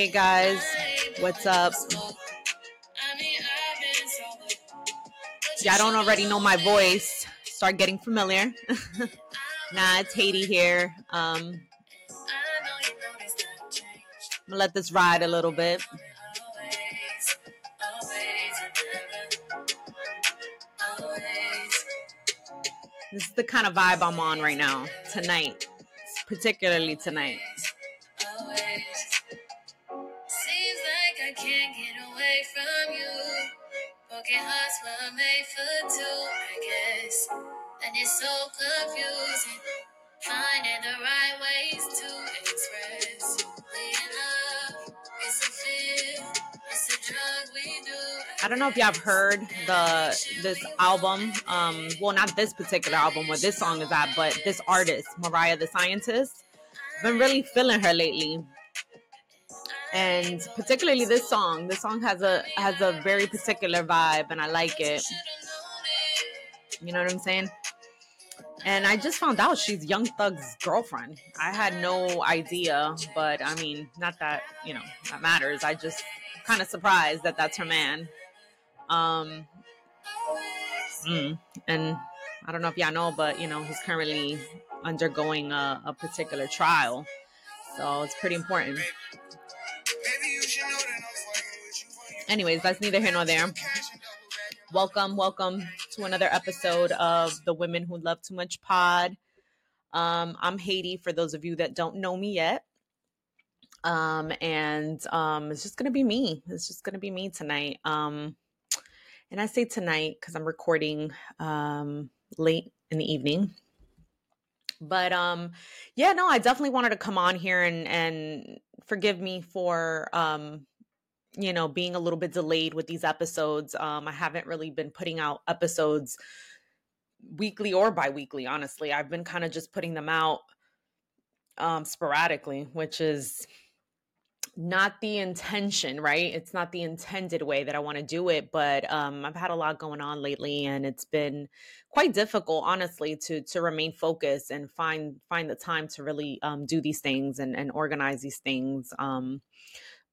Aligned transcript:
Hey 0.00 0.08
guys, 0.08 0.64
what's 1.18 1.44
up? 1.44 1.74
Y'all 5.62 5.76
don't 5.76 5.94
already 5.94 6.24
know 6.24 6.40
my 6.40 6.56
voice. 6.56 7.26
Start 7.44 7.76
getting 7.76 7.98
familiar. 7.98 8.46
nah, 9.74 10.00
it's 10.00 10.14
Haydee 10.14 10.46
here. 10.46 10.94
Um, 11.10 11.60
I'm 14.38 14.48
gonna 14.48 14.56
let 14.56 14.72
this 14.72 14.90
ride 14.90 15.20
a 15.20 15.28
little 15.28 15.52
bit. 15.52 15.82
This 23.12 23.26
is 23.26 23.32
the 23.32 23.44
kind 23.44 23.66
of 23.66 23.74
vibe 23.74 24.00
I'm 24.00 24.18
on 24.18 24.40
right 24.40 24.56
now, 24.56 24.86
tonight, 25.12 25.66
particularly 26.26 26.96
tonight. 26.96 27.36
Know 48.60 48.68
if 48.68 48.76
y'all 48.76 48.84
have 48.88 48.98
heard 48.98 49.40
the 49.66 50.14
this 50.42 50.62
album. 50.78 51.32
Um, 51.48 51.88
well, 51.98 52.14
not 52.14 52.36
this 52.36 52.52
particular 52.52 52.98
album 52.98 53.26
where 53.26 53.38
this 53.38 53.56
song 53.56 53.80
is 53.80 53.90
at, 53.90 54.10
but 54.14 54.38
this 54.44 54.60
artist, 54.68 55.08
Mariah 55.18 55.56
the 55.56 55.66
Scientist. 55.66 56.44
Been 57.02 57.18
really 57.18 57.40
feeling 57.40 57.80
her 57.80 57.94
lately. 57.94 58.44
And 59.94 60.46
particularly 60.56 61.06
this 61.06 61.26
song. 61.26 61.68
This 61.68 61.80
song 61.80 62.02
has 62.02 62.20
a 62.20 62.44
has 62.56 62.82
a 62.82 63.00
very 63.02 63.26
particular 63.26 63.82
vibe 63.82 64.26
and 64.28 64.42
i 64.42 64.46
like 64.46 64.78
it. 64.78 65.02
You 66.82 66.92
know 66.92 67.02
what 67.02 67.10
i'm 67.10 67.18
saying? 67.18 67.48
And 68.66 68.86
i 68.86 68.94
just 68.94 69.16
found 69.16 69.40
out 69.40 69.56
she's 69.56 69.86
Young 69.86 70.04
Thug's 70.04 70.56
girlfriend. 70.62 71.18
I 71.40 71.50
had 71.50 71.80
no 71.80 72.22
idea 72.22 72.94
but 73.14 73.40
i 73.42 73.54
mean 73.54 73.88
not 73.98 74.18
that 74.18 74.42
you 74.66 74.74
know 74.74 74.84
that 75.10 75.22
matters. 75.22 75.64
I 75.64 75.72
just 75.72 76.04
kind 76.44 76.60
of 76.60 76.68
surprised 76.68 77.22
that 77.22 77.38
that's 77.38 77.56
her 77.56 77.64
man 77.64 78.06
um 78.90 79.46
mm, 81.06 81.38
and 81.66 81.96
i 82.46 82.52
don't 82.52 82.60
know 82.60 82.68
if 82.68 82.76
y'all 82.76 82.92
know 82.92 83.12
but 83.16 83.40
you 83.40 83.46
know 83.46 83.62
he's 83.62 83.80
currently 83.86 84.38
undergoing 84.84 85.52
a, 85.52 85.80
a 85.86 85.92
particular 85.92 86.46
trial 86.46 87.06
so 87.76 88.02
it's 88.02 88.14
pretty 88.20 88.34
important 88.34 88.78
anyways, 92.30 92.62
that's 92.62 92.80
neither 92.80 93.00
here 93.00 93.12
nor 93.12 93.24
there. 93.24 93.52
Welcome, 94.72 95.16
welcome 95.16 95.66
to 95.96 96.04
another 96.04 96.28
episode 96.30 96.92
of 96.92 97.32
the 97.44 97.52
Women 97.52 97.84
Who 97.84 97.98
Love 97.98 98.22
Too 98.22 98.34
Much 98.34 98.60
pod. 98.62 99.16
Um, 99.92 100.36
I'm 100.40 100.56
Haydee 100.56 101.02
for 101.02 101.12
those 101.12 101.34
of 101.34 101.44
you 101.44 101.56
that 101.56 101.74
don't 101.74 101.96
know 101.96 102.16
me 102.16 102.34
yet. 102.34 102.64
Um, 103.82 104.30
and 104.40 105.04
um, 105.12 105.50
it's 105.50 105.64
just 105.64 105.76
gonna 105.76 105.90
be 105.90 106.04
me. 106.04 106.42
It's 106.48 106.68
just 106.68 106.84
gonna 106.84 107.00
be 107.00 107.10
me 107.10 107.30
tonight. 107.30 107.80
Um, 107.84 108.36
and 109.30 109.40
I 109.40 109.46
say 109.46 109.64
tonight 109.64 110.16
because 110.20 110.34
I'm 110.34 110.44
recording 110.44 111.12
um 111.38 112.10
late 112.38 112.72
in 112.90 112.98
the 112.98 113.12
evening. 113.12 113.52
But 114.80 115.12
um, 115.12 115.52
yeah, 115.94 116.12
no, 116.12 116.26
I 116.26 116.38
definitely 116.38 116.70
wanted 116.70 116.90
to 116.90 116.96
come 116.96 117.18
on 117.18 117.36
here 117.36 117.62
and 117.62 117.86
and 117.86 118.58
forgive 118.86 119.20
me 119.20 119.40
for 119.40 120.08
um 120.12 120.66
you 121.36 121.52
know, 121.52 121.68
being 121.68 121.94
a 121.94 121.98
little 121.98 122.18
bit 122.18 122.32
delayed 122.32 122.74
with 122.74 122.88
these 122.88 123.04
episodes. 123.04 123.76
Um, 123.76 124.08
I 124.08 124.12
haven't 124.12 124.46
really 124.46 124.68
been 124.68 124.90
putting 124.90 125.20
out 125.20 125.42
episodes 125.46 126.18
weekly 127.36 127.72
or 127.72 127.92
bi-weekly, 127.92 128.48
honestly. 128.48 128.92
I've 128.92 129.08
been 129.08 129.22
kind 129.22 129.44
of 129.44 129.52
just 129.52 129.72
putting 129.72 129.94
them 129.94 130.08
out 130.08 130.40
um 131.58 131.84
sporadically, 131.84 132.66
which 132.72 133.00
is 133.00 133.46
not 134.56 135.00
the 135.00 135.18
intention, 135.18 136.00
right? 136.00 136.34
It's 136.34 136.52
not 136.52 136.72
the 136.72 136.82
intended 136.82 137.42
way 137.42 137.64
that 137.64 137.74
I 137.74 137.78
want 137.78 137.98
to 137.98 138.02
do 138.02 138.28
it, 138.28 138.50
but 138.52 138.90
um, 138.92 139.24
I've 139.24 139.36
had 139.36 139.50
a 139.50 139.54
lot 139.54 139.78
going 139.78 140.00
on 140.00 140.22
lately, 140.22 140.66
and 140.66 140.84
it's 140.84 141.04
been 141.04 141.48
quite 141.90 142.14
difficult, 142.14 142.64
honestly, 142.66 143.16
to 143.26 143.42
to 143.42 143.62
remain 143.62 143.92
focused 143.92 144.50
and 144.50 144.70
find 144.70 145.16
find 145.28 145.48
the 145.48 145.54
time 145.54 145.88
to 145.88 146.02
really 146.02 146.38
um, 146.42 146.66
do 146.66 146.80
these 146.80 147.00
things 147.00 147.38
and 147.38 147.56
and 147.56 147.70
organize 147.72 148.22
these 148.22 148.38
things. 148.38 148.92
Um, 148.98 149.40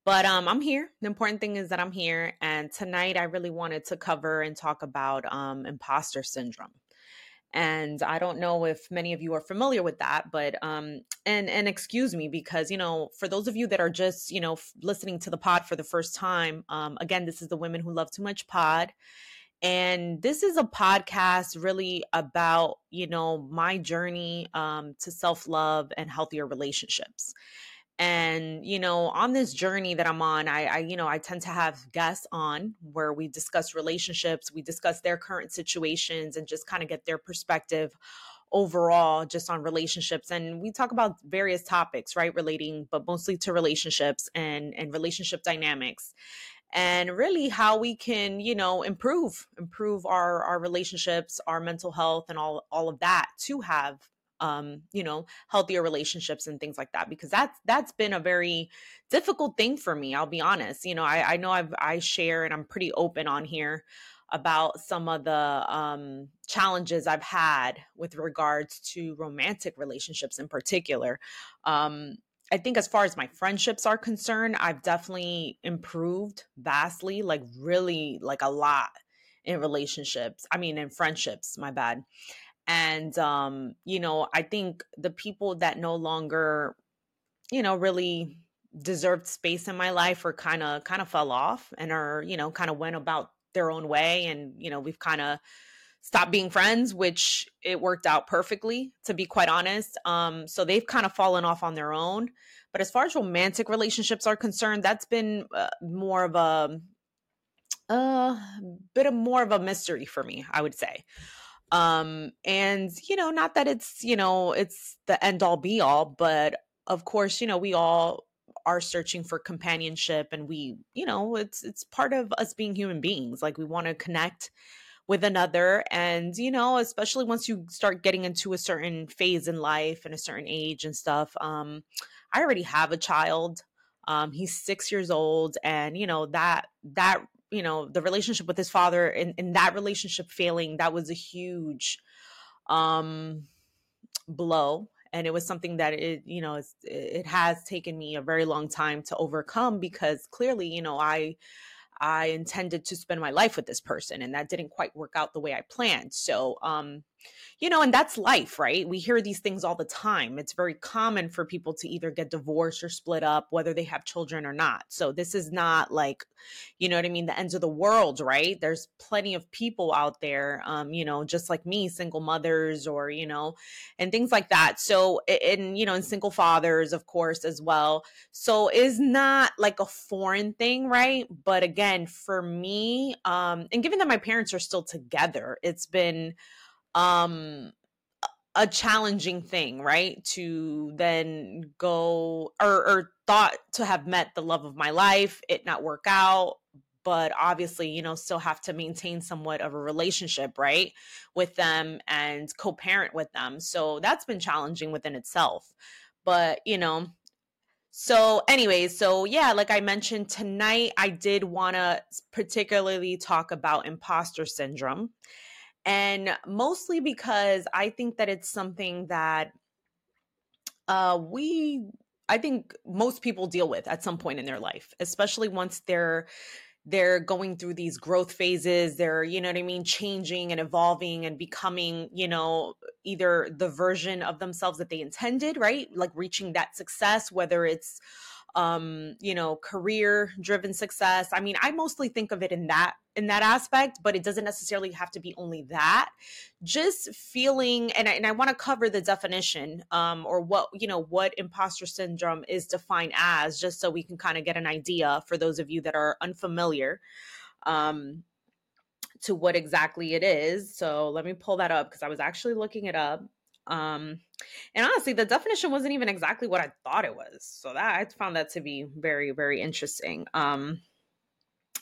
but 0.07 0.23
um, 0.23 0.47
I'm 0.47 0.61
here. 0.61 0.89
The 1.01 1.07
important 1.07 1.41
thing 1.41 1.57
is 1.57 1.67
that 1.67 1.81
I'm 1.81 1.91
here. 1.91 2.31
And 2.39 2.71
tonight 2.71 3.17
I 3.17 3.23
really 3.23 3.49
wanted 3.49 3.83
to 3.87 3.97
cover 3.97 4.41
and 4.41 4.55
talk 4.55 4.81
about 4.81 5.29
um, 5.33 5.65
imposter 5.65 6.23
syndrome. 6.23 6.71
And 7.57 8.03
I 8.03 8.19
don't 8.19 8.37
know 8.37 8.65
if 8.65 8.91
many 8.91 9.13
of 9.13 9.21
you 9.23 9.33
are 9.33 9.41
familiar 9.41 9.81
with 9.81 9.97
that, 9.97 10.31
but 10.31 10.63
um, 10.63 11.01
and 11.25 11.49
and 11.49 11.67
excuse 11.67 12.13
me 12.13 12.27
because 12.27 12.69
you 12.69 12.77
know 12.77 13.09
for 13.17 13.27
those 13.27 13.47
of 13.47 13.55
you 13.55 13.65
that 13.65 13.79
are 13.79 13.89
just 13.89 14.29
you 14.29 14.39
know 14.39 14.53
f- 14.53 14.73
listening 14.83 15.17
to 15.21 15.31
the 15.31 15.39
pod 15.39 15.65
for 15.65 15.75
the 15.75 15.83
first 15.83 16.13
time, 16.13 16.63
um, 16.69 16.99
again 17.01 17.25
this 17.25 17.41
is 17.41 17.47
the 17.47 17.57
Women 17.57 17.81
Who 17.81 17.91
Love 17.91 18.11
Too 18.11 18.21
Much 18.21 18.45
pod, 18.45 18.93
and 19.63 20.21
this 20.21 20.43
is 20.43 20.55
a 20.55 20.65
podcast 20.65 21.59
really 21.59 22.03
about 22.13 22.77
you 22.91 23.07
know 23.07 23.39
my 23.49 23.79
journey 23.79 24.45
um, 24.53 24.93
to 24.99 25.09
self 25.09 25.47
love 25.47 25.91
and 25.97 26.11
healthier 26.11 26.45
relationships 26.45 27.33
and 27.99 28.65
you 28.65 28.79
know 28.79 29.07
on 29.09 29.33
this 29.33 29.53
journey 29.53 29.95
that 29.95 30.07
i'm 30.07 30.21
on 30.21 30.47
I, 30.47 30.65
I, 30.65 30.77
you 30.79 30.95
know 30.95 31.07
i 31.07 31.17
tend 31.17 31.41
to 31.43 31.49
have 31.49 31.91
guests 31.91 32.27
on 32.31 32.75
where 32.91 33.11
we 33.11 33.27
discuss 33.27 33.73
relationships 33.73 34.51
we 34.53 34.61
discuss 34.61 35.01
their 35.01 35.17
current 35.17 35.51
situations 35.51 36.37
and 36.37 36.47
just 36.47 36.67
kind 36.67 36.83
of 36.83 36.89
get 36.89 37.05
their 37.05 37.17
perspective 37.17 37.95
overall 38.51 39.25
just 39.25 39.49
on 39.49 39.61
relationships. 39.61 40.31
And 40.31 40.61
we 40.61 40.71
talk 40.71 40.91
about 40.91 41.15
various 41.21 41.63
topics 41.63 42.15
right 42.15 42.33
relating 42.33 42.87
but 42.91 43.05
mostly 43.07 43.37
to 43.39 43.53
relationships 43.53 44.29
and 44.35 44.73
and 44.75 44.93
relationship 44.93 45.43
dynamics. 45.43 46.13
And 46.73 47.11
really 47.11 47.49
how 47.49 47.77
we 47.77 47.95
can 47.95 48.39
you 48.39 48.55
know 48.55 48.83
improve 48.83 49.47
improve 49.57 50.05
our 50.05 50.43
our 50.43 50.59
relationships 50.59 51.39
our 51.47 51.59
mental 51.59 51.91
health 51.91 52.25
and 52.29 52.37
all 52.37 52.65
all 52.71 52.89
of 52.89 52.99
that 52.99 53.27
to 53.39 53.61
have 53.61 53.99
um 54.39 54.81
you 54.91 55.03
know 55.03 55.25
healthier 55.47 55.81
relationships 55.81 56.47
and 56.47 56.59
things 56.59 56.77
like 56.77 56.91
that 56.91 57.09
because 57.09 57.29
that's 57.29 57.59
that's 57.65 57.91
been 57.91 58.13
a 58.13 58.19
very 58.19 58.69
difficult 59.09 59.57
thing 59.57 59.77
for 59.77 59.95
me 59.95 60.13
i'll 60.13 60.25
be 60.25 60.41
honest 60.41 60.85
you 60.85 60.95
know 60.95 61.03
i 61.03 61.33
i 61.33 61.37
know 61.37 61.51
i've 61.51 61.73
i 61.79 61.99
share 61.99 62.43
and 62.45 62.53
i'm 62.53 62.65
pretty 62.65 62.91
open 62.93 63.27
on 63.27 63.45
here 63.45 63.83
about 64.31 64.79
some 64.79 65.07
of 65.07 65.23
the 65.23 65.31
um 65.73 66.27
challenges 66.47 67.07
i've 67.07 67.23
had 67.23 67.79
with 67.95 68.15
regards 68.15 68.79
to 68.79 69.15
romantic 69.15 69.73
relationships 69.77 70.39
in 70.39 70.47
particular 70.47 71.19
um 71.63 72.17
I 72.51 72.57
think 72.57 72.77
as 72.77 72.87
far 72.87 73.03
as 73.03 73.17
my 73.17 73.27
friendships 73.27 73.85
are 73.85 73.97
concerned, 73.97 74.55
I've 74.59 74.81
definitely 74.81 75.59
improved 75.63 76.45
vastly, 76.57 77.21
like 77.21 77.43
really 77.59 78.19
like 78.21 78.41
a 78.41 78.49
lot 78.49 78.89
in 79.43 79.59
relationships. 79.59 80.45
I 80.51 80.57
mean 80.57 80.77
in 80.77 80.89
friendships, 80.89 81.57
my 81.57 81.71
bad 81.71 82.03
and 82.67 83.17
um 83.17 83.75
you 83.85 83.99
know 83.99 84.27
i 84.33 84.41
think 84.41 84.83
the 84.97 85.09
people 85.09 85.55
that 85.55 85.79
no 85.79 85.95
longer 85.95 86.75
you 87.51 87.63
know 87.63 87.75
really 87.75 88.37
deserved 88.81 89.27
space 89.27 89.67
in 89.67 89.77
my 89.77 89.91
life 89.91 90.23
or 90.25 90.33
kind 90.33 90.61
of 90.61 90.83
kind 90.83 91.01
of 91.01 91.07
fell 91.07 91.31
off 91.31 91.73
and 91.77 91.91
are 91.91 92.23
you 92.25 92.37
know 92.37 92.51
kind 92.51 92.69
of 92.69 92.77
went 92.77 92.95
about 92.95 93.31
their 93.53 93.71
own 93.71 93.87
way 93.87 94.25
and 94.25 94.53
you 94.57 94.69
know 94.69 94.79
we've 94.79 94.99
kind 94.99 95.21
of 95.21 95.39
stopped 96.01 96.31
being 96.31 96.49
friends 96.49 96.93
which 96.93 97.47
it 97.63 97.81
worked 97.81 98.05
out 98.05 98.27
perfectly 98.27 98.93
to 99.03 99.13
be 99.13 99.25
quite 99.25 99.49
honest. 99.49 99.97
Um 100.05 100.47
so 100.47 100.63
they've 100.63 100.85
kind 100.85 101.05
of 101.05 101.13
fallen 101.13 101.43
off 101.43 101.63
on 101.63 101.73
their 101.73 101.91
own. 101.91 102.29
But 102.71 102.81
as 102.81 102.91
far 102.91 103.05
as 103.05 103.15
romantic 103.15 103.69
relationships 103.69 104.27
are 104.27 104.35
concerned 104.35 104.83
that's 104.83 105.05
been 105.05 105.45
uh, 105.53 105.69
more 105.81 106.23
of 106.23 106.35
a 106.35 106.79
a 107.89 107.93
uh, 107.93 108.37
bit 108.93 109.05
of 109.05 109.13
more 109.13 109.41
of 109.41 109.53
a 109.53 109.59
mystery 109.59 110.03
for 110.03 110.21
me 110.21 110.45
i 110.51 110.61
would 110.61 110.75
say 110.75 111.05
um 111.71 112.31
and 112.45 112.91
you 113.09 113.15
know 113.15 113.29
not 113.29 113.55
that 113.55 113.67
it's 113.67 114.03
you 114.03 114.15
know 114.15 114.53
it's 114.53 114.97
the 115.07 115.23
end 115.23 115.43
all 115.43 115.57
be 115.57 115.81
all 115.81 116.05
but 116.05 116.55
of 116.87 117.03
course 117.05 117.41
you 117.41 117.47
know 117.47 117.57
we 117.57 117.73
all 117.73 118.25
are 118.65 118.81
searching 118.81 119.23
for 119.23 119.39
companionship 119.39 120.29
and 120.31 120.47
we 120.47 120.77
you 120.93 121.05
know 121.05 121.35
it's 121.35 121.63
it's 121.63 121.83
part 121.83 122.13
of 122.13 122.31
us 122.37 122.53
being 122.53 122.75
human 122.75 123.01
beings 123.01 123.41
like 123.41 123.57
we 123.57 123.65
want 123.65 123.87
to 123.87 123.93
connect 123.93 124.51
with 125.07 125.23
another 125.23 125.83
and 125.91 126.37
you 126.37 126.51
know 126.51 126.77
especially 126.77 127.25
once 127.25 127.47
you 127.47 127.65
start 127.69 128.03
getting 128.03 128.25
into 128.25 128.53
a 128.53 128.57
certain 128.57 129.07
phase 129.07 129.47
in 129.47 129.57
life 129.57 130.05
and 130.05 130.13
a 130.13 130.17
certain 130.17 130.47
age 130.47 130.83
and 130.83 130.95
stuff 130.95 131.35
um 131.41 131.83
i 132.33 132.41
already 132.41 132.61
have 132.61 132.91
a 132.91 132.97
child 132.97 133.61
um 134.07 134.31
he's 134.31 134.53
6 134.61 134.91
years 134.91 135.09
old 135.09 135.57
and 135.63 135.97
you 135.97 136.07
know 136.07 136.25
that 136.27 136.67
that 136.83 137.21
you 137.51 137.63
know 137.63 137.87
the 137.87 138.01
relationship 138.01 138.47
with 138.47 138.57
his 138.57 138.69
father 138.69 139.07
and, 139.07 139.33
and 139.37 139.55
that 139.55 139.73
relationship 139.73 140.29
failing 140.31 140.77
that 140.77 140.93
was 140.93 141.09
a 141.09 141.15
huge 141.15 141.99
um 142.67 143.43
blow. 144.27 144.89
And 145.13 145.25
it 145.25 145.33
was 145.33 145.47
something 145.47 145.77
that 145.77 145.93
it 145.93 146.23
you 146.25 146.41
know 146.41 146.61
it 146.83 147.25
has 147.25 147.63
taken 147.63 147.97
me 147.97 148.15
a 148.15 148.21
very 148.21 148.45
long 148.45 148.67
time 148.67 149.01
to 149.03 149.15
overcome 149.15 149.79
because 149.79 150.27
clearly 150.31 150.67
you 150.67 150.81
know 150.81 150.99
i 150.99 151.37
i 151.99 152.27
intended 152.27 152.85
to 152.85 152.95
spend 152.95 153.21
my 153.21 153.31
life 153.31 153.55
with 153.55 153.65
this 153.65 153.79
person 153.79 154.21
and 154.21 154.33
that 154.33 154.49
didn't 154.49 154.69
quite 154.69 154.95
work 154.95 155.13
out 155.15 155.33
the 155.33 155.39
way 155.39 155.53
i 155.53 155.61
planned. 155.71 156.13
So 156.13 156.57
um 156.61 157.03
you 157.59 157.69
know, 157.69 157.81
and 157.81 157.93
that's 157.93 158.19
life, 158.19 158.59
right? 158.59 158.87
We 158.87 158.99
hear 158.99 159.19
these 159.19 159.39
things 159.39 159.63
all 159.63 159.73
the 159.73 159.83
time. 159.85 160.37
It's 160.37 160.53
very 160.53 160.75
common 160.75 161.29
for 161.29 161.43
people 161.43 161.73
to 161.75 161.89
either 161.89 162.11
get 162.11 162.29
divorced 162.29 162.83
or 162.83 162.89
split 162.89 163.23
up, 163.23 163.47
whether 163.49 163.73
they 163.73 163.85
have 163.85 164.05
children 164.05 164.45
or 164.45 164.53
not. 164.53 164.83
So 164.89 165.11
this 165.11 165.33
is 165.33 165.51
not 165.51 165.91
like, 165.91 166.23
you 166.77 166.87
know 166.87 166.97
what 166.97 167.05
I 167.05 167.09
mean, 167.09 167.25
the 167.25 167.37
ends 167.37 167.55
of 167.55 167.61
the 167.61 167.67
world, 167.67 168.19
right? 168.19 168.61
There's 168.61 168.89
plenty 168.99 169.33
of 169.33 169.49
people 169.49 169.91
out 169.91 170.21
there, 170.21 170.61
um, 170.65 170.93
you 170.93 171.03
know, 171.03 171.23
just 171.23 171.49
like 171.49 171.65
me, 171.65 171.89
single 171.89 172.21
mothers 172.21 172.85
or, 172.85 173.09
you 173.09 173.25
know, 173.25 173.55
and 173.97 174.11
things 174.11 174.31
like 174.31 174.49
that. 174.49 174.79
So, 174.79 175.21
and, 175.27 175.75
you 175.75 175.87
know, 175.87 175.95
and 175.95 176.05
single 176.05 176.29
fathers, 176.31 176.93
of 176.93 177.07
course, 177.07 177.43
as 177.43 177.59
well. 177.59 178.05
So 178.31 178.69
is 178.69 178.99
not 178.99 179.51
like 179.57 179.79
a 179.79 179.85
foreign 179.85 180.53
thing, 180.53 180.87
right? 180.89 181.25
But 181.43 181.63
again, 181.63 182.05
for 182.05 182.43
me, 182.43 183.15
um, 183.25 183.67
and 183.71 183.81
given 183.81 183.97
that 183.97 184.07
my 184.07 184.17
parents 184.17 184.53
are 184.53 184.59
still 184.59 184.83
together, 184.83 185.57
it's 185.63 185.87
been, 185.87 186.35
um 186.95 187.73
a 188.57 188.65
challenging 188.65 189.41
thing, 189.41 189.81
right? 189.81 190.23
To 190.25 190.91
then 190.95 191.71
go 191.77 192.53
or, 192.59 192.87
or 192.87 193.11
thought 193.27 193.55
to 193.73 193.85
have 193.85 194.07
met 194.07 194.29
the 194.33 194.41
love 194.41 194.65
of 194.65 194.75
my 194.75 194.89
life, 194.89 195.41
it 195.47 195.65
not 195.65 195.83
work 195.83 196.05
out, 196.07 196.55
but 197.03 197.31
obviously, 197.39 197.89
you 197.89 198.01
know, 198.01 198.15
still 198.15 198.39
have 198.39 198.59
to 198.61 198.73
maintain 198.73 199.21
somewhat 199.21 199.61
of 199.61 199.75
a 199.75 199.79
relationship, 199.79 200.57
right, 200.57 200.91
with 201.35 201.55
them 201.55 201.99
and 202.07 202.49
co 202.57 202.73
parent 202.73 203.13
with 203.13 203.31
them. 203.31 203.59
So 203.59 203.99
that's 203.99 204.25
been 204.25 204.39
challenging 204.39 204.91
within 204.91 205.15
itself. 205.15 205.71
But, 206.25 206.61
you 206.65 206.79
know, 206.79 207.07
so, 207.91 208.41
anyways, 208.47 208.97
so 208.97 209.25
yeah, 209.25 209.53
like 209.53 209.71
I 209.71 209.79
mentioned 209.81 210.29
tonight, 210.29 210.91
I 210.97 211.09
did 211.09 211.43
want 211.43 211.75
to 211.75 212.01
particularly 212.31 213.17
talk 213.17 213.51
about 213.51 213.87
imposter 213.87 214.45
syndrome 214.45 215.11
and 215.87 216.37
mostly 216.45 216.99
because 216.99 217.65
I 217.73 217.89
think 217.89 218.17
that 218.17 218.27
it's 218.27 218.49
something 218.49 219.07
that 219.07 219.53
uh, 220.89 221.17
we, 221.19 221.85
I 222.27 222.37
think 222.37 222.73
most 222.85 223.21
people 223.21 223.47
deal 223.47 223.69
with 223.69 223.87
at 223.87 224.03
some 224.03 224.17
point 224.17 224.39
in 224.39 224.45
their 224.45 224.59
life, 224.59 224.93
especially 224.99 225.47
once 225.47 225.81
they're 225.87 226.27
they're 226.89 227.19
going 227.19 227.57
through 227.57 227.73
these 227.73 227.97
growth 227.97 228.31
phases 228.31 228.95
they're 228.95 229.21
you 229.21 229.41
know 229.41 229.49
what 229.49 229.57
i 229.57 229.61
mean 229.61 229.83
changing 229.83 230.53
and 230.53 230.61
evolving 230.61 231.25
and 231.25 231.37
becoming 231.37 232.07
you 232.13 232.29
know 232.29 232.75
either 233.03 233.49
the 233.57 233.67
version 233.67 234.23
of 234.23 234.39
themselves 234.39 234.77
that 234.77 234.89
they 234.89 235.01
intended 235.01 235.57
right? 235.57 235.89
Like 235.93 236.11
reaching 236.15 236.53
that 236.53 236.77
success 236.77 237.29
whether 237.29 237.65
it's 237.65 237.99
um, 238.57 239.15
you 239.21 239.35
know, 239.35 239.55
career 239.57 240.33
driven 240.41 240.73
success. 240.73 241.29
I 241.31 241.39
mean, 241.39 241.55
I 241.61 241.71
mostly 241.71 242.09
think 242.09 242.31
of 242.31 242.41
it 242.41 242.51
in 242.51 242.67
that 242.67 242.95
in 243.15 243.27
that 243.27 243.43
aspect, 243.43 243.99
but 244.03 244.15
it 244.15 244.23
doesn't 244.23 244.43
necessarily 244.43 244.91
have 244.91 245.11
to 245.11 245.19
be 245.19 245.33
only 245.37 245.61
that. 245.69 246.09
Just 246.63 247.13
feeling, 247.13 247.91
and 247.93 248.09
I, 248.09 248.13
and 248.13 248.25
I 248.25 248.31
want 248.31 248.49
to 248.49 248.55
cover 248.55 248.89
the 248.89 248.99
definition 248.99 249.83
um, 249.91 250.25
or 250.25 250.41
what 250.41 250.69
you 250.73 250.87
know 250.87 251.03
what 251.03 251.35
imposter 251.37 251.85
syndrome 251.85 252.43
is 252.47 252.65
defined 252.65 253.13
as, 253.15 253.59
just 253.59 253.79
so 253.79 253.91
we 253.91 254.01
can 254.01 254.17
kind 254.17 254.39
of 254.39 254.43
get 254.43 254.57
an 254.57 254.65
idea 254.65 255.21
for 255.27 255.37
those 255.37 255.59
of 255.59 255.69
you 255.69 255.79
that 255.81 255.95
are 255.95 256.17
unfamiliar. 256.19 256.99
Um, 257.67 258.23
to 259.19 259.33
what 259.33 259.55
exactly 259.55 260.13
it 260.13 260.23
is. 260.23 260.75
So 260.75 261.09
let 261.09 261.25
me 261.25 261.33
pull 261.33 261.57
that 261.57 261.71
up 261.71 261.89
because 261.89 262.03
I 262.03 262.07
was 262.07 262.19
actually 262.19 262.53
looking 262.53 262.85
it 262.85 262.95
up. 262.95 263.23
Um, 263.65 264.19
and 264.75 264.85
honestly, 264.85 265.13
the 265.13 265.25
definition 265.25 265.71
wasn't 265.71 265.93
even 265.93 266.09
exactly 266.09 266.47
what 266.47 266.61
I 266.61 266.71
thought 266.83 267.05
it 267.05 267.15
was. 267.15 267.37
So 267.41 267.73
that 267.73 267.99
I 267.99 268.05
found 268.17 268.35
that 268.35 268.49
to 268.51 268.61
be 268.61 268.85
very, 268.95 269.31
very 269.31 269.61
interesting. 269.61 270.25
Um, 270.33 270.81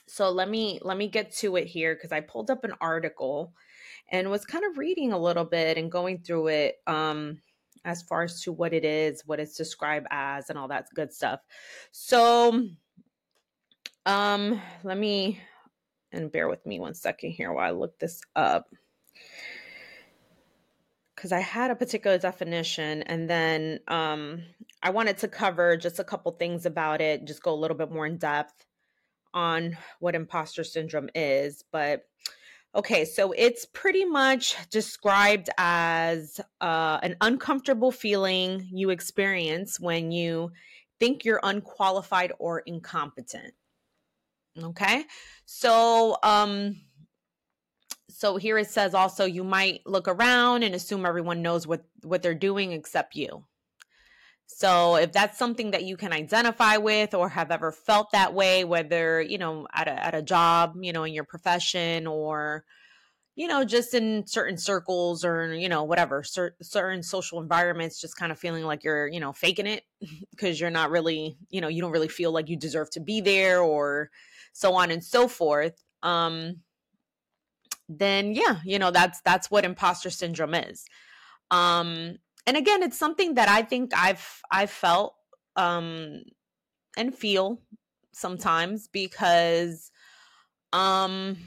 so 0.08 0.30
let 0.30 0.50
me 0.50 0.80
let 0.84 0.98
me 0.98 1.08
get 1.08 1.34
to 1.38 1.56
it 1.56 1.66
here 1.66 1.96
because 1.96 2.12
I 2.12 2.22
pulled 2.22 2.50
up 2.50 2.64
an 2.64 2.74
article 2.80 3.54
and 4.10 4.30
was 4.30 4.46
kind 4.46 4.64
of 4.66 4.78
reading 4.78 5.12
a 5.12 5.18
little 5.18 5.46
bit 5.46 5.78
and 5.78 5.92
going 5.92 6.20
through 6.20 6.48
it 6.48 6.76
um, 6.86 7.42
as 7.84 8.04
far 8.04 8.24
as 8.24 8.42
to 8.42 8.52
what 8.52 8.74
it 8.74 8.86
is, 8.86 9.24
what 9.26 9.40
it's 9.40 9.58
described 9.58 10.08
as, 10.12 10.50
and 10.50 10.60
all 10.60 10.68
that 10.68 10.88
good 10.94 11.12
stuff. 11.12 11.40
So 11.92 12.68
um, 14.06 14.62
let 14.84 14.98
me 14.98 15.42
and 16.12 16.32
bear 16.32 16.48
with 16.48 16.66
me 16.66 16.80
one 16.80 16.94
second 16.94 17.32
here 17.32 17.52
while 17.52 17.68
I 17.68 17.72
look 17.72 17.98
this 18.00 18.22
up 18.36 18.68
because 21.26 21.32
I 21.32 21.40
had 21.40 21.72
a 21.72 21.76
particular 21.76 22.20
definition 22.20 23.02
and 23.02 23.28
then 23.28 23.80
um, 23.88 24.44
I 24.84 24.92
wanted 24.92 25.18
to 25.18 25.28
cover 25.28 25.76
just 25.76 25.98
a 25.98 26.04
couple 26.04 26.32
things 26.34 26.68
about 26.68 27.02
it, 27.02 27.26
just 27.26 27.42
go 27.42 27.52
a 27.52 27.58
little 27.58 27.76
bit 27.76 27.90
more 27.90 28.06
in 28.06 28.18
depth 28.18 28.68
on 29.34 29.76
what 30.00 30.14
imposter 30.14 30.64
syndrome 30.64 31.10
is. 31.16 31.64
But 31.72 32.04
okay, 32.76 33.06
so 33.06 33.32
it's 33.32 33.66
pretty 33.66 34.06
much 34.06 34.56
described 34.70 35.50
as 35.58 36.40
uh, 36.62 37.00
an 37.02 37.16
uncomfortable 37.22 37.92
feeling 37.92 38.70
you 38.72 38.92
experience 38.92 39.80
when 39.80 40.12
you 40.12 40.52
think 41.00 41.26
you're 41.26 41.40
unqualified 41.42 42.34
or 42.38 42.60
incompetent. 42.60 43.56
Okay, 44.62 45.06
so 45.48 46.18
um, 46.22 46.76
so 48.16 48.38
here 48.38 48.58
it 48.58 48.70
says 48.70 48.94
also 48.94 49.26
you 49.26 49.44
might 49.44 49.82
look 49.86 50.08
around 50.08 50.64
and 50.64 50.74
assume 50.74 51.06
everyone 51.06 51.42
knows 51.42 51.68
what 51.68 51.84
what 52.02 52.22
they're 52.22 52.34
doing 52.34 52.72
except 52.72 53.14
you. 53.16 53.44
So 54.46 54.96
if 54.96 55.12
that's 55.12 55.38
something 55.38 55.72
that 55.72 55.84
you 55.84 55.98
can 55.98 56.14
identify 56.14 56.78
with 56.78 57.14
or 57.14 57.28
have 57.28 57.52
ever 57.52 57.74
felt 57.74 58.12
that 58.12 58.34
way 58.34 58.64
whether 58.64 59.22
you 59.22 59.38
know 59.38 59.68
at 59.74 59.90
a, 59.90 60.06
at 60.06 60.16
a 60.16 60.22
job 60.22 60.76
you 60.80 60.94
know 60.94 61.04
in 61.04 61.14
your 61.14 61.26
profession 61.26 62.08
or 62.08 62.64
you 63.36 63.48
know 63.48 63.66
just 63.66 63.94
in 63.94 64.26
certain 64.26 64.58
circles 64.58 65.26
or 65.26 65.54
you 65.54 65.68
know 65.68 65.84
whatever 65.84 66.24
cer- 66.24 66.56
certain 66.62 67.04
social 67.04 67.42
environments 67.42 68.00
just 68.00 68.16
kind 68.16 68.32
of 68.32 68.40
feeling 68.40 68.64
like 68.64 68.86
you're 68.86 69.08
you 69.08 69.20
know 69.20 69.34
faking 69.34 69.68
it 69.68 69.84
because 70.32 70.58
you're 70.58 70.70
not 70.70 70.90
really 70.90 71.38
you 71.50 71.60
know 71.60 71.68
you 71.68 71.82
don't 71.82 71.92
really 71.92 72.08
feel 72.08 72.32
like 72.32 72.48
you 72.48 72.56
deserve 72.56 72.90
to 72.92 73.02
be 73.02 73.20
there 73.20 73.62
or 73.62 74.10
so 74.54 74.74
on 74.74 74.90
and 74.90 75.04
so 75.04 75.28
forth. 75.28 75.84
Um 76.02 76.62
then 77.90 78.34
yeah, 78.34 78.58
you 78.66 78.80
know, 78.80 78.92
that's 78.92 79.22
that's 79.22 79.52
what 79.52 79.66
imposter 79.66 80.10
syndrome 80.10 80.56
is. 80.56 80.86
Um 81.52 82.18
and 82.48 82.58
again, 82.58 82.84
it's 82.84 82.98
something 82.98 83.36
that 83.36 83.50
I 83.50 83.62
think 83.64 83.92
I've 83.96 84.42
I've 84.52 84.72
felt 84.72 85.16
um 85.56 86.24
and 86.98 87.16
feel 87.16 87.62
sometimes 88.14 88.88
because 88.88 89.92
um 90.74 91.38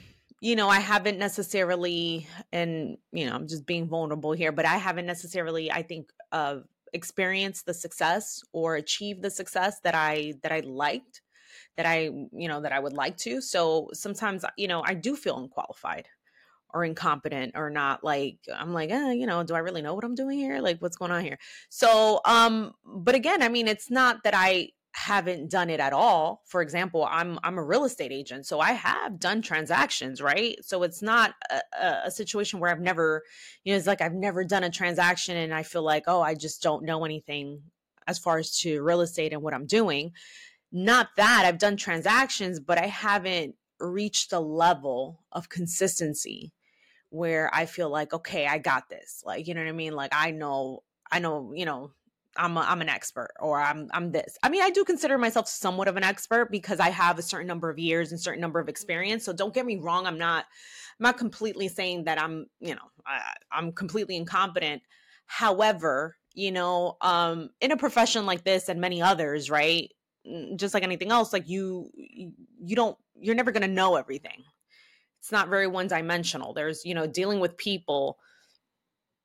you 0.40 0.54
know, 0.54 0.68
I 0.68 0.78
haven't 0.80 1.18
necessarily 1.18 2.28
and 2.52 2.98
you 3.12 3.26
know, 3.26 3.34
I'm 3.34 3.48
just 3.48 3.66
being 3.66 3.88
vulnerable 3.88 4.32
here, 4.32 4.52
but 4.52 4.66
I 4.66 4.76
haven't 4.76 5.06
necessarily 5.06 5.70
I 5.72 5.82
think 5.82 6.10
uh 6.32 6.58
experienced 6.92 7.66
the 7.66 7.74
success 7.74 8.42
or 8.52 8.76
achieved 8.76 9.22
the 9.22 9.30
success 9.30 9.80
that 9.84 9.94
I 9.94 10.34
that 10.42 10.52
I 10.52 10.60
liked 10.60 11.22
that 11.76 11.86
I, 11.86 12.10
you 12.32 12.48
know, 12.48 12.60
that 12.60 12.72
I 12.72 12.78
would 12.80 12.92
like 12.92 13.16
to. 13.18 13.40
So 13.40 13.90
sometimes, 13.92 14.44
you 14.56 14.68
know, 14.68 14.82
I 14.84 14.94
do 14.94 15.16
feel 15.16 15.38
unqualified 15.38 16.08
or 16.74 16.84
incompetent 16.84 17.52
or 17.54 17.70
not 17.70 18.04
like 18.04 18.38
i'm 18.54 18.72
like 18.72 18.90
eh, 18.90 19.12
you 19.12 19.26
know 19.26 19.42
do 19.42 19.54
i 19.54 19.58
really 19.58 19.82
know 19.82 19.94
what 19.94 20.04
i'm 20.04 20.14
doing 20.14 20.38
here? 20.38 20.60
Like 20.60 20.80
what's 20.80 20.96
going 20.96 21.10
on 21.10 21.22
here? 21.24 21.38
So 21.68 22.20
um 22.24 22.72
but 22.84 23.14
again 23.14 23.42
i 23.42 23.48
mean 23.48 23.68
it's 23.68 23.90
not 23.90 24.22
that 24.24 24.34
i 24.34 24.70
haven't 24.92 25.48
done 25.48 25.70
it 25.70 25.78
at 25.80 25.92
all. 25.92 26.42
For 26.46 26.60
example 26.60 27.06
i'm 27.10 27.38
i'm 27.42 27.58
a 27.58 27.64
real 27.64 27.84
estate 27.84 28.12
agent 28.12 28.46
so 28.46 28.60
i 28.60 28.72
have 28.72 29.18
done 29.18 29.42
transactions 29.42 30.20
right? 30.20 30.56
So 30.62 30.82
it's 30.82 31.02
not 31.02 31.34
a, 31.50 31.86
a 32.06 32.10
situation 32.10 32.60
where 32.60 32.70
i've 32.70 32.80
never 32.80 33.22
you 33.64 33.72
know 33.72 33.78
it's 33.78 33.86
like 33.86 34.02
i've 34.02 34.14
never 34.14 34.44
done 34.44 34.64
a 34.64 34.70
transaction 34.70 35.36
and 35.36 35.54
i 35.54 35.62
feel 35.62 35.82
like 35.82 36.04
oh 36.06 36.20
i 36.20 36.34
just 36.34 36.62
don't 36.62 36.84
know 36.84 37.04
anything 37.04 37.62
as 38.06 38.18
far 38.18 38.38
as 38.38 38.58
to 38.60 38.82
real 38.82 39.00
estate 39.00 39.32
and 39.32 39.42
what 39.42 39.54
i'm 39.54 39.66
doing. 39.66 40.12
Not 40.70 41.08
that 41.16 41.44
i've 41.46 41.58
done 41.58 41.76
transactions 41.76 42.60
but 42.60 42.78
i 42.78 42.86
haven't 42.86 43.54
reached 43.80 44.32
a 44.32 44.40
level 44.40 45.22
of 45.32 45.48
consistency 45.48 46.52
where 47.10 47.50
I 47.52 47.66
feel 47.66 47.90
like, 47.90 48.12
okay, 48.12 48.46
I 48.46 48.58
got 48.58 48.88
this. 48.88 49.22
Like, 49.24 49.48
you 49.48 49.54
know 49.54 49.62
what 49.62 49.68
I 49.68 49.72
mean? 49.72 49.94
Like 49.94 50.12
I 50.14 50.30
know, 50.30 50.82
I 51.10 51.18
know, 51.18 51.52
you 51.54 51.64
know, 51.64 51.92
I'm 52.36 52.56
a, 52.56 52.60
I'm 52.60 52.80
an 52.80 52.88
expert 52.88 53.30
or 53.40 53.60
I'm 53.60 53.88
I'm 53.92 54.12
this. 54.12 54.36
I 54.42 54.48
mean, 54.48 54.62
I 54.62 54.70
do 54.70 54.84
consider 54.84 55.18
myself 55.18 55.48
somewhat 55.48 55.88
of 55.88 55.96
an 55.96 56.04
expert 56.04 56.50
because 56.50 56.78
I 56.78 56.90
have 56.90 57.18
a 57.18 57.22
certain 57.22 57.46
number 57.46 57.68
of 57.68 57.78
years 57.78 58.12
and 58.12 58.20
certain 58.20 58.40
number 58.40 58.60
of 58.60 58.68
experience. 58.68 59.24
So 59.24 59.32
don't 59.32 59.54
get 59.54 59.66
me 59.66 59.76
wrong, 59.76 60.06
I'm 60.06 60.18
not 60.18 60.44
I'm 61.00 61.04
not 61.04 61.18
completely 61.18 61.68
saying 61.68 62.04
that 62.04 62.20
I'm, 62.20 62.46
you 62.60 62.74
know, 62.74 62.90
I, 63.06 63.20
I'm 63.50 63.72
completely 63.72 64.16
incompetent. 64.16 64.82
However, 65.26 66.16
you 66.34 66.52
know, 66.52 66.96
um 67.00 67.50
in 67.60 67.72
a 67.72 67.76
profession 67.76 68.26
like 68.26 68.44
this 68.44 68.68
and 68.68 68.80
many 68.80 69.02
others, 69.02 69.50
right? 69.50 69.90
Just 70.56 70.74
like 70.74 70.82
anything 70.82 71.10
else, 71.10 71.32
like 71.32 71.48
you 71.48 71.90
you 71.96 72.76
don't 72.76 72.96
you're 73.20 73.34
never 73.34 73.50
going 73.50 73.62
to 73.62 73.68
know 73.68 73.96
everything 73.96 74.44
it's 75.18 75.32
not 75.32 75.48
very 75.48 75.66
one 75.66 75.86
dimensional 75.86 76.52
there's 76.52 76.84
you 76.84 76.94
know 76.94 77.06
dealing 77.06 77.40
with 77.40 77.56
people 77.56 78.18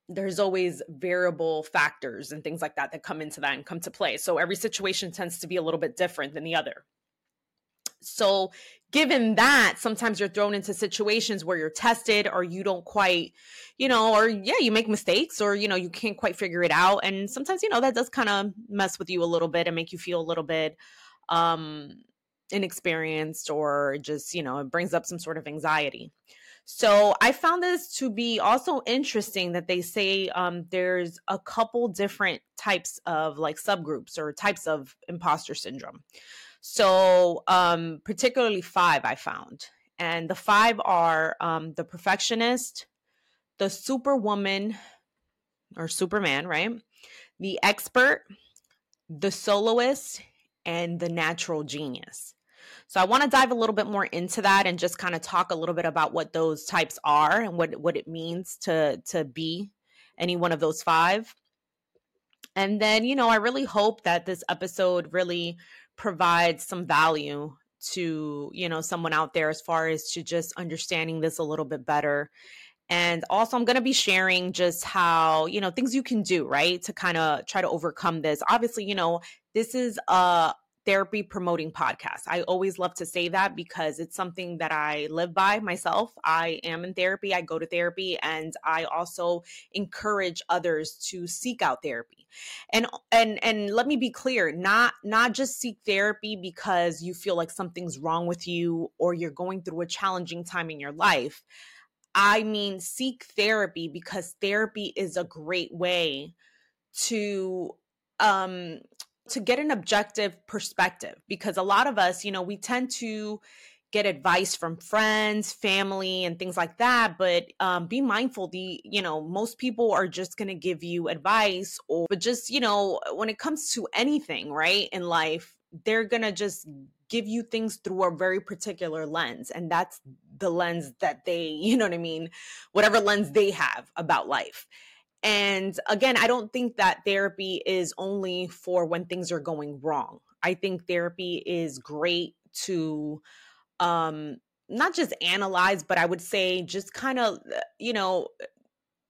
there's 0.09 0.39
always 0.39 0.81
variable 0.89 1.63
factors 1.63 2.31
and 2.31 2.43
things 2.43 2.61
like 2.61 2.75
that 2.75 2.91
that 2.91 3.03
come 3.03 3.21
into 3.21 3.41
that 3.41 3.53
and 3.53 3.65
come 3.65 3.79
to 3.79 3.91
play. 3.91 4.17
So 4.17 4.37
every 4.37 4.55
situation 4.55 5.11
tends 5.11 5.39
to 5.39 5.47
be 5.47 5.55
a 5.55 5.61
little 5.61 5.79
bit 5.79 5.95
different 5.95 6.33
than 6.33 6.43
the 6.43 6.55
other. 6.55 6.85
So, 8.01 8.51
given 8.91 9.35
that, 9.35 9.75
sometimes 9.77 10.19
you're 10.19 10.27
thrown 10.27 10.53
into 10.53 10.73
situations 10.73 11.45
where 11.45 11.57
you're 11.57 11.69
tested 11.69 12.27
or 12.27 12.43
you 12.43 12.61
don't 12.61 12.83
quite, 12.83 13.31
you 13.77 13.87
know, 13.87 14.13
or 14.13 14.27
yeah, 14.27 14.55
you 14.59 14.73
make 14.73 14.89
mistakes 14.89 15.39
or, 15.39 15.55
you 15.55 15.69
know, 15.69 15.77
you 15.77 15.89
can't 15.89 16.17
quite 16.17 16.35
figure 16.35 16.63
it 16.63 16.71
out. 16.71 16.99
And 17.03 17.29
sometimes, 17.29 17.63
you 17.63 17.69
know, 17.69 17.79
that 17.79 17.95
does 17.95 18.09
kind 18.09 18.27
of 18.27 18.51
mess 18.67 18.99
with 18.99 19.09
you 19.09 19.23
a 19.23 19.25
little 19.25 19.47
bit 19.47 19.67
and 19.67 19.75
make 19.75 19.93
you 19.93 19.97
feel 19.97 20.19
a 20.19 20.21
little 20.21 20.43
bit 20.43 20.75
um 21.29 22.03
inexperienced 22.53 23.49
or 23.49 23.97
just, 24.01 24.33
you 24.33 24.43
know, 24.43 24.59
it 24.59 24.71
brings 24.71 24.93
up 24.93 25.05
some 25.05 25.19
sort 25.19 25.37
of 25.37 25.47
anxiety. 25.47 26.11
So 26.65 27.13
I 27.19 27.33
found 27.33 27.61
this 27.61 27.93
to 27.97 28.09
be 28.09 28.39
also 28.39 28.81
interesting 28.85 29.51
that 29.51 29.67
they 29.67 29.81
say 29.81 30.29
um, 30.29 30.65
there's 30.69 31.19
a 31.27 31.37
couple 31.37 31.89
different 31.89 32.41
types 32.57 32.99
of 33.05 33.37
like 33.37 33.57
subgroups 33.57 34.17
or 34.17 34.31
types 34.31 34.65
of 34.65 34.95
imposter 35.09 35.55
syndrome. 35.55 36.03
So, 36.61 37.43
um, 37.47 38.01
particularly 38.05 38.61
five 38.61 39.03
I 39.03 39.15
found. 39.15 39.67
And 39.99 40.29
the 40.29 40.35
five 40.35 40.79
are 40.85 41.35
um, 41.41 41.73
the 41.73 41.83
perfectionist, 41.83 42.87
the 43.57 43.69
superwoman 43.69 44.77
or 45.75 45.89
superman, 45.89 46.47
right? 46.47 46.71
The 47.39 47.59
expert, 47.61 48.23
the 49.09 49.31
soloist, 49.31 50.21
and 50.65 50.99
the 50.99 51.09
natural 51.09 51.63
genius. 51.63 52.33
So 52.87 52.99
I 52.99 53.05
want 53.05 53.23
to 53.23 53.29
dive 53.29 53.51
a 53.51 53.55
little 53.55 53.75
bit 53.75 53.87
more 53.87 54.05
into 54.05 54.41
that 54.41 54.65
and 54.67 54.79
just 54.79 54.97
kind 54.97 55.15
of 55.15 55.21
talk 55.21 55.51
a 55.51 55.55
little 55.55 55.75
bit 55.75 55.85
about 55.85 56.13
what 56.13 56.33
those 56.33 56.65
types 56.65 56.99
are 57.03 57.41
and 57.41 57.57
what 57.57 57.75
what 57.79 57.97
it 57.97 58.07
means 58.07 58.57
to 58.61 59.01
to 59.07 59.23
be 59.25 59.71
any 60.17 60.35
one 60.35 60.51
of 60.51 60.59
those 60.59 60.83
five. 60.83 61.33
And 62.55 62.79
then, 62.79 63.03
you 63.03 63.15
know, 63.15 63.29
I 63.29 63.37
really 63.37 63.63
hope 63.63 64.03
that 64.03 64.25
this 64.25 64.43
episode 64.47 65.11
really 65.11 65.57
provides 65.95 66.63
some 66.63 66.85
value 66.85 67.55
to 67.83 68.49
you 68.53 68.69
know 68.69 68.81
someone 68.81 69.13
out 69.13 69.33
there 69.33 69.49
as 69.49 69.61
far 69.61 69.87
as 69.87 70.11
to 70.11 70.23
just 70.23 70.53
understanding 70.57 71.19
this 71.19 71.37
a 71.37 71.43
little 71.43 71.65
bit 71.65 71.85
better 71.85 72.29
and 72.89 73.25
also 73.29 73.57
i'm 73.57 73.65
going 73.65 73.75
to 73.75 73.81
be 73.81 73.93
sharing 73.93 74.53
just 74.53 74.83
how 74.83 75.45
you 75.47 75.59
know 75.59 75.69
things 75.69 75.93
you 75.93 76.03
can 76.03 76.23
do 76.23 76.47
right 76.47 76.81
to 76.81 76.93
kind 76.93 77.17
of 77.17 77.45
try 77.45 77.61
to 77.61 77.69
overcome 77.69 78.21
this 78.21 78.41
obviously 78.49 78.85
you 78.85 78.95
know 78.95 79.19
this 79.53 79.75
is 79.75 79.99
a 80.07 80.53
therapy 80.85 81.23
promoting 81.23 81.71
podcast. 81.71 82.21
I 82.27 82.41
always 82.43 82.77
love 82.77 82.93
to 82.95 83.05
say 83.05 83.29
that 83.29 83.55
because 83.55 83.99
it's 83.99 84.15
something 84.15 84.57
that 84.57 84.71
I 84.71 85.07
live 85.09 85.33
by 85.33 85.59
myself. 85.59 86.13
I 86.23 86.59
am 86.63 86.83
in 86.83 86.93
therapy, 86.93 87.33
I 87.33 87.41
go 87.41 87.59
to 87.59 87.65
therapy, 87.65 88.17
and 88.21 88.53
I 88.63 88.83
also 88.85 89.43
encourage 89.71 90.41
others 90.49 90.93
to 91.09 91.27
seek 91.27 91.61
out 91.61 91.83
therapy. 91.83 92.27
And 92.71 92.87
and 93.11 93.43
and 93.43 93.69
let 93.69 93.87
me 93.87 93.95
be 93.95 94.09
clear, 94.09 94.51
not 94.51 94.93
not 95.03 95.33
just 95.33 95.59
seek 95.59 95.77
therapy 95.85 96.35
because 96.35 97.01
you 97.01 97.13
feel 97.13 97.35
like 97.35 97.51
something's 97.51 97.99
wrong 97.99 98.25
with 98.25 98.47
you 98.47 98.91
or 98.97 99.13
you're 99.13 99.31
going 99.31 99.61
through 99.61 99.81
a 99.81 99.87
challenging 99.87 100.43
time 100.43 100.69
in 100.69 100.79
your 100.79 100.91
life. 100.91 101.43
I 102.15 102.43
mean 102.43 102.79
seek 102.79 103.25
therapy 103.35 103.87
because 103.87 104.35
therapy 104.41 104.93
is 104.95 105.17
a 105.17 105.23
great 105.23 105.73
way 105.73 106.33
to 107.05 107.75
um 108.19 108.79
to 109.29 109.39
get 109.39 109.59
an 109.59 109.71
objective 109.71 110.35
perspective 110.47 111.15
because 111.27 111.57
a 111.57 111.63
lot 111.63 111.87
of 111.87 111.97
us, 111.97 112.25
you 112.25 112.31
know, 112.31 112.41
we 112.41 112.57
tend 112.57 112.91
to 112.91 113.39
get 113.93 114.05
advice 114.07 114.55
from 114.55 114.75
friends, 114.75 115.53
family, 115.53 116.25
and 116.25 116.39
things 116.39 116.57
like 116.57 116.77
that. 116.77 117.15
But 117.17 117.45
um, 117.59 117.85
be 117.87 118.01
mindful. 118.01 118.47
The 118.47 118.81
you 118.83 119.01
know 119.01 119.21
most 119.21 119.57
people 119.57 119.91
are 119.91 120.07
just 120.07 120.35
to 120.49 120.55
give 120.55 120.83
you 120.83 121.07
advice, 121.07 121.79
or 121.87 122.07
but 122.09 122.19
just 122.19 122.49
you 122.49 122.59
know 122.59 122.99
when 123.13 123.29
it 123.29 123.37
comes 123.37 123.71
to 123.73 123.87
anything, 123.93 124.51
right 124.51 124.89
in 124.91 125.03
life, 125.03 125.55
they're 125.85 126.05
to 126.23 126.31
just 126.31 126.67
give 127.07 127.27
you 127.27 127.43
things 127.43 127.77
through 127.77 128.03
a 128.03 128.15
very 128.15 128.41
particular 128.41 129.05
lens, 129.05 129.51
and 129.51 129.71
that's 129.71 130.01
the 130.39 130.49
lens 130.49 130.91
that 130.99 131.25
they, 131.25 131.45
you 131.61 131.77
know 131.77 131.85
what 131.85 131.93
I 131.93 131.99
mean, 131.99 132.29
whatever 132.73 132.99
lens 132.99 133.31
they 133.31 133.51
have 133.51 133.91
about 133.95 134.27
life. 134.27 134.67
And 135.23 135.79
again, 135.89 136.17
I 136.17 136.27
don't 136.27 136.51
think 136.51 136.77
that 136.77 137.05
therapy 137.05 137.61
is 137.65 137.93
only 137.97 138.47
for 138.47 138.85
when 138.85 139.05
things 139.05 139.31
are 139.31 139.39
going 139.39 139.79
wrong. 139.81 140.19
I 140.43 140.53
think 140.53 140.85
therapy 140.85 141.41
is 141.45 141.79
great 141.79 142.35
to 142.65 143.21
um 143.79 144.37
not 144.69 144.93
just 144.95 145.13
analyze, 145.21 145.83
but 145.83 145.97
I 145.97 146.05
would 146.05 146.21
say 146.21 146.61
just 146.63 146.93
kind 146.93 147.19
of, 147.19 147.39
you 147.79 147.93
know, 147.93 148.27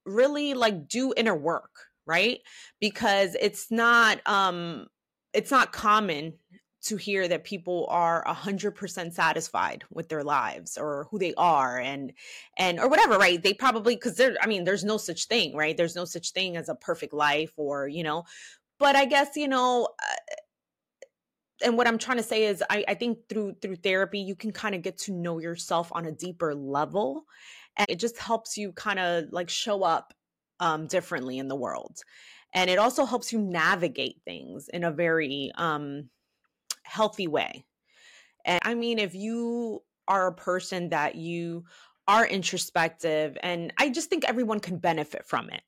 really 0.06 0.54
like 0.54 0.88
do 0.88 1.14
inner 1.16 1.36
work, 1.36 1.72
right? 2.06 2.40
Because 2.80 3.36
it's 3.40 3.72
not 3.72 4.20
um 4.28 4.88
it's 5.34 5.52
not 5.52 5.72
common 5.74 6.34
to 6.84 6.98
hear 6.98 7.28
that 7.28 7.44
people 7.44 7.88
are 7.90 8.24
100% 8.28 9.14
satisfied 9.14 9.84
with 9.92 10.10
their 10.10 10.24
lives 10.24 10.78
or 10.78 11.08
who 11.10 11.20
they 11.20 11.34
are 11.36 11.80
and 11.80 12.14
and 12.58 12.80
or 12.80 12.90
whatever 12.90 13.18
right? 13.18 13.42
They 13.42 13.54
probably 13.54 13.96
because 13.96 14.18
there 14.18 14.36
i 14.42 14.48
mean 14.48 14.64
there's 14.64 14.84
no 14.84 14.98
such 14.98 15.26
thing 15.26 15.56
right? 15.56 15.76
There's 15.76 15.96
no 15.96 16.06
such 16.06 16.32
thing 16.32 16.58
as 16.58 16.70
a 16.70 16.76
perfect 16.76 17.14
life 17.14 17.54
or 17.58 17.88
you 17.88 18.04
know 18.04 18.24
but 18.80 18.96
i 18.96 19.06
guess 19.06 19.36
you 19.36 19.48
know 19.48 19.88
uh, 20.02 20.36
and 21.64 21.78
what 21.78 21.88
i'm 21.88 21.98
trying 21.98 22.18
to 22.18 22.24
say 22.24 22.46
is 22.46 22.64
I, 22.70 22.84
I 22.88 22.94
think 22.96 23.20
through 23.30 23.56
through 23.62 23.78
therapy 23.78 24.20
you 24.20 24.36
can 24.36 24.52
kind 24.52 24.76
of 24.76 24.82
get 24.82 24.98
to 25.00 25.14
know 25.14 25.40
yourself 25.40 25.90
on 25.94 26.06
a 26.06 26.12
deeper 26.12 26.56
level 26.56 27.26
and 27.78 27.90
it 27.90 28.00
just 28.00 28.18
helps 28.18 28.58
you 28.58 28.72
kind 28.74 29.00
of 29.00 29.26
like 29.32 29.50
show 29.50 29.84
up 29.84 30.14
um 30.60 30.88
differently 30.88 31.38
in 31.38 31.48
the 31.48 31.56
world. 31.56 32.00
And 32.56 32.70
it 32.70 32.78
also 32.78 33.06
helps 33.06 33.34
you 33.34 33.40
navigate 33.40 34.22
things 34.26 34.70
in 34.70 34.84
a 34.84 34.92
very 34.92 35.52
um 35.56 36.10
healthy 36.84 37.28
way. 37.28 37.66
And 38.46 38.60
I 38.64 38.76
mean, 38.76 39.00
if 39.00 39.16
you 39.16 39.82
are 40.08 40.28
a 40.28 40.34
person 40.34 40.90
that 40.90 41.16
you 41.16 41.66
are 42.08 42.26
introspective, 42.26 43.38
and 43.42 43.74
I 43.78 43.90
just 43.90 44.10
think 44.10 44.26
everyone 44.26 44.60
can 44.60 44.78
benefit 44.78 45.26
from 45.26 45.50
it, 45.50 45.62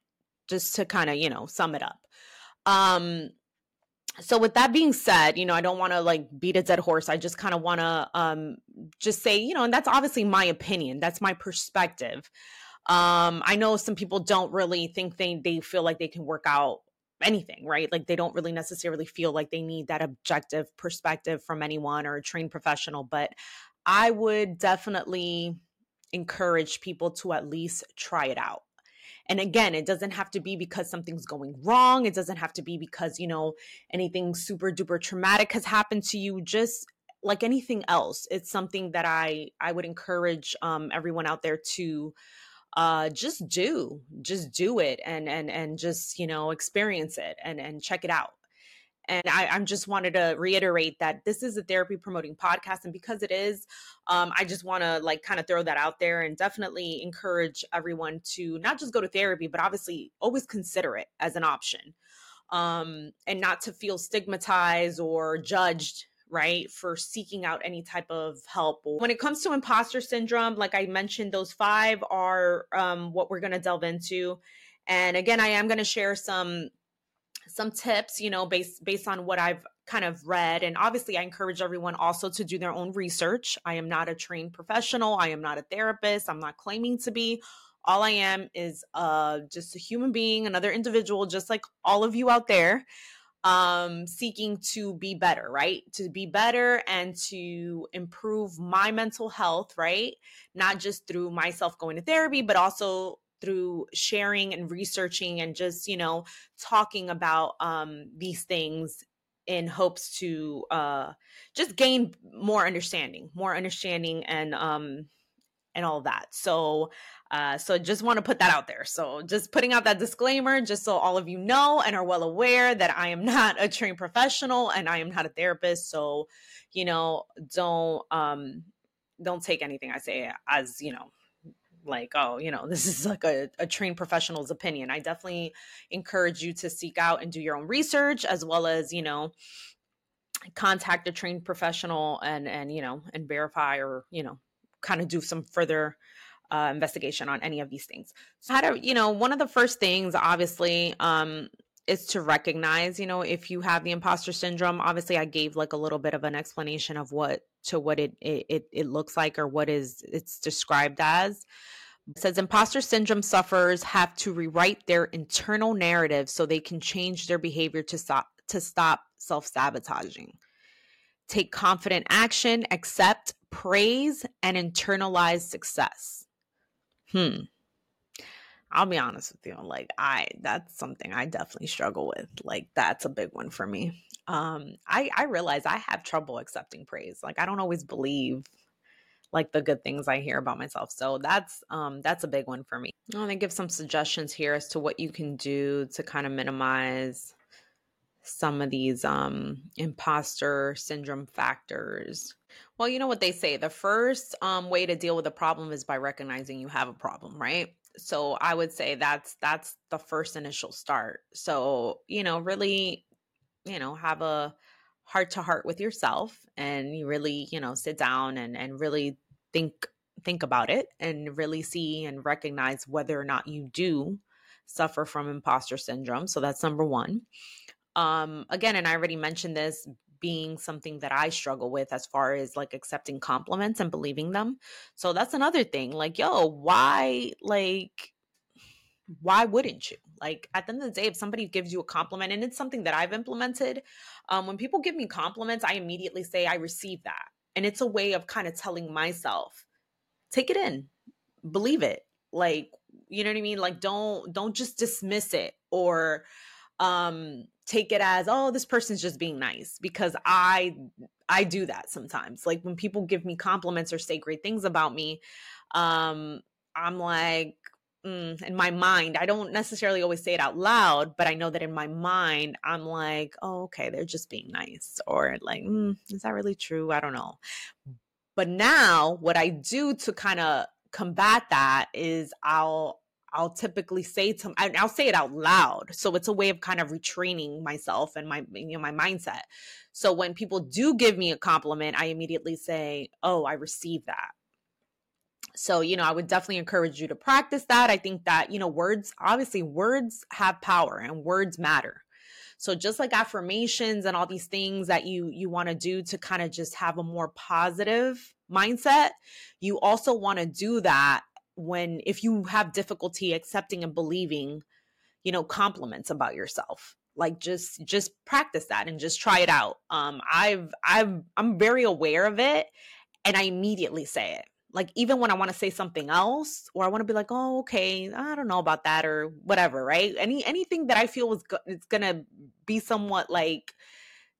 just 0.50 0.76
to 0.76 0.86
kind 0.86 1.10
of, 1.10 1.16
you 1.16 1.30
know, 1.30 1.46
sum 1.46 1.76
it 1.76 1.84
up. 1.84 2.00
Um, 2.66 3.30
so 4.22 4.38
with 4.38 4.54
that 4.54 4.72
being 4.72 4.94
said, 4.94 5.38
you 5.38 5.46
know, 5.46 5.54
I 5.54 5.62
don't 5.62 5.78
want 5.78 5.94
to 5.94 6.02
like 6.02 6.28
beat 6.40 6.56
a 6.56 6.64
dead 6.64 6.80
horse. 6.80 7.10
I 7.10 7.18
just 7.18 7.38
kind 7.38 7.54
of 7.54 7.62
want 7.62 7.82
to 7.82 8.10
um 8.14 8.58
just 9.00 9.22
say, 9.22 9.38
you 9.38 9.54
know, 9.54 9.64
and 9.64 9.74
that's 9.74 9.88
obviously 9.88 10.24
my 10.24 10.46
opinion. 10.46 11.00
That's 11.00 11.22
my 11.22 11.34
perspective. 11.34 12.30
Um 12.88 13.44
I 13.46 13.58
know 13.58 13.78
some 13.78 13.96
people 13.96 14.20
don't 14.20 14.54
really 14.54 14.88
think 14.88 15.18
they 15.18 15.42
they 15.44 15.60
feel 15.60 15.84
like 15.84 16.00
they 16.00 16.08
can 16.08 16.26
work 16.26 16.46
out 16.48 16.82
anything, 17.22 17.66
right? 17.66 17.92
Like 17.92 18.08
they 18.08 18.16
don't 18.16 18.36
really 18.36 18.52
necessarily 18.52 19.06
feel 19.06 19.32
like 19.32 19.52
they 19.52 19.62
need 19.62 19.88
that 19.88 20.02
objective 20.02 20.76
perspective 20.78 21.44
from 21.44 21.64
anyone 21.64 22.06
or 22.06 22.16
a 22.16 22.22
trained 22.22 22.52
professional. 22.52 23.04
But 23.04 23.32
I 23.86 24.12
would 24.12 24.58
definitely 24.58 25.56
encourage 26.12 26.82
people 26.82 27.12
to 27.12 27.34
at 27.34 27.50
least 27.50 27.84
try 27.96 28.28
it 28.28 28.38
out. 28.38 28.64
And 29.28 29.40
again, 29.40 29.74
it 29.74 29.86
doesn't 29.86 30.12
have 30.12 30.30
to 30.32 30.40
be 30.40 30.56
because 30.56 30.90
something's 30.90 31.26
going 31.26 31.56
wrong. 31.64 32.06
It 32.06 32.14
doesn't 32.14 32.38
have 32.38 32.54
to 32.54 32.62
be 32.62 32.78
because, 32.78 33.20
you 33.20 33.28
know, 33.28 33.54
anything 33.92 34.36
super 34.36 34.72
duper 34.72 35.02
traumatic 35.02 35.52
has 35.54 35.66
happened 35.66 36.04
to 36.04 36.18
you. 36.18 36.42
Just 36.42 36.86
like 37.24 37.42
anything 37.42 37.84
else, 37.88 38.28
it's 38.30 38.52
something 38.52 38.92
that 38.92 39.06
I 39.06 39.50
I 39.60 39.72
would 39.72 39.86
encourage 39.86 40.56
um, 40.62 40.92
everyone 40.94 41.26
out 41.26 41.42
there 41.42 41.60
to 41.74 42.14
uh, 42.76 43.10
just 43.10 43.48
do, 43.48 44.02
just 44.22 44.52
do 44.52 44.80
it 44.80 45.00
and 45.06 45.30
and 45.30 45.50
and 45.50 45.78
just 45.78 46.20
you 46.20 46.28
know 46.28 46.52
experience 46.52 47.18
it 47.18 47.38
and 47.44 47.60
and 47.60 47.82
check 47.82 48.04
it 48.04 48.12
out. 48.12 48.32
And 49.08 49.24
I, 49.28 49.48
I'm 49.48 49.66
just 49.68 49.88
wanted 49.88 50.16
to 50.16 50.36
reiterate 50.38 50.98
that 51.00 51.24
this 51.26 51.44
is 51.44 51.58
a 51.58 51.64
therapy 51.64 51.96
promoting 51.96 52.36
podcast, 52.36 52.86
and 52.86 52.92
because 52.92 53.22
it 53.22 53.32
is, 53.32 53.68
um, 54.08 54.32
I 54.38 54.46
just 54.46 54.64
want 54.64 54.84
to 54.84 55.00
like 55.00 55.22
kind 55.22 55.40
of 55.40 55.46
throw 55.46 55.62
that 55.62 55.78
out 55.78 56.00
there 56.00 56.24
and 56.24 56.36
definitely 56.36 57.04
encourage 57.04 57.64
everyone 57.72 58.22
to 58.34 58.58
not 58.60 58.80
just 58.80 58.94
go 58.94 59.02
to 59.02 59.08
therapy, 59.08 59.48
but 59.48 59.62
obviously 59.62 60.12
always 60.20 60.46
consider 60.46 60.98
it 60.98 61.08
as 61.20 61.36
an 61.36 61.44
option, 61.44 61.94
um, 62.50 63.12
and 63.28 63.40
not 63.40 63.62
to 63.62 63.72
feel 63.74 63.98
stigmatized 63.98 65.00
or 65.00 65.38
judged 65.38 66.08
right 66.30 66.72
for 66.72 66.96
seeking 66.96 67.46
out 67.46 67.62
any 67.64 67.84
type 67.84 68.10
of 68.10 68.40
help. 68.46 68.82
When 68.84 69.12
it 69.12 69.20
comes 69.20 69.42
to 69.44 69.54
imposter 69.54 70.02
syndrome 70.02 70.56
like 70.56 70.76
i 70.76 70.86
mentioned 70.86 71.32
those 71.32 71.52
five 71.52 72.04
are 72.10 72.66
um, 72.74 73.14
what 73.14 73.30
we're 73.30 73.40
going 73.40 73.54
to 73.54 73.60
delve 73.60 73.84
into. 73.84 74.40
And 74.88 75.16
again 75.18 75.40
i 75.40 75.48
am 75.48 75.68
going 75.68 75.78
to 75.78 75.86
share 75.86 76.16
some 76.16 76.70
some 77.48 77.72
tips 77.72 78.20
you 78.20 78.30
know 78.30 78.46
based 78.46 78.84
based 78.84 79.08
on 79.08 79.26
what 79.26 79.40
i've 79.40 79.64
kind 79.86 80.04
of 80.04 80.28
read. 80.28 80.64
And 80.64 80.78
obviously 80.78 81.18
i 81.18 81.22
encourage 81.22 81.62
everyone 81.62 81.96
also 81.96 82.30
to 82.30 82.44
do 82.44 82.58
their 82.58 82.74
own 82.74 82.92
research. 82.92 83.58
I 83.66 83.76
am 83.76 83.88
not 83.88 84.10
a 84.10 84.16
trained 84.16 84.54
professional. 84.54 85.18
I 85.20 85.30
am 85.30 85.42
not 85.42 85.58
a 85.58 85.62
therapist. 85.62 86.30
I'm 86.30 86.40
not 86.40 86.58
claiming 86.58 86.98
to 87.00 87.12
be. 87.12 87.42
All 87.88 88.02
i 88.02 88.10
am 88.10 88.50
is 88.56 88.84
uh 88.96 89.42
just 89.52 89.76
a 89.76 89.80
human 89.80 90.12
being 90.12 90.48
another 90.48 90.72
individual 90.72 91.28
just 91.28 91.52
like 91.52 91.64
all 91.84 92.04
of 92.04 92.16
you 92.16 92.32
out 92.32 92.48
there 92.48 92.84
um, 93.46 94.08
seeking 94.08 94.58
to 94.74 94.96
be 94.96 95.14
better, 95.14 95.48
right? 95.50 95.84
To 95.94 96.10
be 96.10 96.26
better 96.26 96.82
and 96.88 97.16
to 97.30 97.88
improve 97.94 98.60
my 98.60 98.92
mental 98.92 99.30
health, 99.30 99.76
right? 99.78 100.14
Not 100.56 100.80
just 100.80 101.08
through 101.08 101.30
myself 101.30 101.78
going 101.78 101.96
to 101.96 102.02
therapy, 102.02 102.42
but 102.42 102.56
also 102.56 103.20
through 103.42 103.86
sharing 103.94 104.54
and 104.54 104.72
researching 104.72 105.42
and 105.42 105.56
just 105.56 105.88
you 105.88 105.98
know 105.98 106.26
talking 106.60 107.10
about 107.12 107.54
um, 107.60 108.10
these 108.18 108.44
things 108.44 109.04
in 109.46 109.68
hopes 109.68 110.18
to 110.18 110.66
uh, 110.72 111.14
just 111.56 111.76
gain 111.76 112.16
more 112.34 112.66
understanding, 112.66 113.30
more 113.36 113.56
understanding, 113.56 114.24
and 114.26 114.56
um, 114.56 115.06
and 115.76 115.86
all 115.86 116.02
that. 116.02 116.28
So, 116.32 116.92
uh, 117.32 117.58
so 117.58 117.78
just 117.78 118.02
want 118.02 118.18
to 118.18 118.22
put 118.22 118.40
that 118.40 118.54
out 118.54 118.68
there. 118.68 118.86
So, 118.86 119.22
just 119.22 119.52
putting 119.52 119.74
out 119.74 119.84
that 119.84 120.00
disclaimer, 120.00 120.62
just 120.62 120.84
so 120.84 120.96
all 120.96 121.18
of 121.18 121.28
you 121.28 121.38
know 121.38 121.84
and 121.86 121.96
are 121.96 122.04
well 122.04 122.24
aware 122.24 122.74
that 122.74 122.98
I 122.98 123.10
am 123.10 123.26
not 123.36 123.58
a 123.60 123.68
trained 123.68 123.98
professional 123.98 124.72
and 124.72 124.90
I 124.90 124.98
am 124.98 125.10
not 125.10 125.26
a 125.26 125.30
therapist. 125.30 125.90
So, 125.92 126.28
you 126.72 126.86
know, 126.86 127.24
don't 127.54 128.04
um, 128.12 128.64
don't 129.22 129.44
take 129.44 129.62
anything 129.62 129.92
I 129.92 130.00
say 130.00 130.32
as 130.48 130.82
you 130.82 130.94
know 130.94 131.12
like 131.86 132.14
oh 132.16 132.38
you 132.38 132.52
know 132.52 132.66
this 132.70 132.86
is 132.86 133.06
like 133.06 133.24
a, 133.24 133.50
a 133.60 133.68
trained 133.68 133.96
professional's 133.98 134.52
opinion 134.52 134.90
i 134.90 135.00
definitely 135.00 135.54
encourage 135.92 136.42
you 136.42 136.52
to 136.52 136.68
seek 136.70 136.98
out 136.98 137.22
and 137.22 137.32
do 137.32 137.40
your 137.40 137.56
own 137.56 137.68
research 137.68 138.26
as 138.26 138.44
well 138.44 138.66
as 138.66 138.92
you 138.92 139.04
know 139.04 139.32
contact 140.54 141.08
a 141.08 141.12
trained 141.12 141.44
professional 141.44 142.20
and 142.22 142.48
and 142.48 142.74
you 142.74 142.82
know 142.82 143.02
and 143.14 143.28
verify 143.28 143.78
or 143.78 144.06
you 144.12 144.24
know 144.24 144.40
kind 144.86 145.02
of 145.02 145.08
do 145.08 145.22
some 145.22 145.44
further 145.44 145.98
uh, 146.52 146.70
investigation 146.72 147.28
on 147.28 147.42
any 147.42 147.60
of 147.60 147.70
these 147.70 147.86
things. 147.86 148.14
So 148.40 148.54
how 148.54 148.62
to 148.62 148.80
you 148.80 148.94
know 148.94 149.10
one 149.10 149.32
of 149.32 149.40
the 149.40 149.48
first 149.48 149.80
things 149.80 150.16
obviously 150.16 150.94
um 151.00 151.50
is 151.88 152.08
to 152.08 152.22
recognize 152.22 153.00
you 153.00 153.06
know 153.06 153.22
if 153.22 153.52
you 153.52 153.62
have 153.62 153.84
the 153.84 153.92
imposter 153.92 154.32
syndrome 154.32 154.82
obviously 154.82 155.20
i 155.20 155.26
gave 155.26 155.56
like 155.56 155.72
a 155.74 155.78
little 155.78 156.00
bit 156.00 156.16
of 156.16 156.24
an 156.24 156.34
explanation 156.34 156.98
of 156.98 157.12
what 157.12 157.42
to 157.66 157.80
what 157.80 158.00
it 158.00 158.16
it, 158.22 158.66
it 158.72 158.88
looks 158.88 159.18
like 159.18 159.38
or 159.38 159.48
what 159.48 159.70
is 159.70 160.04
it's 160.12 160.40
described 160.40 161.00
as. 161.02 161.46
It 162.08 162.20
says 162.20 162.38
imposter 162.38 162.82
syndrome 162.82 163.24
sufferers 163.24 163.82
have 163.84 164.16
to 164.18 164.32
rewrite 164.32 164.86
their 164.86 165.06
internal 165.06 165.74
narrative 165.74 166.30
so 166.30 166.46
they 166.46 166.60
can 166.60 166.80
change 166.80 167.28
their 167.28 167.40
behavior 167.40 167.82
to 167.84 167.98
stop 167.98 168.28
to 168.50 168.62
stop 168.62 169.02
self-sabotaging 169.18 170.38
take 171.28 171.52
confident 171.52 172.06
action 172.10 172.66
accept 172.72 173.34
praise 173.50 174.26
and 174.44 174.58
internalize 174.58 175.42
success 175.42 176.26
hmm 177.12 177.42
I'll 178.72 178.86
be 178.86 178.98
honest 178.98 179.32
with 179.32 179.46
you. 179.46 179.58
Like 179.64 179.90
I 179.98 180.28
that's 180.42 180.78
something 180.78 181.14
I 181.14 181.26
definitely 181.26 181.68
struggle 181.68 182.08
with. 182.16 182.28
Like 182.44 182.68
that's 182.76 183.06
a 183.06 183.10
big 183.10 183.30
one 183.32 183.50
for 183.50 183.66
me. 183.66 184.04
Um 184.28 184.76
I 184.88 185.10
I 185.16 185.26
realize 185.26 185.66
I 185.66 185.78
have 185.88 186.04
trouble 186.04 186.40
accepting 186.40 186.86
praise. 186.86 187.20
Like 187.24 187.40
I 187.40 187.46
don't 187.46 187.60
always 187.60 187.84
believe 187.84 188.44
like 189.32 189.52
the 189.52 189.62
good 189.62 189.84
things 189.84 190.08
I 190.08 190.20
hear 190.20 190.38
about 190.38 190.58
myself. 190.58 190.92
So 190.92 191.20
that's 191.20 191.64
um 191.70 192.02
that's 192.02 192.24
a 192.24 192.28
big 192.28 192.48
one 192.48 192.64
for 192.64 192.80
me. 192.80 192.92
I 193.14 193.20
want 193.20 193.30
to 193.30 193.36
give 193.36 193.54
some 193.54 193.70
suggestions 193.70 194.34
here 194.34 194.56
as 194.56 194.68
to 194.70 194.80
what 194.80 195.00
you 195.00 195.12
can 195.12 195.36
do 195.36 195.88
to 195.94 196.04
kind 196.04 196.26
of 196.26 196.34
minimize 196.34 197.35
some 198.26 198.62
of 198.62 198.70
these 198.70 199.06
um 199.06 199.62
imposter 199.78 200.76
syndrome 200.76 201.28
factors. 201.28 202.34
Well, 202.78 202.90
you 202.90 203.00
know 203.00 203.08
what 203.08 203.22
they 203.22 203.32
say, 203.32 203.58
the 203.58 203.70
first 203.70 204.36
um 204.42 204.70
way 204.70 204.86
to 204.86 204.96
deal 204.96 205.16
with 205.16 205.28
a 205.28 205.32
problem 205.32 205.72
is 205.72 205.84
by 205.84 205.98
recognizing 205.98 206.60
you 206.60 206.68
have 206.68 206.88
a 206.88 206.94
problem, 206.94 207.42
right? 207.42 207.74
so 207.98 208.34
i 208.42 208.54
would 208.54 208.72
say 208.72 208.96
that's 208.96 209.36
that's 209.42 209.78
the 209.90 209.98
first 209.98 210.36
initial 210.36 210.72
start 210.72 211.22
so 211.34 212.00
you 212.08 212.24
know 212.24 212.40
really 212.40 213.06
you 213.66 213.80
know 213.80 213.96
have 213.96 214.22
a 214.22 214.54
heart 215.04 215.32
to 215.32 215.42
heart 215.42 215.66
with 215.66 215.80
yourself 215.80 216.38
and 216.58 216.96
you 216.96 217.08
really 217.08 217.48
you 217.52 217.60
know 217.60 217.76
sit 217.76 217.98
down 217.98 218.38
and 218.38 218.58
and 218.58 218.80
really 218.80 219.18
think 219.54 219.88
think 220.24 220.44
about 220.44 220.70
it 220.70 220.88
and 221.00 221.38
really 221.38 221.62
see 221.62 222.06
and 222.06 222.26
recognize 222.26 222.88
whether 222.88 223.20
or 223.20 223.24
not 223.24 223.48
you 223.48 223.70
do 223.72 224.18
suffer 224.66 225.06
from 225.06 225.30
imposter 225.30 225.78
syndrome 225.78 226.28
so 226.28 226.40
that's 226.40 226.64
number 226.64 226.84
1 226.84 227.22
um 227.96 228.46
again 228.50 228.76
and 228.76 228.88
i 228.88 228.94
already 228.94 229.16
mentioned 229.16 229.56
this 229.56 229.88
being 230.20 230.58
something 230.58 231.00
that 231.00 231.12
I 231.12 231.30
struggle 231.30 231.70
with 231.70 231.94
as 231.94 232.08
far 232.08 232.34
as 232.34 232.56
like 232.56 232.74
accepting 232.74 233.20
compliments 233.20 233.80
and 233.80 233.92
believing 233.92 234.32
them. 234.32 234.58
So 234.96 235.14
that's 235.14 235.36
another 235.36 235.64
thing. 235.64 235.92
Like, 235.92 236.18
yo, 236.18 236.48
why 236.48 237.34
like 237.42 238.14
why 239.22 239.46
wouldn't 239.46 239.92
you? 239.92 239.98
Like 240.20 240.50
at 240.54 240.66
the 240.66 240.74
end 240.74 240.82
of 240.82 240.94
the 240.94 241.00
day, 241.00 241.08
if 241.08 241.16
somebody 241.16 241.46
gives 241.48 241.72
you 241.72 241.80
a 241.80 241.84
compliment, 241.84 242.32
and 242.32 242.44
it's 242.44 242.58
something 242.58 242.84
that 242.84 242.94
I've 242.96 243.14
implemented, 243.14 243.84
um, 244.30 244.48
when 244.48 244.58
people 244.58 244.80
give 244.80 244.96
me 244.96 245.06
compliments, 245.06 245.64
I 245.64 245.74
immediately 245.74 246.24
say 246.24 246.46
I 246.46 246.56
receive 246.56 247.04
that. 247.04 247.26
And 247.56 247.66
it's 247.66 247.82
a 247.82 247.86
way 247.88 248.14
of 248.14 248.28
kind 248.28 248.48
of 248.48 248.56
telling 248.56 248.92
myself, 248.92 249.66
take 250.32 250.50
it 250.50 250.58
in, 250.58 250.88
believe 251.50 251.84
it. 251.84 252.02
Like, 252.34 252.72
you 253.08 253.24
know 253.24 253.30
what 253.30 253.38
I 253.38 253.42
mean? 253.42 253.60
Like, 253.60 253.80
don't 253.80 254.34
don't 254.34 254.56
just 254.56 254.78
dismiss 254.78 255.34
it 255.34 255.54
or 255.70 256.26
um 256.80 257.46
take 257.66 257.92
it 257.92 258.02
as 258.02 258.28
oh 258.30 258.52
this 258.52 258.66
person's 258.66 259.02
just 259.02 259.20
being 259.20 259.40
nice 259.40 259.80
because 259.82 260.16
i 260.26 260.76
i 261.28 261.44
do 261.44 261.66
that 261.66 261.90
sometimes. 261.90 262.46
Like 262.46 262.62
when 262.62 262.76
people 262.76 263.04
give 263.04 263.26
me 263.26 263.36
compliments 263.36 263.92
or 263.92 264.00
say 264.00 264.18
great 264.18 264.44
things 264.44 264.64
about 264.64 264.94
me 264.94 265.22
um 265.74 266.42
i'm 266.76 267.00
like 267.00 267.58
mm, 268.06 268.42
in 268.44 268.56
my 268.56 268.70
mind 268.70 269.18
i 269.18 269.26
don't 269.26 269.52
necessarily 269.52 270.04
always 270.04 270.24
say 270.24 270.36
it 270.36 270.40
out 270.40 270.56
loud 270.58 271.18
but 271.18 271.28
i 271.28 271.34
know 271.34 271.50
that 271.50 271.64
in 271.64 271.74
my 271.74 271.88
mind 271.88 272.58
i'm 272.64 272.86
like 272.86 273.36
oh 273.42 273.64
okay 273.64 273.90
they're 273.90 274.06
just 274.06 274.30
being 274.30 274.50
nice 274.52 275.00
or 275.08 275.38
like 275.42 275.64
mm, 275.64 275.98
is 276.12 276.22
that 276.22 276.34
really 276.34 276.56
true? 276.56 276.92
I 276.92 277.00
don't 277.00 277.14
know. 277.14 277.40
But 278.36 278.48
now 278.50 279.18
what 279.22 279.38
i 279.38 279.50
do 279.50 279.96
to 279.96 280.14
kind 280.14 280.40
of 280.40 280.66
combat 280.92 281.44
that 281.50 281.88
is 281.94 282.34
i'll 282.44 283.02
I'll 283.36 283.50
typically 283.50 284.04
say 284.04 284.34
to 284.34 284.54
I'll 284.58 284.90
say 284.90 285.08
it 285.08 285.14
out 285.14 285.34
loud. 285.34 285.94
So 285.94 286.16
it's 286.16 286.30
a 286.30 286.34
way 286.34 286.50
of 286.50 286.62
kind 286.62 286.80
of 286.80 286.90
retraining 286.90 287.62
myself 287.62 288.16
and 288.16 288.28
my 288.28 288.46
you 288.54 288.78
know 288.78 288.80
my 288.80 288.92
mindset. 288.92 289.42
So 289.92 290.14
when 290.14 290.34
people 290.34 290.62
do 290.62 290.96
give 290.96 291.18
me 291.18 291.32
a 291.32 291.38
compliment, 291.38 292.00
I 292.00 292.06
immediately 292.06 292.56
say, 292.56 293.10
"Oh, 293.22 293.44
I 293.44 293.54
received 293.54 294.08
that." 294.08 294.32
So, 295.56 295.82
you 295.82 295.96
know, 295.96 296.04
I 296.04 296.12
would 296.12 296.28
definitely 296.28 296.58
encourage 296.58 297.00
you 297.00 297.08
to 297.08 297.16
practice 297.16 297.66
that. 297.70 297.90
I 297.90 297.98
think 297.98 298.26
that, 298.26 298.52
you 298.52 298.60
know, 298.60 298.68
words 298.68 299.14
obviously 299.20 299.64
words 299.64 300.26
have 300.34 300.62
power 300.62 300.98
and 300.98 301.24
words 301.24 301.58
matter. 301.58 302.04
So 302.58 302.76
just 302.76 303.00
like 303.00 303.14
affirmations 303.14 304.06
and 304.06 304.16
all 304.16 304.26
these 304.26 304.48
things 304.48 304.88
that 304.88 305.06
you 305.06 305.28
you 305.28 305.50
want 305.50 305.70
to 305.70 305.76
do 305.76 306.02
to 306.04 306.18
kind 306.18 306.42
of 306.42 306.52
just 306.52 306.76
have 306.76 306.98
a 306.98 307.04
more 307.04 307.30
positive 307.30 308.34
mindset, 308.52 309.12
you 309.60 309.80
also 309.80 310.14
want 310.14 310.40
to 310.40 310.46
do 310.46 310.82
that 310.82 311.24
when 311.56 312.02
if 312.06 312.24
you 312.24 312.44
have 312.44 312.74
difficulty 312.74 313.34
accepting 313.34 313.84
and 313.84 313.94
believing 313.94 314.62
you 315.24 315.32
know 315.32 315.44
compliments 315.44 316.10
about 316.10 316.36
yourself 316.36 316.96
like 317.16 317.40
just 317.40 317.86
just 317.86 318.12
practice 318.26 318.66
that 318.66 318.88
and 318.88 319.00
just 319.00 319.20
try 319.20 319.40
it 319.40 319.50
out. 319.50 319.78
Um 319.90 320.22
i've 320.32 320.74
i've 320.88 321.22
i'm 321.38 321.58
very 321.58 321.84
aware 321.84 322.26
of 322.26 322.40
it 322.40 322.68
and 323.24 323.36
i 323.36 323.44
immediately 323.44 324.06
say 324.06 324.34
it. 324.34 324.46
Like 324.74 324.90
even 324.96 325.20
when 325.20 325.32
i 325.32 325.36
want 325.36 325.52
to 325.52 325.58
say 325.58 325.70
something 325.70 326.10
else 326.10 326.70
or 326.74 326.84
i 326.84 326.88
want 326.88 327.02
to 327.02 327.06
be 327.06 327.14
like 327.14 327.32
oh 327.32 327.60
okay 327.60 328.12
i 328.12 328.36
don't 328.36 328.48
know 328.48 328.60
about 328.60 328.84
that 328.84 329.06
or 329.06 329.28
whatever 329.44 329.84
right? 329.84 330.14
Any 330.18 330.46
anything 330.46 330.88
that 330.88 330.98
i 330.98 331.08
feel 331.08 331.34
is 331.34 331.44
go- 331.44 331.58
it's 331.66 331.86
gonna 331.86 332.24
be 332.66 332.80
somewhat 332.80 333.30
like 333.30 333.74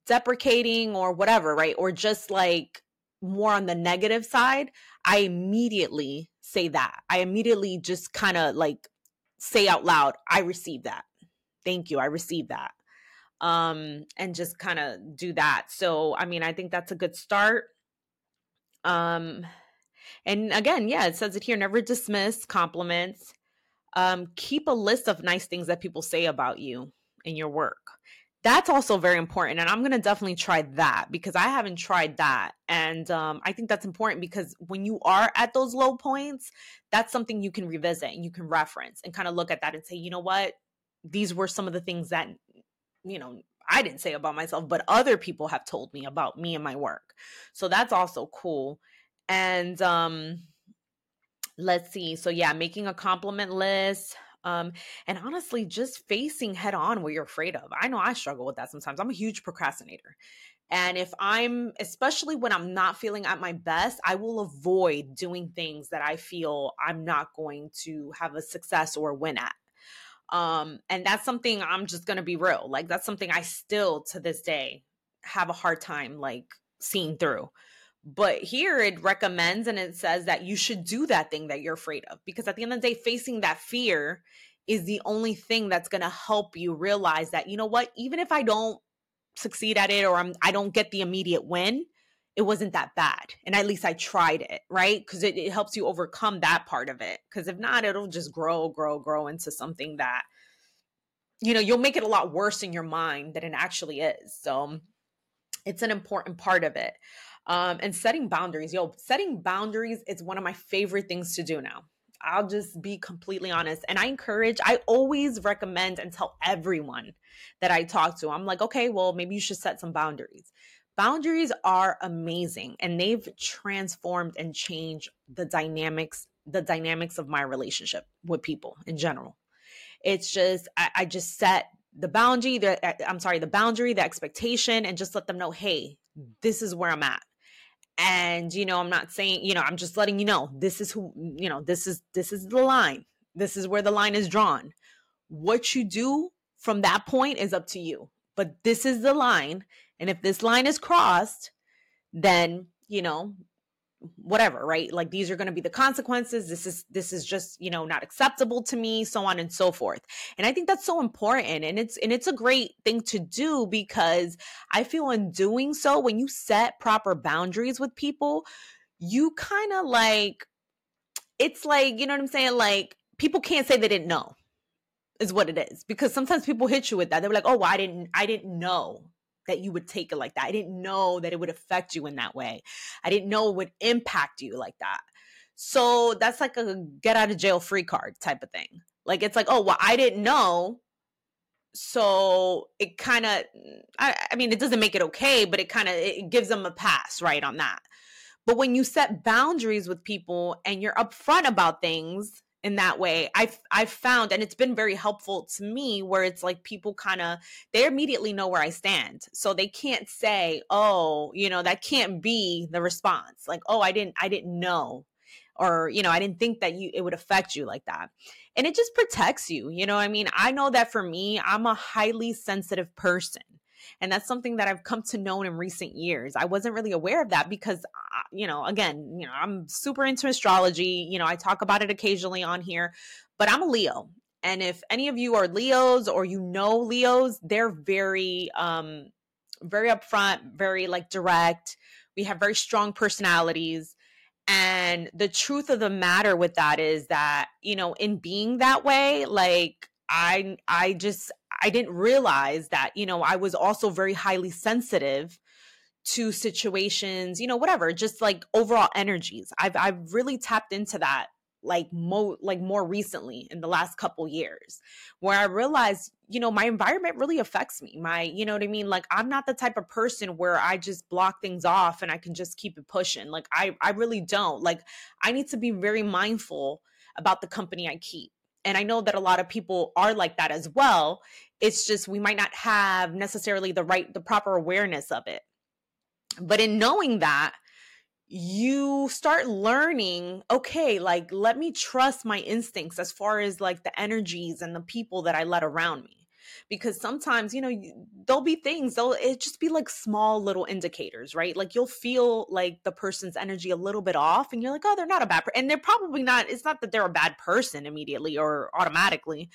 deprecating 0.06 0.94
or 0.94 1.12
whatever 1.12 1.54
right? 1.54 1.74
Or 1.78 1.90
just 1.92 2.30
like 2.30 2.82
more 3.22 3.52
on 3.52 3.64
the 3.64 3.74
negative 3.74 4.26
side 4.26 4.70
i 5.04 5.18
immediately 5.18 6.28
say 6.46 6.68
that. 6.68 7.00
I 7.10 7.18
immediately 7.18 7.78
just 7.78 8.12
kind 8.12 8.36
of 8.36 8.54
like 8.54 8.88
say 9.38 9.66
out 9.66 9.84
loud, 9.84 10.14
I 10.30 10.40
receive 10.40 10.84
that. 10.84 11.04
Thank 11.64 11.90
you. 11.90 11.98
I 11.98 12.06
received 12.06 12.50
that. 12.50 12.70
Um, 13.40 14.04
and 14.16 14.34
just 14.34 14.58
kind 14.58 14.78
of 14.78 15.16
do 15.16 15.32
that. 15.34 15.66
So, 15.68 16.16
I 16.16 16.24
mean, 16.24 16.42
I 16.42 16.52
think 16.52 16.70
that's 16.70 16.92
a 16.92 16.96
good 16.96 17.16
start. 17.16 17.64
Um, 18.84 19.44
and 20.24 20.52
again, 20.52 20.88
yeah, 20.88 21.06
it 21.06 21.16
says 21.16 21.34
it 21.34 21.42
here 21.42 21.56
never 21.56 21.80
dismiss 21.80 22.44
compliments. 22.44 23.34
Um, 23.94 24.28
keep 24.36 24.68
a 24.68 24.72
list 24.72 25.08
of 25.08 25.22
nice 25.22 25.46
things 25.46 25.66
that 25.66 25.80
people 25.80 26.02
say 26.02 26.26
about 26.26 26.60
you 26.60 26.92
in 27.24 27.34
your 27.34 27.48
work 27.48 27.78
that's 28.46 28.70
also 28.70 28.96
very 28.96 29.18
important 29.18 29.58
and 29.58 29.68
i'm 29.68 29.80
going 29.80 29.90
to 29.90 29.98
definitely 29.98 30.36
try 30.36 30.62
that 30.62 31.06
because 31.10 31.34
i 31.34 31.48
haven't 31.48 31.74
tried 31.74 32.16
that 32.16 32.52
and 32.68 33.10
um, 33.10 33.40
i 33.44 33.50
think 33.50 33.68
that's 33.68 33.84
important 33.84 34.20
because 34.20 34.54
when 34.60 34.86
you 34.86 35.00
are 35.02 35.32
at 35.34 35.52
those 35.52 35.74
low 35.74 35.96
points 35.96 36.52
that's 36.92 37.12
something 37.12 37.42
you 37.42 37.50
can 37.50 37.66
revisit 37.66 38.10
and 38.10 38.24
you 38.24 38.30
can 38.30 38.46
reference 38.46 39.00
and 39.04 39.12
kind 39.12 39.26
of 39.26 39.34
look 39.34 39.50
at 39.50 39.60
that 39.62 39.74
and 39.74 39.84
say 39.84 39.96
you 39.96 40.10
know 40.10 40.20
what? 40.20 40.52
These 41.04 41.34
were 41.34 41.48
some 41.48 41.66
of 41.66 41.72
the 41.72 41.80
things 41.80 42.10
that 42.10 42.28
you 43.04 43.18
know 43.18 43.40
i 43.68 43.82
didn't 43.82 44.00
say 44.00 44.12
about 44.12 44.36
myself 44.36 44.68
but 44.68 44.84
other 44.86 45.16
people 45.16 45.48
have 45.48 45.64
told 45.64 45.92
me 45.92 46.04
about 46.04 46.38
me 46.38 46.54
and 46.54 46.62
my 46.62 46.76
work. 46.76 47.14
So 47.52 47.66
that's 47.66 47.92
also 47.92 48.30
cool 48.32 48.78
and 49.28 49.80
um 49.82 50.38
let's 51.58 51.90
see 51.90 52.14
so 52.14 52.30
yeah 52.30 52.52
making 52.52 52.86
a 52.86 52.94
compliment 52.94 53.50
list 53.50 54.14
um, 54.46 54.72
and 55.08 55.18
honestly, 55.18 55.64
just 55.64 56.06
facing 56.08 56.54
head 56.54 56.72
on 56.72 57.02
what 57.02 57.12
you're 57.12 57.24
afraid 57.24 57.56
of. 57.56 57.68
I 57.78 57.88
know 57.88 57.98
I 57.98 58.12
struggle 58.12 58.46
with 58.46 58.56
that 58.56 58.70
sometimes. 58.70 59.00
I'm 59.00 59.10
a 59.10 59.14
huge 59.14 59.42
procrastinator. 59.42 60.16
And 60.70 60.96
if 60.96 61.12
I'm, 61.18 61.72
especially 61.80 62.36
when 62.36 62.52
I'm 62.52 62.72
not 62.72 62.96
feeling 62.96 63.26
at 63.26 63.40
my 63.40 63.52
best, 63.52 64.00
I 64.04 64.14
will 64.14 64.40
avoid 64.40 65.16
doing 65.16 65.52
things 65.54 65.88
that 65.88 66.00
I 66.00 66.14
feel 66.16 66.72
I'm 66.84 67.04
not 67.04 67.28
going 67.36 67.70
to 67.82 68.12
have 68.18 68.36
a 68.36 68.42
success 68.42 68.96
or 68.96 69.14
win 69.14 69.36
at. 69.36 69.54
Um, 70.32 70.78
and 70.88 71.04
that's 71.04 71.24
something 71.24 71.60
I'm 71.62 71.86
just 71.86 72.06
gonna 72.06 72.22
be 72.22 72.36
real. 72.36 72.68
Like 72.68 72.88
that's 72.88 73.06
something 73.06 73.30
I 73.30 73.42
still 73.42 74.02
to 74.12 74.20
this 74.20 74.42
day 74.42 74.84
have 75.22 75.50
a 75.50 75.54
hard 75.54 75.80
time 75.80 76.18
like 76.18 76.46
seeing 76.80 77.16
through. 77.16 77.50
But 78.06 78.38
here 78.38 78.78
it 78.78 79.02
recommends 79.02 79.66
and 79.66 79.80
it 79.80 79.96
says 79.96 80.26
that 80.26 80.44
you 80.44 80.54
should 80.54 80.84
do 80.84 81.06
that 81.08 81.28
thing 81.28 81.48
that 81.48 81.60
you're 81.60 81.74
afraid 81.74 82.04
of 82.04 82.20
because 82.24 82.46
at 82.46 82.54
the 82.54 82.62
end 82.62 82.72
of 82.72 82.80
the 82.80 82.88
day, 82.88 82.94
facing 82.94 83.40
that 83.40 83.58
fear 83.58 84.22
is 84.68 84.84
the 84.84 85.02
only 85.04 85.34
thing 85.34 85.68
that's 85.68 85.88
going 85.88 86.02
to 86.02 86.08
help 86.08 86.56
you 86.56 86.72
realize 86.72 87.30
that, 87.30 87.48
you 87.48 87.56
know 87.56 87.66
what, 87.66 87.90
even 87.96 88.20
if 88.20 88.30
I 88.30 88.42
don't 88.42 88.78
succeed 89.34 89.76
at 89.76 89.90
it 89.90 90.04
or 90.04 90.16
I'm, 90.16 90.34
I 90.40 90.52
don't 90.52 90.72
get 90.72 90.92
the 90.92 91.00
immediate 91.00 91.44
win, 91.44 91.84
it 92.36 92.42
wasn't 92.42 92.74
that 92.74 92.94
bad. 92.94 93.34
And 93.44 93.56
at 93.56 93.66
least 93.66 93.84
I 93.84 93.94
tried 93.94 94.42
it, 94.42 94.60
right? 94.70 95.00
Because 95.00 95.24
it, 95.24 95.36
it 95.36 95.52
helps 95.52 95.74
you 95.74 95.86
overcome 95.86 96.40
that 96.40 96.66
part 96.66 96.88
of 96.88 97.00
it. 97.00 97.18
Because 97.28 97.48
if 97.48 97.58
not, 97.58 97.84
it'll 97.84 98.06
just 98.06 98.30
grow, 98.30 98.68
grow, 98.68 99.00
grow 99.00 99.26
into 99.26 99.50
something 99.50 99.96
that, 99.96 100.22
you 101.40 101.54
know, 101.54 101.60
you'll 101.60 101.78
make 101.78 101.96
it 101.96 102.04
a 102.04 102.08
lot 102.08 102.32
worse 102.32 102.62
in 102.62 102.72
your 102.72 102.84
mind 102.84 103.34
than 103.34 103.42
it 103.42 103.52
actually 103.54 104.00
is. 104.00 104.36
So 104.40 104.78
it's 105.64 105.82
an 105.82 105.90
important 105.90 106.38
part 106.38 106.62
of 106.62 106.76
it. 106.76 106.94
Um, 107.46 107.78
and 107.80 107.94
setting 107.94 108.28
boundaries, 108.28 108.74
yo, 108.74 108.92
setting 108.96 109.40
boundaries 109.40 110.02
is 110.08 110.22
one 110.22 110.36
of 110.36 110.44
my 110.44 110.52
favorite 110.52 111.08
things 111.08 111.36
to 111.36 111.42
do 111.42 111.60
now. 111.60 111.84
I'll 112.20 112.48
just 112.48 112.80
be 112.82 112.98
completely 112.98 113.50
honest. 113.52 113.84
And 113.88 113.98
I 113.98 114.06
encourage, 114.06 114.58
I 114.64 114.80
always 114.86 115.44
recommend 115.44 115.98
and 116.00 116.12
tell 116.12 116.36
everyone 116.44 117.12
that 117.60 117.70
I 117.70 117.84
talk 117.84 118.18
to, 118.20 118.30
I'm 118.30 118.44
like, 118.46 118.62
okay, 118.62 118.88
well, 118.88 119.12
maybe 119.12 119.34
you 119.34 119.40
should 119.40 119.58
set 119.58 119.80
some 119.80 119.92
boundaries. 119.92 120.52
Boundaries 120.96 121.52
are 121.62 121.98
amazing 122.00 122.76
and 122.80 122.98
they've 122.98 123.28
transformed 123.38 124.34
and 124.38 124.54
changed 124.54 125.10
the 125.32 125.44
dynamics, 125.44 126.26
the 126.46 126.62
dynamics 126.62 127.18
of 127.18 127.28
my 127.28 127.42
relationship 127.42 128.06
with 128.24 128.42
people 128.42 128.76
in 128.86 128.96
general. 128.96 129.36
It's 130.02 130.30
just, 130.30 130.68
I, 130.76 130.88
I 130.96 131.04
just 131.04 131.38
set 131.38 131.66
the 131.96 132.08
boundary, 132.08 132.58
the, 132.58 133.08
I'm 133.08 133.20
sorry, 133.20 133.38
the 133.38 133.46
boundary, 133.46 133.92
the 133.92 134.02
expectation, 134.02 134.84
and 134.84 134.98
just 134.98 135.14
let 135.14 135.26
them 135.26 135.38
know, 135.38 135.50
hey, 135.50 135.98
this 136.42 136.62
is 136.62 136.74
where 136.74 136.90
I'm 136.90 137.02
at 137.02 137.22
and 137.98 138.52
you 138.52 138.66
know 138.66 138.78
i'm 138.78 138.90
not 138.90 139.10
saying 139.10 139.44
you 139.44 139.54
know 139.54 139.62
i'm 139.62 139.76
just 139.76 139.96
letting 139.96 140.18
you 140.18 140.24
know 140.24 140.50
this 140.54 140.80
is 140.80 140.92
who 140.92 141.12
you 141.36 141.48
know 141.48 141.62
this 141.62 141.86
is 141.86 142.02
this 142.14 142.32
is 142.32 142.46
the 142.46 142.62
line. 142.62 143.04
This 143.34 143.56
is 143.56 143.68
where 143.68 143.82
the 143.82 143.90
line 143.90 144.14
is 144.14 144.28
drawn. 144.28 144.72
What 145.28 145.74
you 145.74 145.84
do 145.84 146.30
from 146.56 146.80
that 146.80 147.04
point 147.06 147.38
is 147.38 147.52
up 147.52 147.66
to 147.68 147.78
you 147.78 148.10
but 148.34 148.56
this 148.64 148.84
is 148.86 149.02
the 149.02 149.14
line. 149.14 149.64
And 149.98 150.10
if 150.10 150.20
this 150.20 150.42
line 150.42 150.66
is 150.66 150.78
crossed 150.78 151.50
then 152.12 152.66
you 152.88 153.02
know 153.02 153.34
whatever 154.16 154.64
right? 154.64 154.92
Like 154.92 155.10
these 155.10 155.30
are 155.30 155.36
going 155.36 155.46
to 155.46 155.52
be 155.52 155.60
the 155.60 155.70
consequences. 155.70 156.48
This 156.48 156.66
is 156.66 156.84
this 156.90 157.12
is 157.12 157.24
just 157.24 157.60
you 157.60 157.70
know 157.70 157.84
not 157.84 158.02
acceptable 158.02 158.62
to 158.64 158.76
me 158.76 159.04
so 159.04 159.24
on 159.24 159.38
and 159.38 159.52
so 159.52 159.72
forth. 159.72 160.00
And 160.38 160.46
i 160.46 160.52
think 160.52 160.66
that's 160.66 160.84
so 160.84 161.00
important 161.00 161.64
and 161.64 161.78
it's 161.78 161.96
and 161.98 162.12
it's 162.12 162.26
a 162.26 162.32
great 162.32 162.72
thing 162.84 163.00
to 163.02 163.18
do 163.18 163.66
because 163.66 164.36
i 164.72 164.84
feel 164.84 165.10
in 165.10 165.30
doing 165.30 165.74
so 165.74 165.98
when 165.98 166.18
you 166.18 166.28
set 166.28 166.78
proper 166.80 167.14
boundaries 167.14 167.80
with 167.80 167.94
people 167.94 168.46
you 168.98 169.32
kind 169.32 169.72
of 169.72 169.86
like 169.86 170.46
it's 171.38 171.64
like 171.64 171.98
you 171.98 172.06
know 172.06 172.14
what 172.14 172.20
i'm 172.20 172.26
saying? 172.26 172.56
Like 172.56 172.96
people 173.18 173.40
can't 173.40 173.66
say 173.66 173.76
they 173.76 173.88
didn't 173.88 174.08
know 174.08 174.34
is 175.20 175.32
what 175.32 175.48
it 175.48 175.58
is 175.70 175.84
because 175.84 176.12
sometimes 176.12 176.44
people 176.44 176.66
hit 176.66 176.90
you 176.90 176.96
with 176.96 177.10
that. 177.10 177.20
They're 177.20 177.30
like 177.30 177.46
oh 177.46 177.56
well, 177.56 177.70
i 177.72 177.76
didn't 177.76 178.08
i 178.14 178.26
didn't 178.26 178.58
know 178.58 179.02
that 179.46 179.60
you 179.60 179.72
would 179.72 179.88
take 179.88 180.12
it 180.12 180.16
like 180.16 180.34
that. 180.34 180.44
I 180.44 180.52
didn't 180.52 180.80
know 180.80 181.20
that 181.20 181.32
it 181.32 181.40
would 181.40 181.50
affect 181.50 181.94
you 181.94 182.06
in 182.06 182.16
that 182.16 182.34
way. 182.34 182.62
I 183.04 183.10
didn't 183.10 183.28
know 183.28 183.48
it 183.48 183.56
would 183.56 183.72
impact 183.80 184.40
you 184.40 184.58
like 184.58 184.76
that. 184.80 185.00
So 185.54 186.14
that's 186.20 186.40
like 186.40 186.56
a 186.56 186.84
get 187.00 187.16
out 187.16 187.30
of 187.30 187.38
jail 187.38 187.60
free 187.60 187.82
card 187.84 188.16
type 188.20 188.42
of 188.42 188.50
thing. 188.50 188.68
Like 189.06 189.22
it's 189.22 189.36
like, 189.36 189.46
oh, 189.48 189.62
well, 189.62 189.78
I 189.80 189.96
didn't 189.96 190.22
know. 190.22 190.80
So 191.74 192.68
it 192.78 192.98
kind 192.98 193.26
of, 193.26 193.32
mm, 193.32 193.80
I, 193.98 194.16
I 194.32 194.36
mean, 194.36 194.52
it 194.52 194.60
doesn't 194.60 194.80
make 194.80 194.94
it 194.94 195.02
okay, 195.02 195.44
but 195.44 195.60
it 195.60 195.68
kind 195.68 195.88
of 195.88 195.94
it 195.94 196.30
gives 196.30 196.48
them 196.48 196.66
a 196.66 196.70
pass, 196.70 197.22
right, 197.22 197.42
on 197.42 197.56
that. 197.58 197.80
But 198.46 198.56
when 198.56 198.74
you 198.74 198.84
set 198.84 199.24
boundaries 199.24 199.88
with 199.88 200.04
people 200.04 200.60
and 200.64 200.82
you're 200.82 200.94
upfront 200.94 201.48
about 201.48 201.82
things, 201.82 202.42
in 202.66 202.74
that 202.74 202.98
way. 202.98 203.30
I've 203.36 203.56
i've 203.70 203.88
found 203.88 204.32
and 204.32 204.42
it's 204.42 204.56
been 204.56 204.74
very 204.74 204.96
helpful 204.96 205.46
to 205.56 205.62
me 205.62 206.02
where 206.02 206.24
it's 206.24 206.42
like 206.42 206.64
people 206.64 206.94
kind 206.94 207.22
of 207.22 207.38
they 207.72 207.86
immediately 207.86 208.32
know 208.32 208.48
where 208.48 208.60
i 208.60 208.70
stand. 208.70 209.22
So 209.32 209.54
they 209.54 209.68
can't 209.68 210.08
say 210.08 210.62
oh 210.68 211.30
you 211.32 211.48
know 211.48 211.62
that 211.62 211.80
can't 211.80 212.20
be 212.20 212.66
the 212.72 212.82
response. 212.82 213.44
Like 213.46 213.60
oh 213.68 213.80
i 213.80 213.92
didn't 213.92 214.16
i 214.20 214.28
didn't 214.28 214.58
know 214.58 215.04
or 215.54 215.88
you 215.90 216.02
know 216.02 216.10
i 216.10 216.18
didn't 216.18 216.40
think 216.40 216.58
that 216.58 216.74
you 216.74 216.90
it 216.92 217.02
would 217.02 217.14
affect 217.14 217.54
you 217.54 217.66
like 217.66 217.84
that. 217.84 218.10
And 218.56 218.66
it 218.66 218.74
just 218.74 218.94
protects 218.94 219.48
you 219.48 219.70
you 219.70 219.86
know 219.86 219.96
i 219.96 220.08
mean? 220.08 220.26
I 220.36 220.50
know 220.50 220.68
that 220.70 220.90
for 220.90 221.04
me 221.04 221.40
i'm 221.44 221.66
a 221.66 221.74
highly 221.74 222.32
sensitive 222.32 222.94
person 222.96 223.42
and 224.00 224.10
that's 224.10 224.26
something 224.26 224.56
that 224.56 224.68
I've 224.68 224.84
come 224.84 225.02
to 225.02 225.18
know 225.18 225.42
in 225.42 225.56
recent 225.56 225.96
years. 225.96 226.34
I 226.36 226.44
wasn't 226.44 226.74
really 226.74 226.92
aware 226.92 227.22
of 227.22 227.30
that 227.30 227.48
because, 227.48 227.78
uh, 227.78 228.22
you 228.32 228.46
know, 228.46 228.64
again, 228.64 229.16
you 229.18 229.26
know, 229.26 229.32
I'm 229.32 229.68
super 229.68 230.04
into 230.04 230.28
astrology. 230.28 231.08
You 231.10 231.18
know, 231.18 231.26
I 231.26 231.36
talk 231.36 231.62
about 231.62 231.82
it 231.82 231.90
occasionally 231.90 232.42
on 232.42 232.60
here, 232.60 232.94
but 233.38 233.50
I'm 233.50 233.62
a 233.62 233.66
Leo. 233.66 234.10
And 234.42 234.62
if 234.62 234.82
any 234.90 235.08
of 235.08 235.18
you 235.18 235.34
are 235.34 235.48
Leos 235.48 236.08
or 236.08 236.24
you 236.24 236.40
know 236.40 236.78
Leos, 236.78 237.38
they're 237.42 237.70
very, 237.70 238.50
um, 238.56 239.06
very 239.62 239.90
upfront, 239.90 240.40
very 240.54 240.86
like 240.86 241.10
direct. 241.10 241.76
We 242.16 242.24
have 242.24 242.38
very 242.38 242.54
strong 242.54 242.92
personalities. 242.92 243.94
And 244.48 245.10
the 245.12 245.28
truth 245.28 245.70
of 245.70 245.80
the 245.80 245.90
matter 245.90 246.36
with 246.36 246.54
that 246.54 246.78
is 246.78 247.08
that, 247.08 247.48
you 247.62 247.74
know, 247.74 247.94
in 247.94 248.18
being 248.18 248.58
that 248.58 248.84
way, 248.84 249.26
like 249.26 249.88
I 250.08 250.56
I 250.68 250.92
just 250.92 251.32
I 251.62 251.70
didn't 251.70 251.94
realize 251.94 252.68
that, 252.68 252.90
you 252.94 253.06
know, 253.06 253.22
I 253.22 253.36
was 253.36 253.54
also 253.54 253.90
very 253.90 254.12
highly 254.12 254.50
sensitive 254.50 255.38
to 256.06 256.30
situations, 256.32 257.40
you 257.40 257.46
know, 257.46 257.56
whatever, 257.56 257.92
just 257.92 258.20
like 258.20 258.44
overall 258.54 258.88
energies. 258.94 259.52
I've 259.58 259.76
I've 259.76 260.12
really 260.12 260.38
tapped 260.38 260.72
into 260.72 260.98
that 260.98 261.26
like 261.62 261.92
mo 261.92 262.36
like 262.40 262.60
more 262.60 262.86
recently 262.86 263.48
in 263.50 263.60
the 263.60 263.66
last 263.66 263.98
couple 263.98 264.28
years 264.28 264.80
where 265.18 265.38
I 265.38 265.44
realized, 265.44 266.12
you 266.28 266.38
know, 266.38 266.50
my 266.50 266.64
environment 266.64 267.16
really 267.16 267.40
affects 267.40 267.82
me. 267.82 267.98
My, 268.00 268.22
you 268.22 268.44
know 268.44 268.52
what 268.52 268.62
I 268.62 268.68
mean? 268.68 268.88
Like 268.88 269.06
I'm 269.10 269.28
not 269.28 269.46
the 269.46 269.54
type 269.54 269.76
of 269.76 269.88
person 269.88 270.36
where 270.36 270.58
I 270.58 270.76
just 270.76 271.08
block 271.08 271.40
things 271.42 271.64
off 271.64 272.02
and 272.02 272.10
I 272.10 272.18
can 272.18 272.34
just 272.34 272.56
keep 272.56 272.78
it 272.78 272.86
pushing. 272.86 273.30
Like 273.30 273.48
I 273.52 273.76
I 273.80 273.90
really 273.90 274.20
don't. 274.20 274.62
Like 274.62 274.80
I 275.22 275.32
need 275.32 275.48
to 275.48 275.56
be 275.56 275.72
very 275.72 276.04
mindful 276.04 276.82
about 277.18 277.40
the 277.40 277.46
company 277.48 277.88
I 277.88 277.96
keep 277.96 278.30
and 278.66 278.76
I 278.76 278.82
know 278.82 279.00
that 279.00 279.14
a 279.14 279.20
lot 279.20 279.38
of 279.38 279.48
people 279.48 279.92
are 279.96 280.12
like 280.12 280.36
that 280.38 280.50
as 280.50 280.68
well. 280.68 281.22
It's 281.60 281.86
just 281.86 282.08
we 282.08 282.18
might 282.18 282.36
not 282.36 282.52
have 282.52 283.14
necessarily 283.14 283.70
the 283.72 283.84
right, 283.84 284.12
the 284.12 284.20
proper 284.20 284.56
awareness 284.56 285.12
of 285.12 285.26
it. 285.28 285.42
But 286.40 286.60
in 286.60 286.78
knowing 286.78 287.20
that, 287.20 287.54
you 288.26 289.08
start 289.08 289.46
learning, 289.46 290.42
okay, 290.50 290.98
like 290.98 291.30
let 291.30 291.56
me 291.56 291.70
trust 291.70 292.24
my 292.24 292.40
instincts 292.40 292.98
as 292.98 293.12
far 293.12 293.38
as 293.38 293.60
like 293.60 293.84
the 293.84 293.98
energies 293.98 294.60
and 294.60 294.74
the 294.74 294.80
people 294.80 295.22
that 295.22 295.36
I 295.36 295.44
let 295.44 295.62
around 295.62 296.02
me 296.02 296.25
because 296.68 297.00
sometimes 297.00 297.54
you 297.54 297.60
know 297.60 297.70
there'll 298.26 298.42
be 298.42 298.56
things 298.56 298.94
they'll 298.94 299.12
it 299.12 299.40
just 299.40 299.60
be 299.60 299.68
like 299.68 299.88
small 299.88 300.42
little 300.42 300.66
indicators 300.68 301.34
right? 301.34 301.56
Like 301.56 301.74
you'll 301.74 301.86
feel 301.86 302.46
like 302.48 302.82
the 302.84 302.92
person's 302.92 303.36
energy 303.36 303.70
a 303.70 303.76
little 303.76 304.02
bit 304.02 304.16
off 304.16 304.52
and 304.52 304.62
you're 304.62 304.72
like 304.72 304.82
oh 304.84 304.94
they're 304.96 305.06
not 305.06 305.22
a 305.22 305.26
bad 305.26 305.44
person 305.44 305.52
and 305.56 305.70
they're 305.70 305.78
probably 305.78 306.22
not 306.22 306.50
it's 306.50 306.64
not 306.64 306.80
that 306.80 306.92
they're 306.92 307.06
a 307.06 307.10
bad 307.10 307.38
person 307.38 307.86
immediately 307.86 308.36
or 308.36 308.70
automatically. 308.74 309.48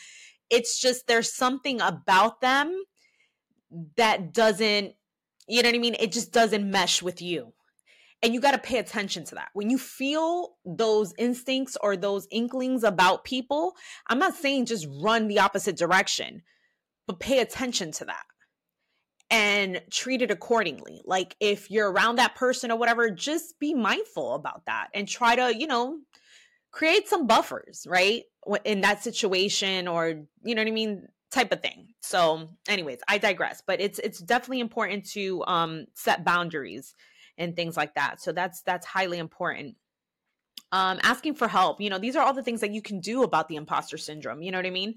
It's 0.49 0.79
just 0.79 1.07
there's 1.07 1.33
something 1.33 1.81
about 1.81 2.41
them 2.41 2.83
that 3.97 4.33
doesn't 4.33 4.93
you 5.47 5.61
know 5.63 5.69
what 5.69 5.75
i 5.75 5.79
mean? 5.79 5.95
It 5.99 6.11
just 6.11 6.31
doesn't 6.31 6.69
mesh 6.69 7.01
with 7.01 7.21
you. 7.21 7.53
And 8.23 8.35
you 8.35 8.39
got 8.39 8.51
to 8.51 8.59
pay 8.59 8.77
attention 8.77 9.25
to 9.25 9.35
that. 9.35 9.49
When 9.53 9.71
you 9.71 9.79
feel 9.79 10.53
those 10.63 11.11
instincts 11.17 11.75
or 11.81 11.97
those 11.97 12.27
inklings 12.29 12.83
about 12.83 13.23
people, 13.23 13.73
I'm 14.07 14.19
not 14.19 14.35
saying 14.35 14.67
just 14.67 14.87
run 15.01 15.27
the 15.27 15.39
opposite 15.39 15.75
direction 15.75 16.43
but 17.07 17.19
pay 17.19 17.39
attention 17.39 17.91
to 17.93 18.05
that 18.05 18.23
and 19.29 19.81
treat 19.89 20.21
it 20.21 20.31
accordingly. 20.31 21.01
Like 21.05 21.35
if 21.39 21.71
you're 21.71 21.91
around 21.91 22.17
that 22.17 22.35
person 22.35 22.71
or 22.71 22.77
whatever, 22.77 23.09
just 23.09 23.59
be 23.59 23.73
mindful 23.73 24.35
about 24.35 24.65
that 24.65 24.89
and 24.93 25.07
try 25.07 25.35
to, 25.35 25.57
you 25.57 25.67
know, 25.67 25.99
create 26.71 27.07
some 27.07 27.27
buffers, 27.27 27.85
right? 27.89 28.23
In 28.65 28.81
that 28.81 29.03
situation 29.03 29.87
or, 29.87 30.23
you 30.43 30.55
know 30.55 30.61
what 30.61 30.67
I 30.67 30.71
mean? 30.71 31.07
type 31.31 31.51
of 31.51 31.61
thing. 31.61 31.87
So, 32.01 32.49
anyways, 32.67 32.99
I 33.07 33.17
digress, 33.17 33.63
but 33.65 33.81
it's 33.81 33.99
it's 33.99 34.19
definitely 34.19 34.59
important 34.59 35.05
to 35.11 35.43
um 35.45 35.85
set 35.95 36.23
boundaries 36.23 36.93
and 37.37 37.55
things 37.55 37.77
like 37.77 37.95
that. 37.95 38.21
So 38.21 38.31
that's 38.31 38.61
that's 38.61 38.85
highly 38.85 39.17
important. 39.17 39.75
Um 40.71 40.99
asking 41.03 41.35
for 41.35 41.47
help, 41.47 41.81
you 41.81 41.89
know, 41.89 41.97
these 41.97 42.15
are 42.15 42.25
all 42.25 42.33
the 42.33 42.43
things 42.43 42.61
that 42.61 42.71
you 42.71 42.81
can 42.81 42.99
do 42.99 43.23
about 43.23 43.47
the 43.47 43.55
imposter 43.55 43.97
syndrome, 43.97 44.41
you 44.41 44.51
know 44.51 44.57
what 44.57 44.65
I 44.65 44.71
mean? 44.71 44.95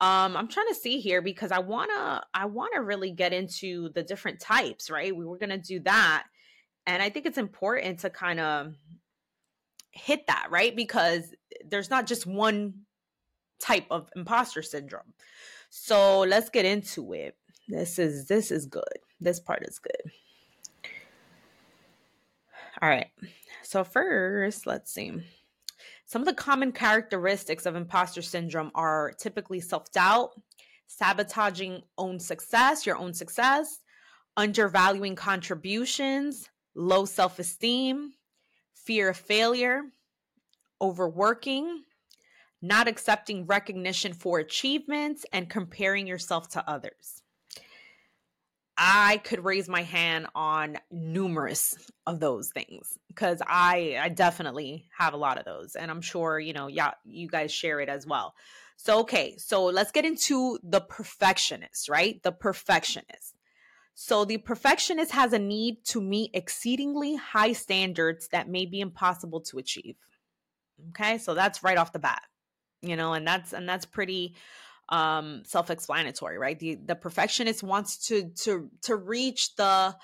Um 0.00 0.36
i'm 0.36 0.48
trying 0.48 0.68
to 0.68 0.74
see 0.74 1.00
here 1.00 1.20
because 1.22 1.52
i 1.52 1.58
want 1.58 1.90
to 1.90 2.22
i 2.34 2.46
want 2.46 2.72
to 2.74 2.82
really 2.82 3.10
get 3.10 3.32
into 3.32 3.90
the 3.90 4.02
different 4.02 4.40
types 4.40 4.90
right? 4.90 5.14
We 5.14 5.24
were 5.24 5.38
going 5.38 5.50
to 5.50 5.58
do 5.58 5.80
that 5.80 6.24
and 6.86 7.02
i 7.02 7.10
think 7.10 7.26
it's 7.26 7.38
important 7.38 8.00
to 8.00 8.10
kind 8.10 8.40
of 8.40 8.74
hit 9.92 10.26
that 10.26 10.48
right? 10.50 10.74
Because 10.74 11.34
there's 11.68 11.90
not 11.90 12.06
just 12.06 12.26
one 12.26 12.74
type 13.58 13.86
of 13.90 14.08
imposter 14.16 14.62
syndrome. 14.62 15.14
So 15.68 16.20
let's 16.20 16.50
get 16.50 16.64
into 16.64 17.12
it. 17.12 17.36
This 17.68 17.98
is 17.98 18.26
this 18.26 18.50
is 18.50 18.66
good. 18.66 18.82
This 19.20 19.38
part 19.38 19.62
is 19.66 19.78
good. 19.78 20.12
All 22.82 22.88
right. 22.88 23.08
So 23.62 23.84
first 23.84 24.66
let's 24.66 24.92
see 24.92 25.12
some 26.10 26.22
of 26.22 26.26
the 26.26 26.34
common 26.34 26.72
characteristics 26.72 27.66
of 27.66 27.76
imposter 27.76 28.20
syndrome 28.20 28.72
are 28.74 29.12
typically 29.16 29.60
self 29.60 29.92
doubt, 29.92 30.30
sabotaging 30.88 31.82
own 31.98 32.18
success, 32.18 32.84
your 32.84 32.96
own 32.96 33.14
success, 33.14 33.78
undervaluing 34.36 35.14
contributions, 35.14 36.50
low 36.74 37.04
self 37.04 37.38
esteem, 37.38 38.14
fear 38.74 39.10
of 39.10 39.18
failure, 39.18 39.82
overworking, 40.82 41.84
not 42.60 42.88
accepting 42.88 43.46
recognition 43.46 44.12
for 44.12 44.40
achievements, 44.40 45.24
and 45.32 45.48
comparing 45.48 46.08
yourself 46.08 46.48
to 46.48 46.68
others. 46.68 47.19
I 48.82 49.18
could 49.18 49.44
raise 49.44 49.68
my 49.68 49.82
hand 49.82 50.26
on 50.34 50.78
numerous 50.90 51.76
of 52.06 52.18
those 52.18 52.48
things 52.48 52.98
because 53.08 53.42
I 53.46 53.98
I 54.00 54.08
definitely 54.08 54.88
have 54.96 55.12
a 55.12 55.18
lot 55.18 55.36
of 55.36 55.44
those 55.44 55.76
and 55.76 55.90
I'm 55.90 56.00
sure, 56.00 56.40
you 56.40 56.54
know, 56.54 56.66
yeah, 56.66 56.92
you 57.04 57.28
guys 57.28 57.52
share 57.52 57.80
it 57.80 57.90
as 57.90 58.06
well. 58.06 58.34
So 58.78 59.00
okay, 59.00 59.36
so 59.36 59.66
let's 59.66 59.92
get 59.92 60.06
into 60.06 60.58
the 60.62 60.80
perfectionist, 60.80 61.90
right? 61.90 62.22
The 62.22 62.32
perfectionist. 62.32 63.36
So 63.94 64.24
the 64.24 64.38
perfectionist 64.38 65.12
has 65.12 65.34
a 65.34 65.38
need 65.38 65.84
to 65.88 66.00
meet 66.00 66.30
exceedingly 66.32 67.16
high 67.16 67.52
standards 67.52 68.28
that 68.28 68.48
may 68.48 68.64
be 68.64 68.80
impossible 68.80 69.42
to 69.42 69.58
achieve. 69.58 69.96
Okay? 70.88 71.18
So 71.18 71.34
that's 71.34 71.62
right 71.62 71.76
off 71.76 71.92
the 71.92 71.98
bat. 71.98 72.22
You 72.80 72.96
know, 72.96 73.12
and 73.12 73.26
that's 73.26 73.52
and 73.52 73.68
that's 73.68 73.84
pretty 73.84 74.36
um, 74.90 75.42
self-explanatory, 75.44 76.38
right? 76.38 76.58
The 76.58 76.76
the 76.76 76.96
perfectionist 76.96 77.62
wants 77.62 78.08
to 78.08 78.30
to 78.42 78.70
to 78.82 78.96
reach 78.96 79.54
the 79.56 79.96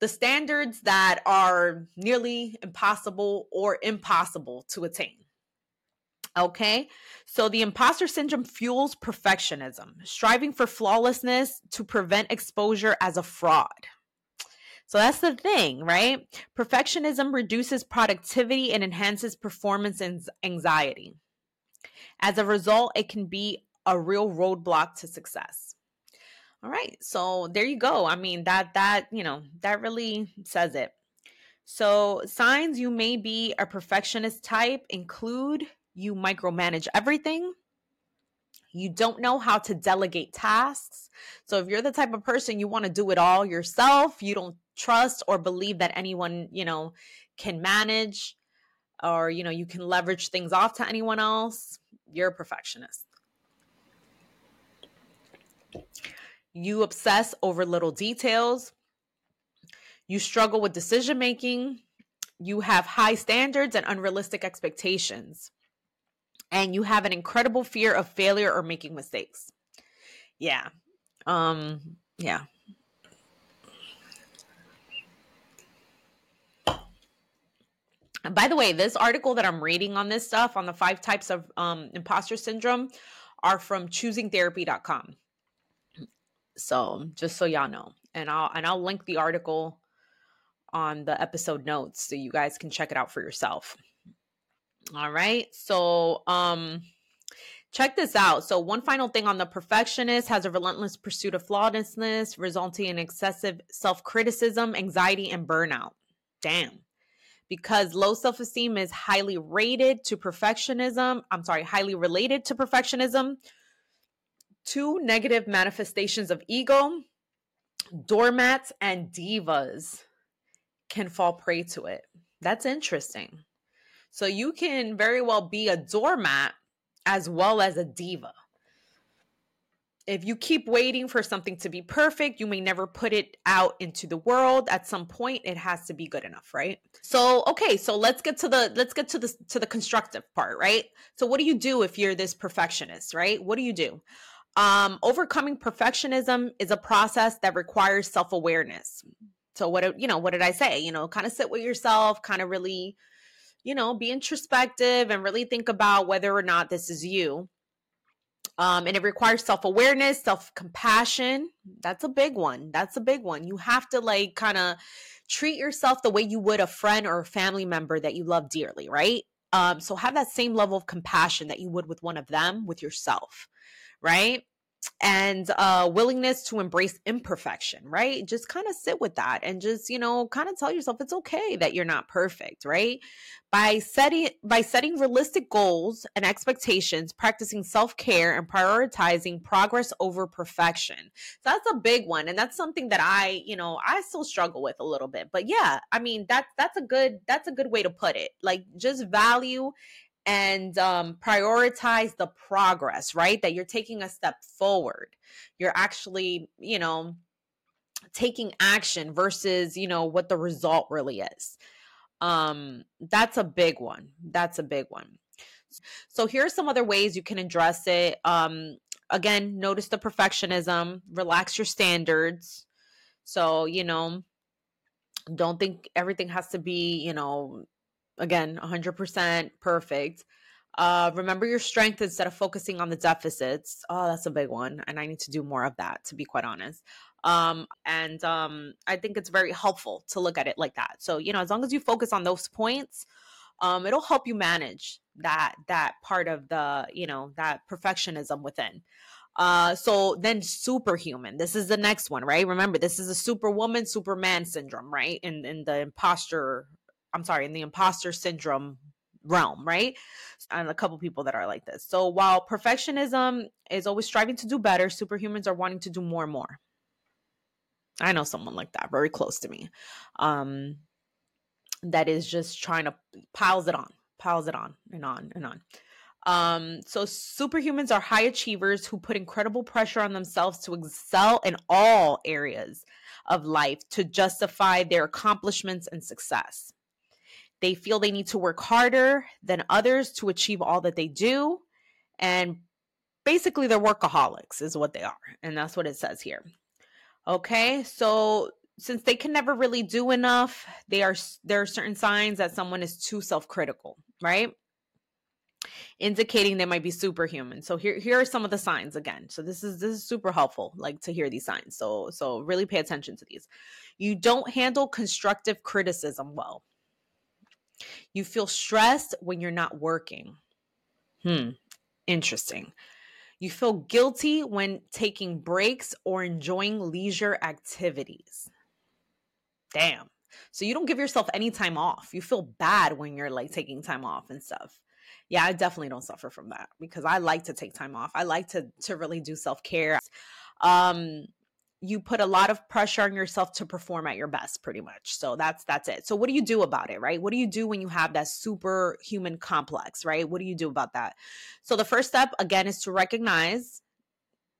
the 0.00 0.08
standards 0.08 0.80
that 0.82 1.20
are 1.26 1.86
nearly 1.96 2.58
impossible 2.62 3.48
or 3.52 3.78
impossible 3.82 4.64
to 4.70 4.84
attain. 4.84 5.16
Okay, 6.38 6.88
so 7.26 7.48
the 7.48 7.62
imposter 7.62 8.06
syndrome 8.06 8.44
fuels 8.44 8.94
perfectionism, 8.94 9.94
striving 10.04 10.52
for 10.52 10.66
flawlessness 10.66 11.60
to 11.72 11.82
prevent 11.82 12.30
exposure 12.30 12.96
as 13.00 13.16
a 13.16 13.22
fraud. 13.22 13.88
So 14.86 14.98
that's 14.98 15.20
the 15.20 15.34
thing, 15.34 15.84
right? 15.84 16.26
Perfectionism 16.56 17.32
reduces 17.32 17.84
productivity 17.84 18.72
and 18.72 18.82
enhances 18.82 19.36
performance 19.36 20.00
and 20.00 20.20
anxiety. 20.42 21.14
As 22.20 22.38
a 22.38 22.44
result, 22.44 22.92
it 22.94 23.08
can 23.08 23.26
be 23.26 23.64
a 23.90 24.00
real 24.00 24.30
roadblock 24.30 24.94
to 25.00 25.06
success. 25.06 25.74
All 26.62 26.70
right. 26.70 26.96
So 27.00 27.48
there 27.48 27.64
you 27.64 27.78
go. 27.78 28.06
I 28.06 28.16
mean, 28.16 28.44
that 28.44 28.74
that, 28.74 29.06
you 29.10 29.24
know, 29.24 29.42
that 29.60 29.80
really 29.80 30.32
says 30.44 30.74
it. 30.74 30.92
So, 31.64 32.22
signs 32.26 32.80
you 32.80 32.90
may 32.90 33.16
be 33.16 33.54
a 33.56 33.64
perfectionist 33.64 34.42
type 34.42 34.84
include 34.90 35.64
you 35.94 36.16
micromanage 36.16 36.88
everything. 36.94 37.52
You 38.72 38.90
don't 38.92 39.20
know 39.20 39.38
how 39.38 39.58
to 39.58 39.74
delegate 39.74 40.32
tasks. 40.32 41.10
So, 41.44 41.58
if 41.58 41.68
you're 41.68 41.80
the 41.80 41.92
type 41.92 42.12
of 42.12 42.24
person 42.24 42.58
you 42.58 42.66
want 42.66 42.86
to 42.86 42.90
do 42.90 43.10
it 43.10 43.18
all 43.18 43.46
yourself, 43.46 44.20
you 44.20 44.34
don't 44.34 44.56
trust 44.76 45.22
or 45.28 45.38
believe 45.38 45.78
that 45.78 45.92
anyone, 45.94 46.48
you 46.50 46.64
know, 46.64 46.92
can 47.36 47.62
manage 47.62 48.36
or, 49.00 49.30
you 49.30 49.44
know, 49.44 49.50
you 49.50 49.64
can 49.64 49.80
leverage 49.80 50.30
things 50.30 50.52
off 50.52 50.74
to 50.74 50.88
anyone 50.88 51.20
else, 51.20 51.78
you're 52.12 52.30
a 52.30 52.34
perfectionist. 52.34 53.06
You 56.52 56.82
obsess 56.82 57.34
over 57.42 57.64
little 57.64 57.90
details. 57.90 58.72
You 60.06 60.18
struggle 60.18 60.60
with 60.60 60.72
decision 60.72 61.18
making. 61.18 61.80
You 62.38 62.60
have 62.60 62.86
high 62.86 63.14
standards 63.14 63.76
and 63.76 63.86
unrealistic 63.86 64.44
expectations. 64.44 65.50
And 66.50 66.74
you 66.74 66.82
have 66.82 67.04
an 67.04 67.12
incredible 67.12 67.62
fear 67.62 67.94
of 67.94 68.08
failure 68.08 68.52
or 68.52 68.62
making 68.62 68.94
mistakes. 68.94 69.52
Yeah. 70.38 70.68
Um, 71.26 71.80
yeah. 72.18 72.40
by 78.28 78.48
the 78.48 78.56
way, 78.56 78.72
this 78.72 78.96
article 78.96 79.34
that 79.34 79.46
I'm 79.46 79.62
reading 79.62 79.96
on 79.96 80.08
this 80.08 80.26
stuff 80.26 80.56
on 80.56 80.66
the 80.66 80.72
five 80.72 81.00
types 81.00 81.30
of 81.30 81.50
um, 81.56 81.90
imposter 81.94 82.36
syndrome 82.36 82.90
are 83.42 83.58
from 83.58 83.88
choosingtherapy.com. 83.88 85.16
So 86.56 87.08
just 87.14 87.36
so 87.36 87.44
y'all 87.44 87.68
know, 87.68 87.92
and 88.14 88.28
I'll 88.28 88.50
and 88.54 88.66
I'll 88.66 88.82
link 88.82 89.04
the 89.04 89.18
article 89.18 89.80
on 90.72 91.04
the 91.04 91.20
episode 91.20 91.64
notes 91.64 92.08
so 92.08 92.14
you 92.14 92.30
guys 92.30 92.58
can 92.58 92.70
check 92.70 92.90
it 92.90 92.96
out 92.96 93.12
for 93.12 93.20
yourself. 93.20 93.76
All 94.94 95.10
right. 95.10 95.46
So 95.52 96.22
um 96.26 96.82
check 97.72 97.96
this 97.96 98.16
out. 98.16 98.44
So 98.44 98.58
one 98.58 98.82
final 98.82 99.08
thing 99.08 99.26
on 99.26 99.38
the 99.38 99.46
perfectionist 99.46 100.28
has 100.28 100.44
a 100.44 100.50
relentless 100.50 100.96
pursuit 100.96 101.34
of 101.34 101.46
flawlessness, 101.46 102.38
resulting 102.38 102.86
in 102.86 102.98
excessive 102.98 103.60
self-criticism, 103.70 104.74
anxiety, 104.74 105.30
and 105.30 105.46
burnout. 105.46 105.92
Damn. 106.42 106.80
Because 107.48 107.94
low 107.94 108.14
self-esteem 108.14 108.76
is 108.76 108.90
highly 108.90 109.38
rated 109.38 110.04
to 110.04 110.16
perfectionism. 110.16 111.22
I'm 111.30 111.44
sorry, 111.44 111.62
highly 111.62 111.94
related 111.94 112.44
to 112.46 112.54
perfectionism 112.54 113.36
two 114.64 114.98
negative 115.02 115.46
manifestations 115.46 116.30
of 116.30 116.42
ego 116.48 117.02
doormats 118.06 118.72
and 118.80 119.08
divas 119.08 120.04
can 120.88 121.08
fall 121.08 121.32
prey 121.32 121.62
to 121.62 121.86
it. 121.86 122.02
That's 122.40 122.66
interesting. 122.66 123.40
So 124.10 124.26
you 124.26 124.52
can 124.52 124.96
very 124.96 125.22
well 125.22 125.42
be 125.42 125.68
a 125.68 125.76
doormat 125.76 126.52
as 127.06 127.28
well 127.28 127.60
as 127.60 127.76
a 127.76 127.84
diva. 127.84 128.32
If 130.06 130.24
you 130.24 130.34
keep 130.34 130.66
waiting 130.66 131.06
for 131.06 131.22
something 131.22 131.56
to 131.58 131.68
be 131.68 131.82
perfect, 131.82 132.40
you 132.40 132.46
may 132.46 132.60
never 132.60 132.86
put 132.86 133.12
it 133.12 133.36
out 133.46 133.74
into 133.78 134.08
the 134.08 134.16
world. 134.16 134.68
At 134.68 134.88
some 134.88 135.06
point 135.06 135.42
it 135.44 135.56
has 135.56 135.86
to 135.86 135.94
be 135.94 136.08
good 136.08 136.24
enough, 136.24 136.52
right? 136.52 136.78
So, 137.02 137.44
okay, 137.46 137.76
so 137.76 137.96
let's 137.96 138.20
get 138.20 138.38
to 138.38 138.48
the 138.48 138.72
let's 138.74 138.92
get 138.92 139.08
to 139.10 139.20
the 139.20 139.32
to 139.48 139.60
the 139.60 139.66
constructive 139.66 140.24
part, 140.34 140.58
right? 140.58 140.84
So 141.14 141.26
what 141.26 141.38
do 141.38 141.44
you 141.44 141.54
do 141.54 141.82
if 141.82 141.96
you're 141.96 142.16
this 142.16 142.34
perfectionist, 142.34 143.14
right? 143.14 143.42
What 143.42 143.56
do 143.56 143.62
you 143.62 143.72
do? 143.72 144.00
Um, 144.56 144.98
overcoming 145.02 145.56
perfectionism 145.56 146.50
is 146.58 146.70
a 146.70 146.76
process 146.76 147.38
that 147.38 147.54
requires 147.54 148.10
self 148.10 148.32
awareness. 148.32 149.02
So, 149.54 149.68
what, 149.68 149.98
you 149.98 150.08
know, 150.08 150.18
what 150.18 150.32
did 150.32 150.42
I 150.42 150.50
say? 150.52 150.80
You 150.80 150.92
know, 150.92 151.08
kind 151.08 151.26
of 151.26 151.32
sit 151.32 151.50
with 151.50 151.62
yourself, 151.62 152.22
kind 152.22 152.42
of 152.42 152.48
really, 152.48 152.96
you 153.62 153.74
know, 153.74 153.94
be 153.94 154.10
introspective 154.10 155.10
and 155.10 155.22
really 155.22 155.44
think 155.44 155.68
about 155.68 156.08
whether 156.08 156.34
or 156.34 156.42
not 156.42 156.70
this 156.70 156.90
is 156.90 157.04
you. 157.04 157.48
Um, 158.58 158.86
and 158.86 158.96
it 158.96 159.02
requires 159.02 159.44
self 159.44 159.64
awareness, 159.64 160.22
self 160.22 160.52
compassion. 160.54 161.50
That's 161.82 162.04
a 162.04 162.08
big 162.08 162.34
one. 162.34 162.70
That's 162.72 162.96
a 162.96 163.00
big 163.00 163.22
one. 163.22 163.44
You 163.44 163.56
have 163.56 163.88
to 163.90 164.00
like 164.00 164.34
kind 164.34 164.58
of 164.58 164.76
treat 165.28 165.56
yourself 165.56 166.02
the 166.02 166.10
way 166.10 166.22
you 166.22 166.40
would 166.40 166.60
a 166.60 166.66
friend 166.66 167.06
or 167.06 167.20
a 167.20 167.24
family 167.24 167.64
member 167.64 168.00
that 168.00 168.14
you 168.14 168.24
love 168.24 168.50
dearly, 168.50 168.88
right? 168.88 169.22
Um, 169.52 169.80
so 169.80 169.96
have 169.96 170.14
that 170.14 170.28
same 170.28 170.54
level 170.54 170.76
of 170.76 170.86
compassion 170.86 171.48
that 171.48 171.60
you 171.60 171.70
would 171.70 171.86
with 171.86 172.02
one 172.02 172.16
of 172.16 172.26
them 172.26 172.66
with 172.66 172.82
yourself 172.82 173.48
right? 174.02 174.44
and 175.02 175.50
uh 175.56 175.88
willingness 175.92 176.44
to 176.44 176.60
embrace 176.60 176.98
imperfection 177.06 177.80
right? 177.84 178.24
Just 178.26 178.48
kind 178.48 178.66
of 178.66 178.74
sit 178.74 179.00
with 179.00 179.14
that 179.16 179.40
and 179.42 179.60
just 179.60 179.90
you 179.90 179.98
know 179.98 180.26
kind 180.28 180.48
of 180.48 180.56
tell 180.56 180.72
yourself 180.72 180.98
it's 181.00 181.12
okay 181.12 181.56
that 181.56 181.74
you're 181.74 181.84
not 181.84 182.08
perfect 182.08 182.64
right? 182.64 183.00
By 183.52 183.78
setting 183.80 184.28
by 184.44 184.62
setting 184.62 184.98
realistic 184.98 185.50
goals 185.50 186.06
and 186.16 186.24
expectations 186.24 187.12
practicing 187.12 187.62
self-care 187.62 188.36
and 188.36 188.48
prioritizing 188.48 189.42
progress 189.42 189.92
over 190.00 190.26
perfection. 190.26 191.10
So 191.42 191.50
that's 191.50 191.70
a 191.70 191.76
big 191.76 192.06
one 192.06 192.28
and 192.28 192.38
that's 192.38 192.56
something 192.56 192.88
that 192.90 193.00
i 193.02 193.42
you 193.44 193.56
know 193.56 193.78
i 193.86 194.00
still 194.02 194.24
struggle 194.24 194.62
with 194.62 194.76
a 194.80 194.84
little 194.84 195.08
bit. 195.08 195.28
But 195.32 195.48
yeah 195.48 195.80
i 195.92 195.98
mean 195.98 196.26
that's 196.28 196.52
that's 196.56 196.76
a 196.76 196.82
good 196.82 197.20
that's 197.26 197.48
a 197.48 197.52
good 197.52 197.70
way 197.70 197.82
to 197.82 197.90
put 197.90 198.16
it. 198.16 198.30
Like 198.42 198.64
just 198.76 199.06
value 199.08 199.72
and 200.26 200.76
um, 200.78 201.16
prioritize 201.20 202.16
the 202.16 202.26
progress, 202.26 203.14
right? 203.14 203.40
That 203.42 203.54
you're 203.54 203.64
taking 203.64 204.02
a 204.02 204.08
step 204.08 204.36
forward. 204.58 205.16
You're 205.58 205.72
actually, 205.74 206.48
you 206.58 206.78
know, 206.78 207.16
taking 208.12 208.52
action 208.60 209.12
versus, 209.12 209.76
you 209.76 209.88
know, 209.88 210.04
what 210.04 210.28
the 210.28 210.36
result 210.36 210.86
really 210.90 211.20
is. 211.20 211.58
Um, 212.20 212.84
that's 213.00 213.36
a 213.36 213.44
big 213.44 213.80
one. 213.80 214.08
That's 214.30 214.58
a 214.58 214.62
big 214.62 214.86
one. 214.88 215.18
So 216.08 216.26
here 216.26 216.44
are 216.44 216.50
some 216.50 216.68
other 216.68 216.84
ways 216.84 217.16
you 217.16 217.22
can 217.22 217.38
address 217.38 217.86
it. 217.86 218.18
Um, 218.24 218.76
again, 219.08 219.58
notice 219.58 219.88
the 219.88 219.98
perfectionism, 219.98 221.02
relax 221.12 221.56
your 221.56 221.64
standards. 221.64 222.66
So, 223.24 223.66
you 223.66 223.84
know, 223.84 224.24
don't 225.34 225.60
think 225.60 225.88
everything 225.94 226.28
has 226.28 226.48
to 226.48 226.58
be, 226.58 227.04
you 227.04 227.12
know, 227.12 227.64
again, 228.20 228.60
100% 228.62 229.50
perfect. 229.60 230.24
Uh, 230.78 231.10
remember 231.14 231.46
your 231.46 231.58
strength 231.58 232.00
instead 232.00 232.26
of 232.26 232.34
focusing 232.34 232.80
on 232.80 232.90
the 232.90 232.96
deficits. 232.96 233.82
Oh, 233.90 234.06
that's 234.06 234.26
a 234.26 234.30
big 234.30 234.48
one. 234.48 234.82
And 234.86 235.00
I 235.00 235.06
need 235.06 235.18
to 235.20 235.30
do 235.30 235.42
more 235.42 235.64
of 235.64 235.76
that, 235.76 236.04
to 236.06 236.14
be 236.14 236.24
quite 236.24 236.44
honest. 236.44 236.84
Um, 237.24 237.66
and 237.84 238.22
um, 238.24 238.74
I 238.86 238.96
think 238.96 239.16
it's 239.16 239.30
very 239.30 239.52
helpful 239.52 240.04
to 240.10 240.20
look 240.20 240.38
at 240.38 240.46
it 240.46 240.56
like 240.56 240.76
that. 240.76 240.96
So, 241.00 241.18
you 241.18 241.32
know, 241.32 241.40
as 241.40 241.50
long 241.50 241.64
as 241.64 241.72
you 241.72 241.80
focus 241.80 242.12
on 242.12 242.22
those 242.22 242.48
points, 242.48 243.06
um, 243.60 243.84
it'll 243.84 244.00
help 244.00 244.26
you 244.26 244.34
manage 244.34 245.00
that 245.16 245.54
that 245.66 245.94
part 246.02 246.28
of 246.28 246.48
the, 246.48 246.86
you 246.92 247.06
know, 247.06 247.32
that 247.36 247.60
perfectionism 247.70 248.42
within. 248.42 248.82
Uh, 249.36 249.74
so 249.74 250.16
then 250.20 250.42
superhuman. 250.42 251.36
This 251.36 251.54
is 251.54 251.68
the 251.68 251.76
next 251.76 252.10
one, 252.10 252.24
right? 252.24 252.46
Remember, 252.46 252.78
this 252.78 252.98
is 252.98 253.08
a 253.08 253.14
superwoman, 253.14 253.86
superman 253.86 254.44
syndrome, 254.44 254.92
right? 254.92 255.20
In 255.22 255.44
in 255.44 255.64
the 255.64 255.80
imposter, 255.80 256.66
I'm 257.12 257.24
sorry, 257.24 257.44
in 257.44 257.52
the 257.52 257.60
imposter 257.62 258.12
syndrome 258.12 258.78
realm, 259.24 259.66
right? 259.66 259.96
And 260.50 260.68
a 260.68 260.74
couple 260.74 260.98
people 260.98 261.24
that 261.24 261.34
are 261.34 261.46
like 261.46 261.66
this. 261.66 261.84
So 261.86 262.08
while 262.08 262.46
perfectionism 262.48 263.48
is 263.70 263.86
always 263.86 264.06
striving 264.06 264.36
to 264.36 264.46
do 264.46 264.58
better, 264.58 264.86
superhumans 264.86 265.46
are 265.46 265.54
wanting 265.54 265.80
to 265.80 265.90
do 265.90 266.00
more 266.00 266.24
and 266.24 266.32
more. 266.32 266.58
I 268.00 268.12
know 268.12 268.24
someone 268.24 268.54
like 268.54 268.72
that, 268.72 268.90
very 268.90 269.10
close 269.10 269.40
to 269.40 269.48
me. 269.48 269.68
Um 270.18 270.76
that 271.82 272.08
is 272.08 272.26
just 272.26 272.62
trying 272.62 272.84
to 272.84 272.94
piles 273.32 273.66
it 273.68 273.74
on, 273.74 273.88
piles 274.18 274.48
it 274.48 274.54
on 274.54 274.74
and 274.92 275.04
on 275.04 275.32
and 275.34 275.46
on. 275.46 275.60
Um, 276.26 276.80
so 276.86 277.04
superhumans 277.04 277.90
are 277.90 278.00
high 278.00 278.22
achievers 278.22 278.86
who 278.86 278.98
put 278.98 279.16
incredible 279.16 279.62
pressure 279.62 280.00
on 280.00 280.12
themselves 280.12 280.58
to 280.60 280.74
excel 280.74 281.40
in 281.44 281.56
all 281.68 282.20
areas 282.26 282.84
of 283.26 283.46
life 283.46 283.78
to 283.90 284.04
justify 284.04 284.82
their 284.82 285.04
accomplishments 285.04 285.88
and 285.90 286.04
success. 286.04 286.74
They 287.60 287.74
feel 287.74 287.98
they 287.98 288.10
need 288.10 288.28
to 288.28 288.38
work 288.38 288.60
harder 288.60 289.26
than 289.42 289.64
others 289.68 290.12
to 290.14 290.28
achieve 290.28 290.62
all 290.62 290.80
that 290.82 290.96
they 290.96 291.08
do. 291.08 291.58
And 292.18 292.58
basically, 293.24 293.66
they're 293.66 293.78
workaholics, 293.78 294.62
is 294.62 294.76
what 294.76 294.92
they 294.92 295.02
are. 295.02 295.16
And 295.42 295.56
that's 295.56 295.76
what 295.76 295.86
it 295.86 295.96
says 295.96 296.20
here. 296.20 296.42
Okay, 297.28 297.82
so 297.82 298.50
since 298.78 299.02
they 299.02 299.14
can 299.14 299.32
never 299.32 299.54
really 299.54 299.82
do 299.82 300.10
enough, 300.10 300.66
they 300.88 301.02
are 301.02 301.14
there 301.44 301.60
are 301.60 301.66
certain 301.66 301.94
signs 301.94 302.38
that 302.38 302.54
someone 302.54 302.82
is 302.82 302.96
too 302.96 303.20
self-critical, 303.20 303.98
right? 304.22 304.52
Indicating 305.98 306.56
they 306.56 306.64
might 306.64 306.82
be 306.82 306.90
superhuman. 306.90 307.60
So 307.60 307.76
here 307.76 307.98
here 307.98 308.18
are 308.18 308.24
some 308.24 308.44
of 308.44 308.50
the 308.50 308.56
signs 308.56 308.96
again. 308.96 309.28
So 309.28 309.42
this 309.42 309.62
is 309.62 309.78
this 309.78 309.90
is 309.90 310.04
super 310.04 310.32
helpful 310.32 310.72
like 310.76 311.00
to 311.02 311.12
hear 311.12 311.28
these 311.28 311.44
signs. 311.44 311.76
So 311.76 312.08
so 312.10 312.40
really 312.40 312.64
pay 312.64 312.78
attention 312.78 313.16
to 313.16 313.26
these. 313.28 313.46
You 313.98 314.14
don't 314.14 314.48
handle 314.48 314.88
constructive 314.88 315.62
criticism 315.62 316.34
well. 316.34 316.62
You 318.12 318.24
feel 318.24 318.46
stressed 318.46 319.14
when 319.20 319.40
you're 319.40 319.50
not 319.50 319.80
working. 319.80 320.36
Hmm, 321.22 321.50
interesting. 322.06 322.72
You 323.38 323.50
feel 323.50 323.72
guilty 323.72 324.42
when 324.44 324.82
taking 324.92 325.40
breaks 325.40 325.94
or 326.04 326.22
enjoying 326.22 326.78
leisure 326.90 327.38
activities. 327.42 328.50
Damn. 329.72 330.08
So 330.52 330.64
you 330.64 330.74
don't 330.74 330.86
give 330.86 330.98
yourself 330.98 331.28
any 331.32 331.50
time 331.50 331.78
off. 331.78 332.10
You 332.12 332.22
feel 332.22 332.42
bad 332.42 332.96
when 332.96 333.16
you're 333.16 333.30
like 333.30 333.50
taking 333.50 333.82
time 333.82 334.04
off 334.04 334.30
and 334.30 334.42
stuff. 334.42 334.78
Yeah, 335.28 335.44
I 335.44 335.52
definitely 335.52 335.88
don't 335.88 336.04
suffer 336.04 336.28
from 336.28 336.50
that 336.50 336.68
because 336.80 337.04
I 337.04 337.18
like 337.18 337.44
to 337.44 337.52
take 337.52 337.72
time 337.72 337.96
off. 337.96 338.10
I 338.14 338.24
like 338.24 338.48
to 338.48 338.68
to 338.82 338.96
really 338.96 339.20
do 339.20 339.36
self-care. 339.36 339.98
Um 340.60 341.26
you 341.82 341.98
put 341.98 342.20
a 342.20 342.26
lot 342.26 342.50
of 342.50 342.68
pressure 342.68 343.02
on 343.02 343.14
yourself 343.14 343.52
to 343.52 343.64
perform 343.64 344.06
at 344.06 344.16
your 344.16 344.26
best 344.26 344.62
pretty 344.62 344.80
much. 344.80 345.14
So 345.16 345.34
that's 345.36 345.64
that's 345.64 345.88
it. 345.88 346.06
So 346.06 346.14
what 346.14 346.28
do 346.28 346.34
you 346.34 346.44
do 346.44 346.62
about 346.62 346.90
it 346.90 347.00
right? 347.00 347.20
What 347.20 347.30
do 347.30 347.38
you 347.38 347.46
do 347.46 347.66
when 347.66 347.80
you 347.80 347.88
have 347.88 348.12
that 348.12 348.28
superhuman 348.28 349.38
complex 349.38 350.04
right? 350.04 350.28
What 350.28 350.40
do 350.40 350.44
you 350.44 350.54
do 350.54 350.68
about 350.68 350.92
that? 350.92 351.16
So 351.62 351.76
the 351.76 351.84
first 351.84 352.08
step 352.08 352.32
again 352.38 352.66
is 352.66 352.82
to 352.82 352.92
recognize 352.92 353.80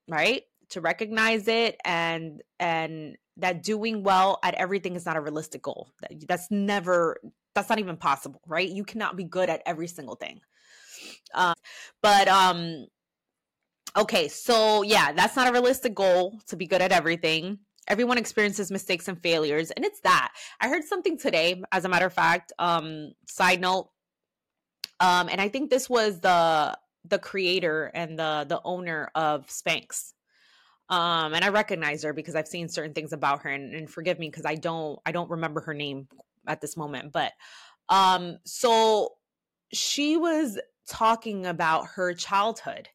right? 0.09 0.45
To 0.71 0.81
recognize 0.81 1.47
it 1.47 1.77
and 1.85 2.43
and 2.59 3.17
that 3.37 3.63
doing 3.63 4.03
well 4.03 4.39
at 4.43 4.55
everything 4.55 4.97
is 4.97 5.05
not 5.05 5.17
a 5.17 5.21
realistic 5.21 5.63
goal. 5.63 5.93
That, 6.01 6.27
that's 6.27 6.51
never 6.51 7.21
that's 7.55 7.69
not 7.69 7.79
even 7.79 7.99
possible 7.99 8.41
right? 8.47 8.69
You 8.69 8.85
cannot 8.85 9.17
be 9.17 9.25
good 9.25 9.51
at 9.51 9.63
every 9.67 9.89
single 9.89 10.15
thing. 10.15 10.41
Uh, 11.35 11.55
but 12.03 12.29
um 12.29 12.87
Okay, 13.97 14.29
so 14.29 14.83
yeah, 14.83 15.13
that's 15.13 15.35
not 15.35 15.49
a 15.49 15.53
realistic 15.53 15.95
goal 15.95 16.39
to 16.47 16.57
be 16.57 16.67
good 16.67 16.81
at 16.81 16.93
everything. 16.93 17.59
Everyone 17.89 18.19
experiences 18.19 18.71
mistakes 18.71 19.09
and 19.09 19.21
failures, 19.21 19.73
and 19.73 19.85
it's 19.85 20.01
that. 20.03 20.33
I 20.61 20.69
heard 20.69 20.85
something 20.85 21.19
today, 21.19 21.61
as 21.73 21.85
a 21.85 21.89
matter 21.89 22.07
of 22.07 22.13
fact. 22.13 22.53
Um, 22.59 23.13
side 23.27 23.61
note, 23.61 23.91
um, 25.01 25.29
and 25.29 25.41
I 25.41 25.49
think 25.49 25.71
this 25.71 25.91
was 25.91 26.21
the 26.21 26.79
the 27.05 27.19
creator 27.19 27.91
and 27.93 28.17
the 28.17 28.47
the 28.49 28.61
owner 28.65 29.11
of 29.15 29.49
Spanx. 29.49 30.13
Um, 30.89 31.35
and 31.35 31.45
I 31.45 31.49
recognize 31.49 32.03
her 32.03 32.13
because 32.13 32.35
I've 32.35 32.49
seen 32.49 32.69
certain 32.69 32.95
things 32.95 33.13
about 33.13 33.43
her, 33.43 33.51
and, 33.51 33.75
and 33.75 33.91
forgive 33.91 34.21
me 34.21 34.29
because 34.29 34.47
I 34.47 34.55
don't 34.55 35.01
I 35.05 35.11
don't 35.11 35.31
remember 35.31 35.63
her 35.63 35.75
name 35.75 36.07
at 36.47 36.61
this 36.61 36.77
moment. 36.77 37.11
But 37.11 37.33
um, 37.89 38.39
so 38.45 39.15
she 39.73 40.17
was 40.17 40.61
talking 40.87 41.45
about 41.45 41.87
her 41.97 42.15
childhood 42.15 42.89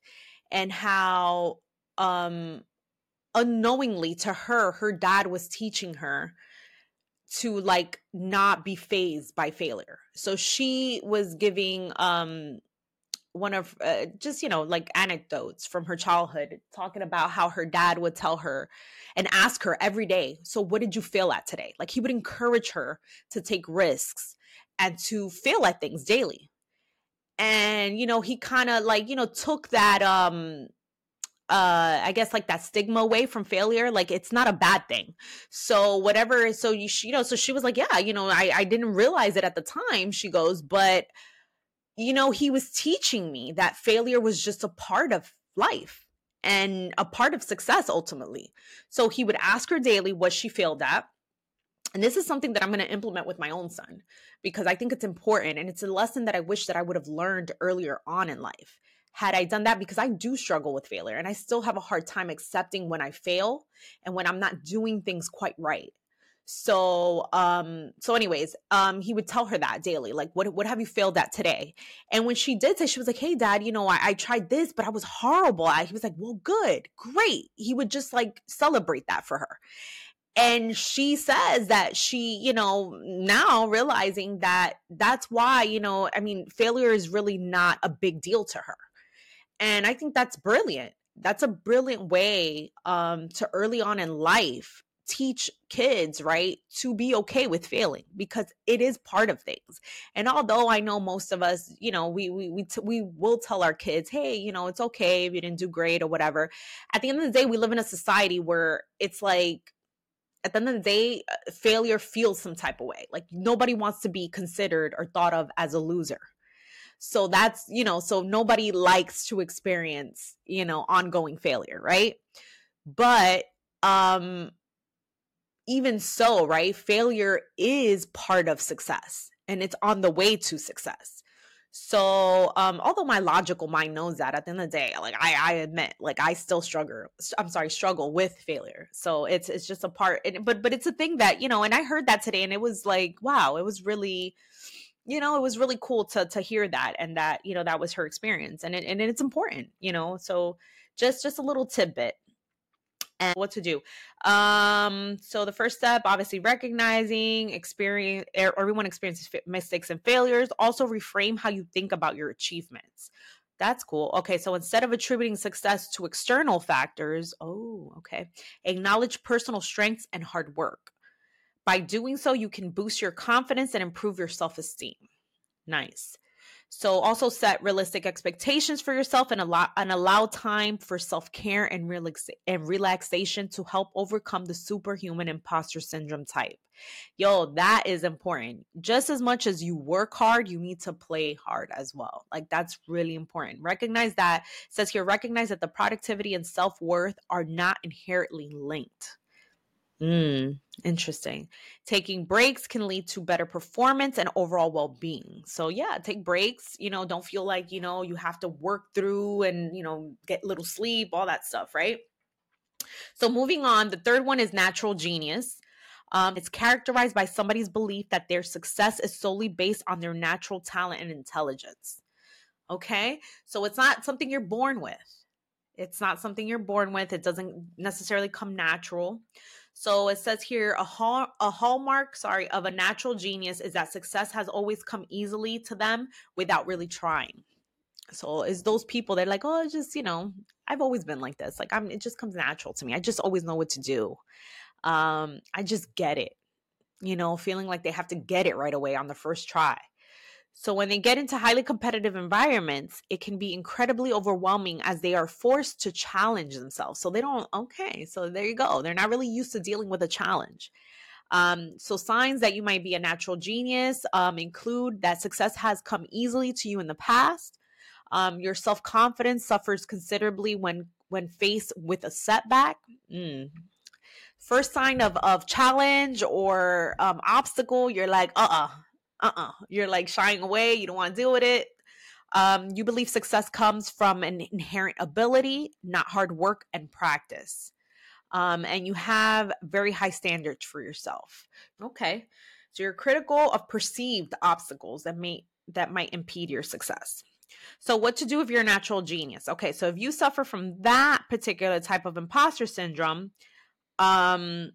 and 0.51 0.71
how 0.71 1.59
um 1.97 2.61
unknowingly 3.33 4.15
to 4.15 4.33
her 4.33 4.71
her 4.73 4.91
dad 4.91 5.27
was 5.27 5.47
teaching 5.47 5.95
her 5.95 6.33
to 7.29 7.59
like 7.59 8.01
not 8.13 8.63
be 8.63 8.75
phased 8.75 9.35
by 9.35 9.51
failure. 9.51 9.99
So 10.13 10.35
she 10.35 11.01
was 11.03 11.35
giving 11.35 11.91
um 11.97 12.59
one 13.33 13.53
of 13.53 13.75
uh, 13.81 14.05
just 14.17 14.41
you 14.43 14.49
know 14.49 14.61
like 14.61 14.89
anecdotes 14.95 15.67
from 15.67 15.85
her 15.85 15.97
childhood 15.97 16.61
talking 16.73 17.01
about 17.01 17.31
how 17.31 17.49
her 17.49 17.65
dad 17.65 17.97
would 17.97 18.15
tell 18.15 18.37
her 18.37 18.69
and 19.17 19.27
ask 19.33 19.63
her 19.63 19.77
every 19.81 20.05
day 20.05 20.37
so 20.43 20.61
what 20.61 20.79
did 20.79 20.95
you 20.95 21.01
fail 21.01 21.31
at 21.31 21.45
today? 21.45 21.73
Like 21.77 21.91
he 21.91 21.99
would 21.99 22.11
encourage 22.11 22.71
her 22.71 22.99
to 23.31 23.41
take 23.41 23.65
risks 23.67 24.35
and 24.79 24.97
to 24.99 25.29
fail 25.29 25.65
at 25.65 25.81
things 25.81 26.05
daily 26.05 26.49
and 27.37 27.99
you 27.99 28.05
know 28.05 28.21
he 28.21 28.37
kind 28.37 28.69
of 28.69 28.83
like 28.83 29.09
you 29.09 29.15
know 29.15 29.25
took 29.25 29.69
that 29.69 30.01
um 30.01 30.67
uh 31.49 31.99
i 32.03 32.11
guess 32.11 32.33
like 32.33 32.47
that 32.47 32.63
stigma 32.63 33.01
away 33.01 33.25
from 33.25 33.43
failure 33.43 33.91
like 33.91 34.09
it's 34.09 34.31
not 34.31 34.47
a 34.47 34.53
bad 34.53 34.87
thing. 34.87 35.13
So 35.49 35.97
whatever 35.97 36.53
so 36.53 36.71
you 36.71 36.89
you 37.03 37.11
know 37.11 37.23
so 37.23 37.35
she 37.35 37.51
was 37.51 37.63
like 37.63 37.77
yeah 37.77 37.97
you 37.99 38.13
know 38.13 38.29
i 38.29 38.51
i 38.55 38.63
didn't 38.63 38.93
realize 38.93 39.35
it 39.35 39.43
at 39.43 39.55
the 39.55 39.65
time 39.89 40.11
she 40.11 40.29
goes 40.29 40.61
but 40.61 41.05
you 41.97 42.13
know 42.13 42.31
he 42.31 42.49
was 42.49 42.71
teaching 42.71 43.31
me 43.31 43.53
that 43.55 43.75
failure 43.75 44.19
was 44.19 44.41
just 44.41 44.63
a 44.63 44.69
part 44.69 45.13
of 45.13 45.33
life 45.55 46.05
and 46.45 46.93
a 46.97 47.03
part 47.03 47.33
of 47.33 47.43
success 47.43 47.89
ultimately. 47.89 48.53
So 48.89 49.09
he 49.09 49.23
would 49.23 49.35
ask 49.41 49.69
her 49.71 49.79
daily 49.79 50.13
what 50.13 50.31
she 50.31 50.47
failed 50.47 50.81
at 50.81 51.05
and 51.95 52.03
this 52.03 52.17
is 52.17 52.27
something 52.27 52.51
that 52.53 52.61
I'm 52.61 52.71
going 52.71 52.85
to 52.85 52.91
implement 52.91 53.25
with 53.25 53.39
my 53.39 53.51
own 53.51 53.69
son 53.69 54.03
because 54.43 54.67
I 54.67 54.75
think 54.75 54.91
it's 54.91 55.05
important 55.05 55.57
and 55.57 55.69
it's 55.69 55.81
a 55.81 55.87
lesson 55.87 56.25
that 56.25 56.35
I 56.35 56.41
wish 56.41 56.65
that 56.65 56.75
I 56.75 56.81
would 56.81 56.97
have 56.97 57.07
learned 57.07 57.53
earlier 57.61 58.01
on 58.05 58.29
in 58.29 58.41
life. 58.41 58.77
Had 59.13 59.33
I 59.33 59.45
done 59.45 59.63
that 59.63 59.79
because 59.79 59.97
I 59.97 60.09
do 60.09 60.35
struggle 60.35 60.73
with 60.73 60.87
failure 60.87 61.15
and 61.15 61.25
I 61.25 61.31
still 61.31 61.61
have 61.61 61.77
a 61.77 61.79
hard 61.79 62.05
time 62.05 62.29
accepting 62.29 62.89
when 62.89 62.99
I 62.99 63.11
fail 63.11 63.65
and 64.05 64.13
when 64.13 64.27
I'm 64.27 64.41
not 64.41 64.65
doing 64.65 65.03
things 65.03 65.29
quite 65.29 65.55
right. 65.57 65.93
So 66.43 67.27
um 67.31 67.91
so 68.01 68.13
anyways, 68.13 68.57
um 68.71 68.99
he 68.99 69.13
would 69.13 69.27
tell 69.27 69.45
her 69.45 69.57
that 69.57 69.81
daily 69.81 70.11
like 70.11 70.31
what 70.33 70.53
what 70.53 70.67
have 70.67 70.81
you 70.81 70.85
failed 70.85 71.17
at 71.17 71.31
today? 71.31 71.75
And 72.11 72.25
when 72.25 72.35
she 72.35 72.55
did 72.55 72.77
say 72.77 72.87
she 72.87 72.99
was 72.99 73.07
like, 73.07 73.17
"Hey 73.17 73.35
dad, 73.35 73.63
you 73.63 73.71
know, 73.71 73.87
I, 73.87 73.99
I 74.03 74.13
tried 74.13 74.49
this, 74.49 74.73
but 74.73 74.85
I 74.85 74.89
was 74.89 75.03
horrible." 75.05 75.65
I, 75.65 75.85
he 75.85 75.93
was 75.93 76.03
like, 76.03 76.13
"Well, 76.17 76.39
good. 76.43 76.89
Great." 76.97 77.51
He 77.55 77.73
would 77.73 77.89
just 77.89 78.13
like 78.13 78.41
celebrate 78.47 79.07
that 79.07 79.25
for 79.25 79.39
her 79.39 79.59
and 80.35 80.75
she 80.75 81.15
says 81.15 81.67
that 81.67 81.95
she 81.95 82.35
you 82.37 82.53
know 82.53 82.99
now 83.03 83.67
realizing 83.67 84.39
that 84.39 84.73
that's 84.89 85.31
why 85.31 85.63
you 85.63 85.79
know 85.79 86.09
i 86.15 86.19
mean 86.19 86.45
failure 86.49 86.91
is 86.91 87.09
really 87.09 87.37
not 87.37 87.79
a 87.83 87.89
big 87.89 88.21
deal 88.21 88.43
to 88.45 88.57
her. 88.59 88.77
And 89.59 89.85
i 89.87 89.93
think 89.93 90.13
that's 90.13 90.35
brilliant. 90.35 90.93
That's 91.17 91.43
a 91.43 91.47
brilliant 91.47 92.09
way 92.09 92.71
um 92.85 93.29
to 93.29 93.49
early 93.53 93.81
on 93.81 93.99
in 93.99 94.09
life 94.09 94.83
teach 95.07 95.51
kids 95.69 96.19
right 96.19 96.57
to 96.75 96.95
be 96.95 97.13
okay 97.13 97.45
with 97.45 97.67
failing 97.67 98.03
because 98.17 98.47
it 98.65 98.81
is 98.81 98.97
part 98.97 99.29
of 99.29 99.39
things. 99.41 99.79
And 100.15 100.27
although 100.27 100.69
i 100.69 100.79
know 100.79 100.99
most 100.99 101.31
of 101.31 101.41
us 101.43 101.73
you 101.79 101.91
know 101.91 102.09
we 102.09 102.29
we 102.29 102.49
we, 102.49 102.63
t- 102.63 102.81
we 102.83 103.01
will 103.01 103.37
tell 103.37 103.63
our 103.63 103.73
kids 103.73 104.09
hey 104.09 104.35
you 104.35 104.51
know 104.51 104.67
it's 104.67 104.81
okay 104.81 105.25
if 105.25 105.33
you 105.33 105.41
didn't 105.41 105.59
do 105.59 105.69
great 105.69 106.01
or 106.01 106.07
whatever. 106.07 106.49
At 106.93 107.01
the 107.01 107.09
end 107.09 107.19
of 107.19 107.25
the 107.25 107.31
day 107.39 107.45
we 107.45 107.57
live 107.57 107.71
in 107.71 107.79
a 107.79 107.83
society 107.83 108.39
where 108.39 108.83
it's 108.99 109.21
like 109.21 109.74
at 110.45 110.53
the 110.53 110.57
end 110.57 110.69
of 110.69 110.75
the 110.75 110.79
day, 110.79 111.23
uh, 111.29 111.51
failure 111.51 111.99
feels 111.99 112.39
some 112.39 112.55
type 112.55 112.79
of 112.79 112.87
way. 112.87 113.07
Like 113.11 113.25
nobody 113.31 113.73
wants 113.73 114.01
to 114.01 114.09
be 114.09 114.29
considered 114.29 114.93
or 114.97 115.05
thought 115.05 115.33
of 115.33 115.49
as 115.57 115.73
a 115.73 115.79
loser. 115.79 116.19
So 116.99 117.27
that's, 117.27 117.65
you 117.67 117.83
know, 117.83 117.99
so 117.99 118.21
nobody 118.21 118.71
likes 118.71 119.27
to 119.27 119.41
experience, 119.41 120.35
you 120.45 120.63
know, 120.63 120.85
ongoing 120.87 121.37
failure, 121.37 121.81
right? 121.83 122.15
But 122.85 123.45
um 123.83 124.51
even 125.67 125.99
so, 125.99 126.45
right? 126.45 126.75
Failure 126.75 127.41
is 127.57 128.05
part 128.07 128.47
of 128.47 128.61
success 128.61 129.31
and 129.47 129.63
it's 129.63 129.75
on 129.81 130.01
the 130.01 130.11
way 130.11 130.37
to 130.37 130.59
success. 130.59 131.23
So, 131.77 132.53
um, 132.55 132.79
although 132.79 133.03
my 133.03 133.19
logical 133.19 133.67
mind 133.67 133.93
knows 133.93 134.19
that 134.19 134.33
at 134.33 134.45
the 134.45 134.51
end 134.51 134.61
of 134.61 134.71
the 134.71 134.77
day, 134.77 134.93
like 134.97 135.13
I, 135.19 135.35
I 135.37 135.53
admit, 135.55 135.93
like 135.99 136.21
I 136.21 136.31
still 136.31 136.61
struggle. 136.61 137.07
I'm 137.37 137.49
sorry, 137.49 137.69
struggle 137.69 138.13
with 138.13 138.33
failure. 138.47 138.87
So 138.93 139.25
it's 139.25 139.49
it's 139.49 139.67
just 139.67 139.83
a 139.83 139.89
part. 139.89 140.25
but 140.39 140.61
but 140.61 140.71
it's 140.71 140.85
a 140.85 140.93
thing 140.93 141.17
that 141.17 141.41
you 141.41 141.49
know. 141.49 141.63
And 141.63 141.73
I 141.73 141.83
heard 141.83 142.07
that 142.07 142.21
today, 142.21 142.43
and 142.43 142.53
it 142.53 142.61
was 142.61 142.85
like, 142.85 143.17
wow, 143.21 143.57
it 143.57 143.65
was 143.65 143.83
really, 143.83 144.35
you 145.05 145.19
know, 145.19 145.35
it 145.35 145.41
was 145.41 145.57
really 145.57 145.77
cool 145.81 146.05
to 146.05 146.25
to 146.27 146.39
hear 146.39 146.65
that, 146.65 146.93
and 146.97 147.17
that 147.17 147.45
you 147.45 147.53
know 147.53 147.63
that 147.65 147.81
was 147.81 147.91
her 147.91 148.05
experience, 148.05 148.63
and 148.63 148.73
it, 148.73 148.85
and 148.85 149.01
it's 149.01 149.19
important, 149.19 149.67
you 149.81 149.91
know. 149.91 150.15
So 150.15 150.55
just 150.95 151.23
just 151.23 151.39
a 151.39 151.41
little 151.41 151.65
tidbit 151.65 152.15
and 153.19 153.33
what 153.35 153.51
to 153.51 153.61
do. 153.61 153.81
Um, 154.23 155.17
so 155.21 155.45
the 155.45 155.51
first 155.51 155.77
step, 155.77 156.01
obviously, 156.05 156.39
recognizing 156.39 157.51
experience. 157.51 158.25
Er, 158.37 158.53
everyone 158.57 158.85
experiences 158.85 159.29
mistakes 159.45 159.89
and 159.89 160.01
failures. 160.03 160.49
Also, 160.59 160.87
reframe 160.87 161.37
how 161.37 161.49
you 161.49 161.63
think 161.63 161.91
about 161.91 162.15
your 162.15 162.29
achievements. 162.29 163.11
That's 163.57 163.83
cool. 163.83 164.13
Okay, 164.17 164.37
so 164.37 164.53
instead 164.55 164.83
of 164.83 164.91
attributing 164.91 165.37
success 165.37 165.89
to 165.91 166.05
external 166.05 166.59
factors, 166.59 167.33
oh, 167.39 167.93
okay, 167.99 168.29
acknowledge 168.65 169.23
personal 169.23 169.61
strengths 169.61 170.07
and 170.11 170.23
hard 170.23 170.55
work. 170.57 170.91
By 171.65 171.79
doing 171.79 172.17
so, 172.17 172.33
you 172.33 172.49
can 172.49 172.69
boost 172.69 173.01
your 173.01 173.11
confidence 173.11 173.73
and 173.73 173.81
improve 173.81 174.19
your 174.19 174.27
self 174.27 174.57
esteem. 174.57 174.95
Nice. 175.65 176.17
So 176.77 176.99
also 176.99 177.29
set 177.29 177.63
realistic 177.63 178.05
expectations 178.05 178.81
for 178.81 178.93
yourself 178.93 179.31
and 179.31 179.39
allow 179.39 179.69
and 179.77 179.93
allow 179.93 180.25
time 180.25 180.77
for 180.77 180.99
self-care 180.99 181.63
and 181.63 181.87
relax 181.87 182.29
and 182.47 182.67
relaxation 182.67 183.47
to 183.49 183.63
help 183.63 183.91
overcome 183.95 184.43
the 184.43 184.53
superhuman 184.53 185.29
imposter 185.29 185.79
syndrome 185.79 186.25
type. 186.25 186.57
Yo, 187.15 187.45
that 187.55 187.83
is 187.85 188.03
important. 188.03 188.65
Just 188.81 189.09
as 189.09 189.21
much 189.21 189.47
as 189.47 189.63
you 189.63 189.77
work 189.77 190.13
hard, 190.13 190.49
you 190.49 190.59
need 190.59 190.81
to 190.81 190.91
play 190.91 191.35
hard 191.35 191.71
as 191.73 191.95
well. 191.95 192.25
Like 192.29 192.49
that's 192.49 192.77
really 192.89 193.15
important. 193.15 193.59
Recognize 193.61 194.13
that 194.15 194.43
says 194.69 194.89
here 194.89 195.05
recognize 195.05 195.47
that 195.49 195.61
the 195.61 195.69
productivity 195.69 196.33
and 196.33 196.45
self-worth 196.45 197.17
are 197.29 197.45
not 197.45 197.77
inherently 197.83 198.51
linked. 198.53 199.17
Mm, 200.01 200.59
interesting. 200.83 201.47
Taking 201.85 202.25
breaks 202.25 202.67
can 202.67 202.85
lead 202.85 203.07
to 203.09 203.21
better 203.21 203.45
performance 203.45 204.17
and 204.17 204.29
overall 204.35 204.71
well 204.71 204.89
being. 204.89 205.41
So, 205.45 205.69
yeah, 205.69 205.97
take 206.03 206.23
breaks. 206.25 206.75
You 206.79 206.89
know, 206.89 207.05
don't 207.05 207.23
feel 207.23 207.45
like, 207.45 207.71
you 207.71 207.79
know, 207.79 208.01
you 208.01 208.15
have 208.15 208.39
to 208.41 208.49
work 208.49 208.93
through 208.93 209.43
and, 209.43 209.75
you 209.75 209.83
know, 209.83 210.15
get 210.25 210.43
little 210.43 210.65
sleep, 210.65 211.09
all 211.13 211.25
that 211.27 211.45
stuff, 211.45 211.73
right? 211.73 211.99
So, 213.15 213.29
moving 213.29 213.65
on, 213.65 213.89
the 213.89 213.97
third 213.97 214.25
one 214.25 214.39
is 214.39 214.53
natural 214.53 214.93
genius. 214.93 215.57
Um, 216.11 216.37
it's 216.37 216.49
characterized 216.49 217.15
by 217.15 217.25
somebody's 217.25 217.69
belief 217.69 218.09
that 218.09 218.27
their 218.29 218.43
success 218.43 218.99
is 218.99 219.17
solely 219.17 219.49
based 219.49 219.83
on 219.87 219.99
their 219.99 220.13
natural 220.13 220.59
talent 220.59 221.01
and 221.01 221.11
intelligence. 221.11 222.01
Okay. 222.69 223.19
So, 223.45 223.65
it's 223.65 223.77
not 223.77 224.05
something 224.05 224.29
you're 224.29 224.41
born 224.41 224.81
with. 224.81 224.97
It's 225.77 226.01
not 226.01 226.21
something 226.21 226.47
you're 226.47 226.59
born 226.59 226.93
with. 226.93 227.13
It 227.13 227.23
doesn't 227.23 227.67
necessarily 227.77 228.29
come 228.29 228.55
natural. 228.55 229.21
So 229.77 230.07
it 230.07 230.17
says 230.17 230.41
here 230.41 230.73
a 230.79 230.85
hall, 230.85 231.27
a 231.41 231.51
hallmark, 231.51 232.15
sorry, 232.15 232.49
of 232.51 232.63
a 232.63 232.71
natural 232.71 233.13
genius 233.13 233.59
is 233.59 233.73
that 233.73 233.91
success 233.91 234.31
has 234.31 234.47
always 234.47 234.81
come 234.81 235.05
easily 235.09 235.59
to 235.59 235.75
them 235.75 236.07
without 236.37 236.65
really 236.65 236.87
trying. 236.87 237.43
So 238.09 238.43
it's 238.43 238.61
those 238.61 238.85
people 238.85 239.15
they're 239.15 239.25
like, 239.25 239.43
oh, 239.43 239.63
it's 239.63 239.73
just 239.73 239.93
you 239.93 240.01
know, 240.01 240.31
I've 240.65 240.81
always 240.81 241.03
been 241.03 241.19
like 241.19 241.37
this. 241.37 241.59
Like 241.59 241.73
I'm, 241.73 241.91
it 241.91 242.01
just 242.01 242.17
comes 242.17 242.35
natural 242.35 242.73
to 242.75 242.85
me. 242.85 242.93
I 242.93 242.99
just 242.99 243.19
always 243.19 243.43
know 243.43 243.55
what 243.55 243.69
to 243.71 243.81
do. 243.81 244.15
Um, 244.85 245.41
I 245.53 245.61
just 245.61 245.93
get 245.95 246.17
it. 246.17 246.33
You 247.01 247.17
know, 247.17 247.35
feeling 247.35 247.67
like 247.67 247.83
they 247.83 247.91
have 247.91 248.07
to 248.07 248.15
get 248.15 248.47
it 248.47 248.55
right 248.55 248.73
away 248.73 248.95
on 248.95 249.07
the 249.07 249.13
first 249.13 249.49
try. 249.49 249.77
So 250.57 250.73
when 250.73 250.87
they 250.87 250.99
get 250.99 251.17
into 251.17 251.37
highly 251.37 251.63
competitive 251.63 252.15
environments, 252.15 253.03
it 253.09 253.19
can 253.19 253.37
be 253.37 253.53
incredibly 253.53 254.13
overwhelming 254.13 254.81
as 254.83 255.01
they 255.01 255.13
are 255.13 255.27
forced 255.27 255.81
to 255.81 255.91
challenge 255.91 256.55
themselves. 256.55 257.01
So 257.01 257.09
they 257.09 257.19
don't, 257.19 257.45
okay, 257.53 258.05
so 258.05 258.29
there 258.29 258.45
you 258.45 258.55
go. 258.55 258.81
They're 258.81 258.93
not 258.93 259.09
really 259.09 259.27
used 259.27 259.51
to 259.51 259.59
dealing 259.59 259.89
with 259.89 260.01
a 260.01 260.07
challenge. 260.07 260.71
Um, 261.29 261.73
so 261.77 261.97
signs 261.97 262.39
that 262.39 262.55
you 262.55 262.63
might 262.63 262.83
be 262.83 262.95
a 262.95 262.99
natural 262.99 263.35
genius 263.35 264.05
um, 264.13 264.39
include 264.39 265.01
that 265.01 265.21
success 265.21 265.57
has 265.57 265.81
come 265.81 266.05
easily 266.09 266.53
to 266.53 266.69
you 266.69 266.79
in 266.79 266.87
the 266.87 266.95
past. 266.95 267.59
Um, 268.11 268.39
your 268.39 268.55
self 268.55 268.81
confidence 268.81 269.45
suffers 269.45 269.85
considerably 269.85 270.55
when 270.55 270.85
when 271.09 271.27
faced 271.27 271.73
with 271.75 272.03
a 272.05 272.11
setback. 272.11 272.77
Mm. 273.11 273.49
First 274.37 274.71
sign 274.71 275.01
of 275.01 275.17
of 275.17 275.47
challenge 275.47 276.23
or 276.23 276.95
um, 276.99 277.19
obstacle, 277.27 277.89
you're 277.89 278.07
like, 278.07 278.31
uh 278.35 278.47
uh 278.49 278.67
uh-uh. 279.25 279.51
You're 279.69 279.87
like 279.87 280.07
shying 280.07 280.41
away. 280.41 280.73
You 280.75 280.87
don't 280.87 280.95
want 280.95 281.15
to 281.15 281.21
deal 281.21 281.31
with 281.31 281.43
it. 281.43 281.67
Um, 282.33 282.69
you 282.75 282.83
believe 282.83 283.07
success 283.07 283.49
comes 283.49 283.89
from 283.89 284.23
an 284.23 284.41
inherent 284.51 284.97
ability 284.99 285.71
not 285.83 286.07
hard 286.07 286.31
work 286.31 286.65
and 286.73 286.91
practice. 286.91 287.71
Um, 288.31 288.65
and 288.65 288.85
you 288.85 288.93
have 288.93 289.51
very 289.63 289.91
high 289.91 290.09
standards 290.09 290.65
for 290.65 290.81
yourself. 290.81 291.47
Okay. 291.81 292.25
So 292.73 292.83
you're 292.83 292.93
critical 292.93 293.51
of 293.51 293.69
perceived 293.69 294.33
obstacles 294.41 295.03
that 295.03 295.17
may 295.17 295.45
that 295.73 295.93
might 295.93 296.13
impede 296.13 296.49
your 296.49 296.63
success. 296.63 297.23
So 297.79 297.95
what 297.95 298.17
to 298.17 298.25
do 298.25 298.41
if 298.41 298.49
you're 298.49 298.61
a 298.61 298.65
natural 298.65 299.01
genius? 299.01 299.47
Okay 299.47 299.71
so 299.71 299.87
if 299.87 299.97
you 299.97 300.11
suffer 300.11 300.43
from 300.43 300.81
that 300.81 301.23
particular 301.29 301.79
type 301.79 302.05
of 302.05 302.17
imposter 302.17 302.65
syndrome 302.65 303.31
um 303.97 304.71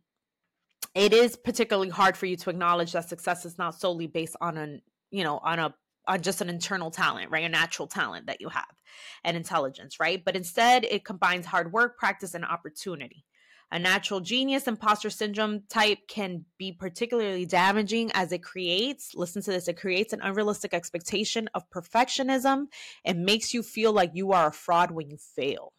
it 0.94 1.12
is 1.12 1.36
particularly 1.36 1.88
hard 1.88 2.16
for 2.16 2.26
you 2.26 2.36
to 2.36 2.50
acknowledge 2.50 2.92
that 2.92 3.08
success 3.08 3.44
is 3.44 3.58
not 3.58 3.78
solely 3.78 4.06
based 4.06 4.36
on 4.40 4.56
an 4.56 4.82
you 5.10 5.24
know 5.24 5.38
on 5.38 5.58
a 5.58 5.74
on 6.08 6.20
just 6.20 6.40
an 6.40 6.48
internal 6.48 6.90
talent 6.90 7.30
right? 7.30 7.44
A 7.44 7.48
natural 7.48 7.86
talent 7.86 8.26
that 8.26 8.40
you 8.40 8.48
have 8.48 8.74
and 9.24 9.36
intelligence 9.36 10.00
right? 10.00 10.24
But 10.24 10.36
instead 10.36 10.84
it 10.84 11.04
combines 11.04 11.46
hard 11.46 11.72
work 11.72 11.98
practice 11.98 12.34
and 12.34 12.44
opportunity. 12.44 13.24
A 13.72 13.78
natural 13.78 14.18
genius 14.18 14.66
imposter 14.66 15.10
syndrome 15.10 15.62
type 15.68 15.98
can 16.08 16.44
be 16.58 16.72
particularly 16.72 17.46
damaging 17.46 18.10
as 18.14 18.32
it 18.32 18.42
creates, 18.42 19.14
listen 19.14 19.42
to 19.42 19.52
this, 19.52 19.68
it 19.68 19.78
creates 19.78 20.12
an 20.12 20.20
unrealistic 20.22 20.74
expectation 20.74 21.48
of 21.54 21.70
perfectionism 21.70 22.64
and 23.04 23.24
makes 23.24 23.54
you 23.54 23.62
feel 23.62 23.92
like 23.92 24.10
you 24.14 24.32
are 24.32 24.48
a 24.48 24.52
fraud 24.52 24.90
when 24.90 25.08
you 25.08 25.18
fail. 25.18 25.72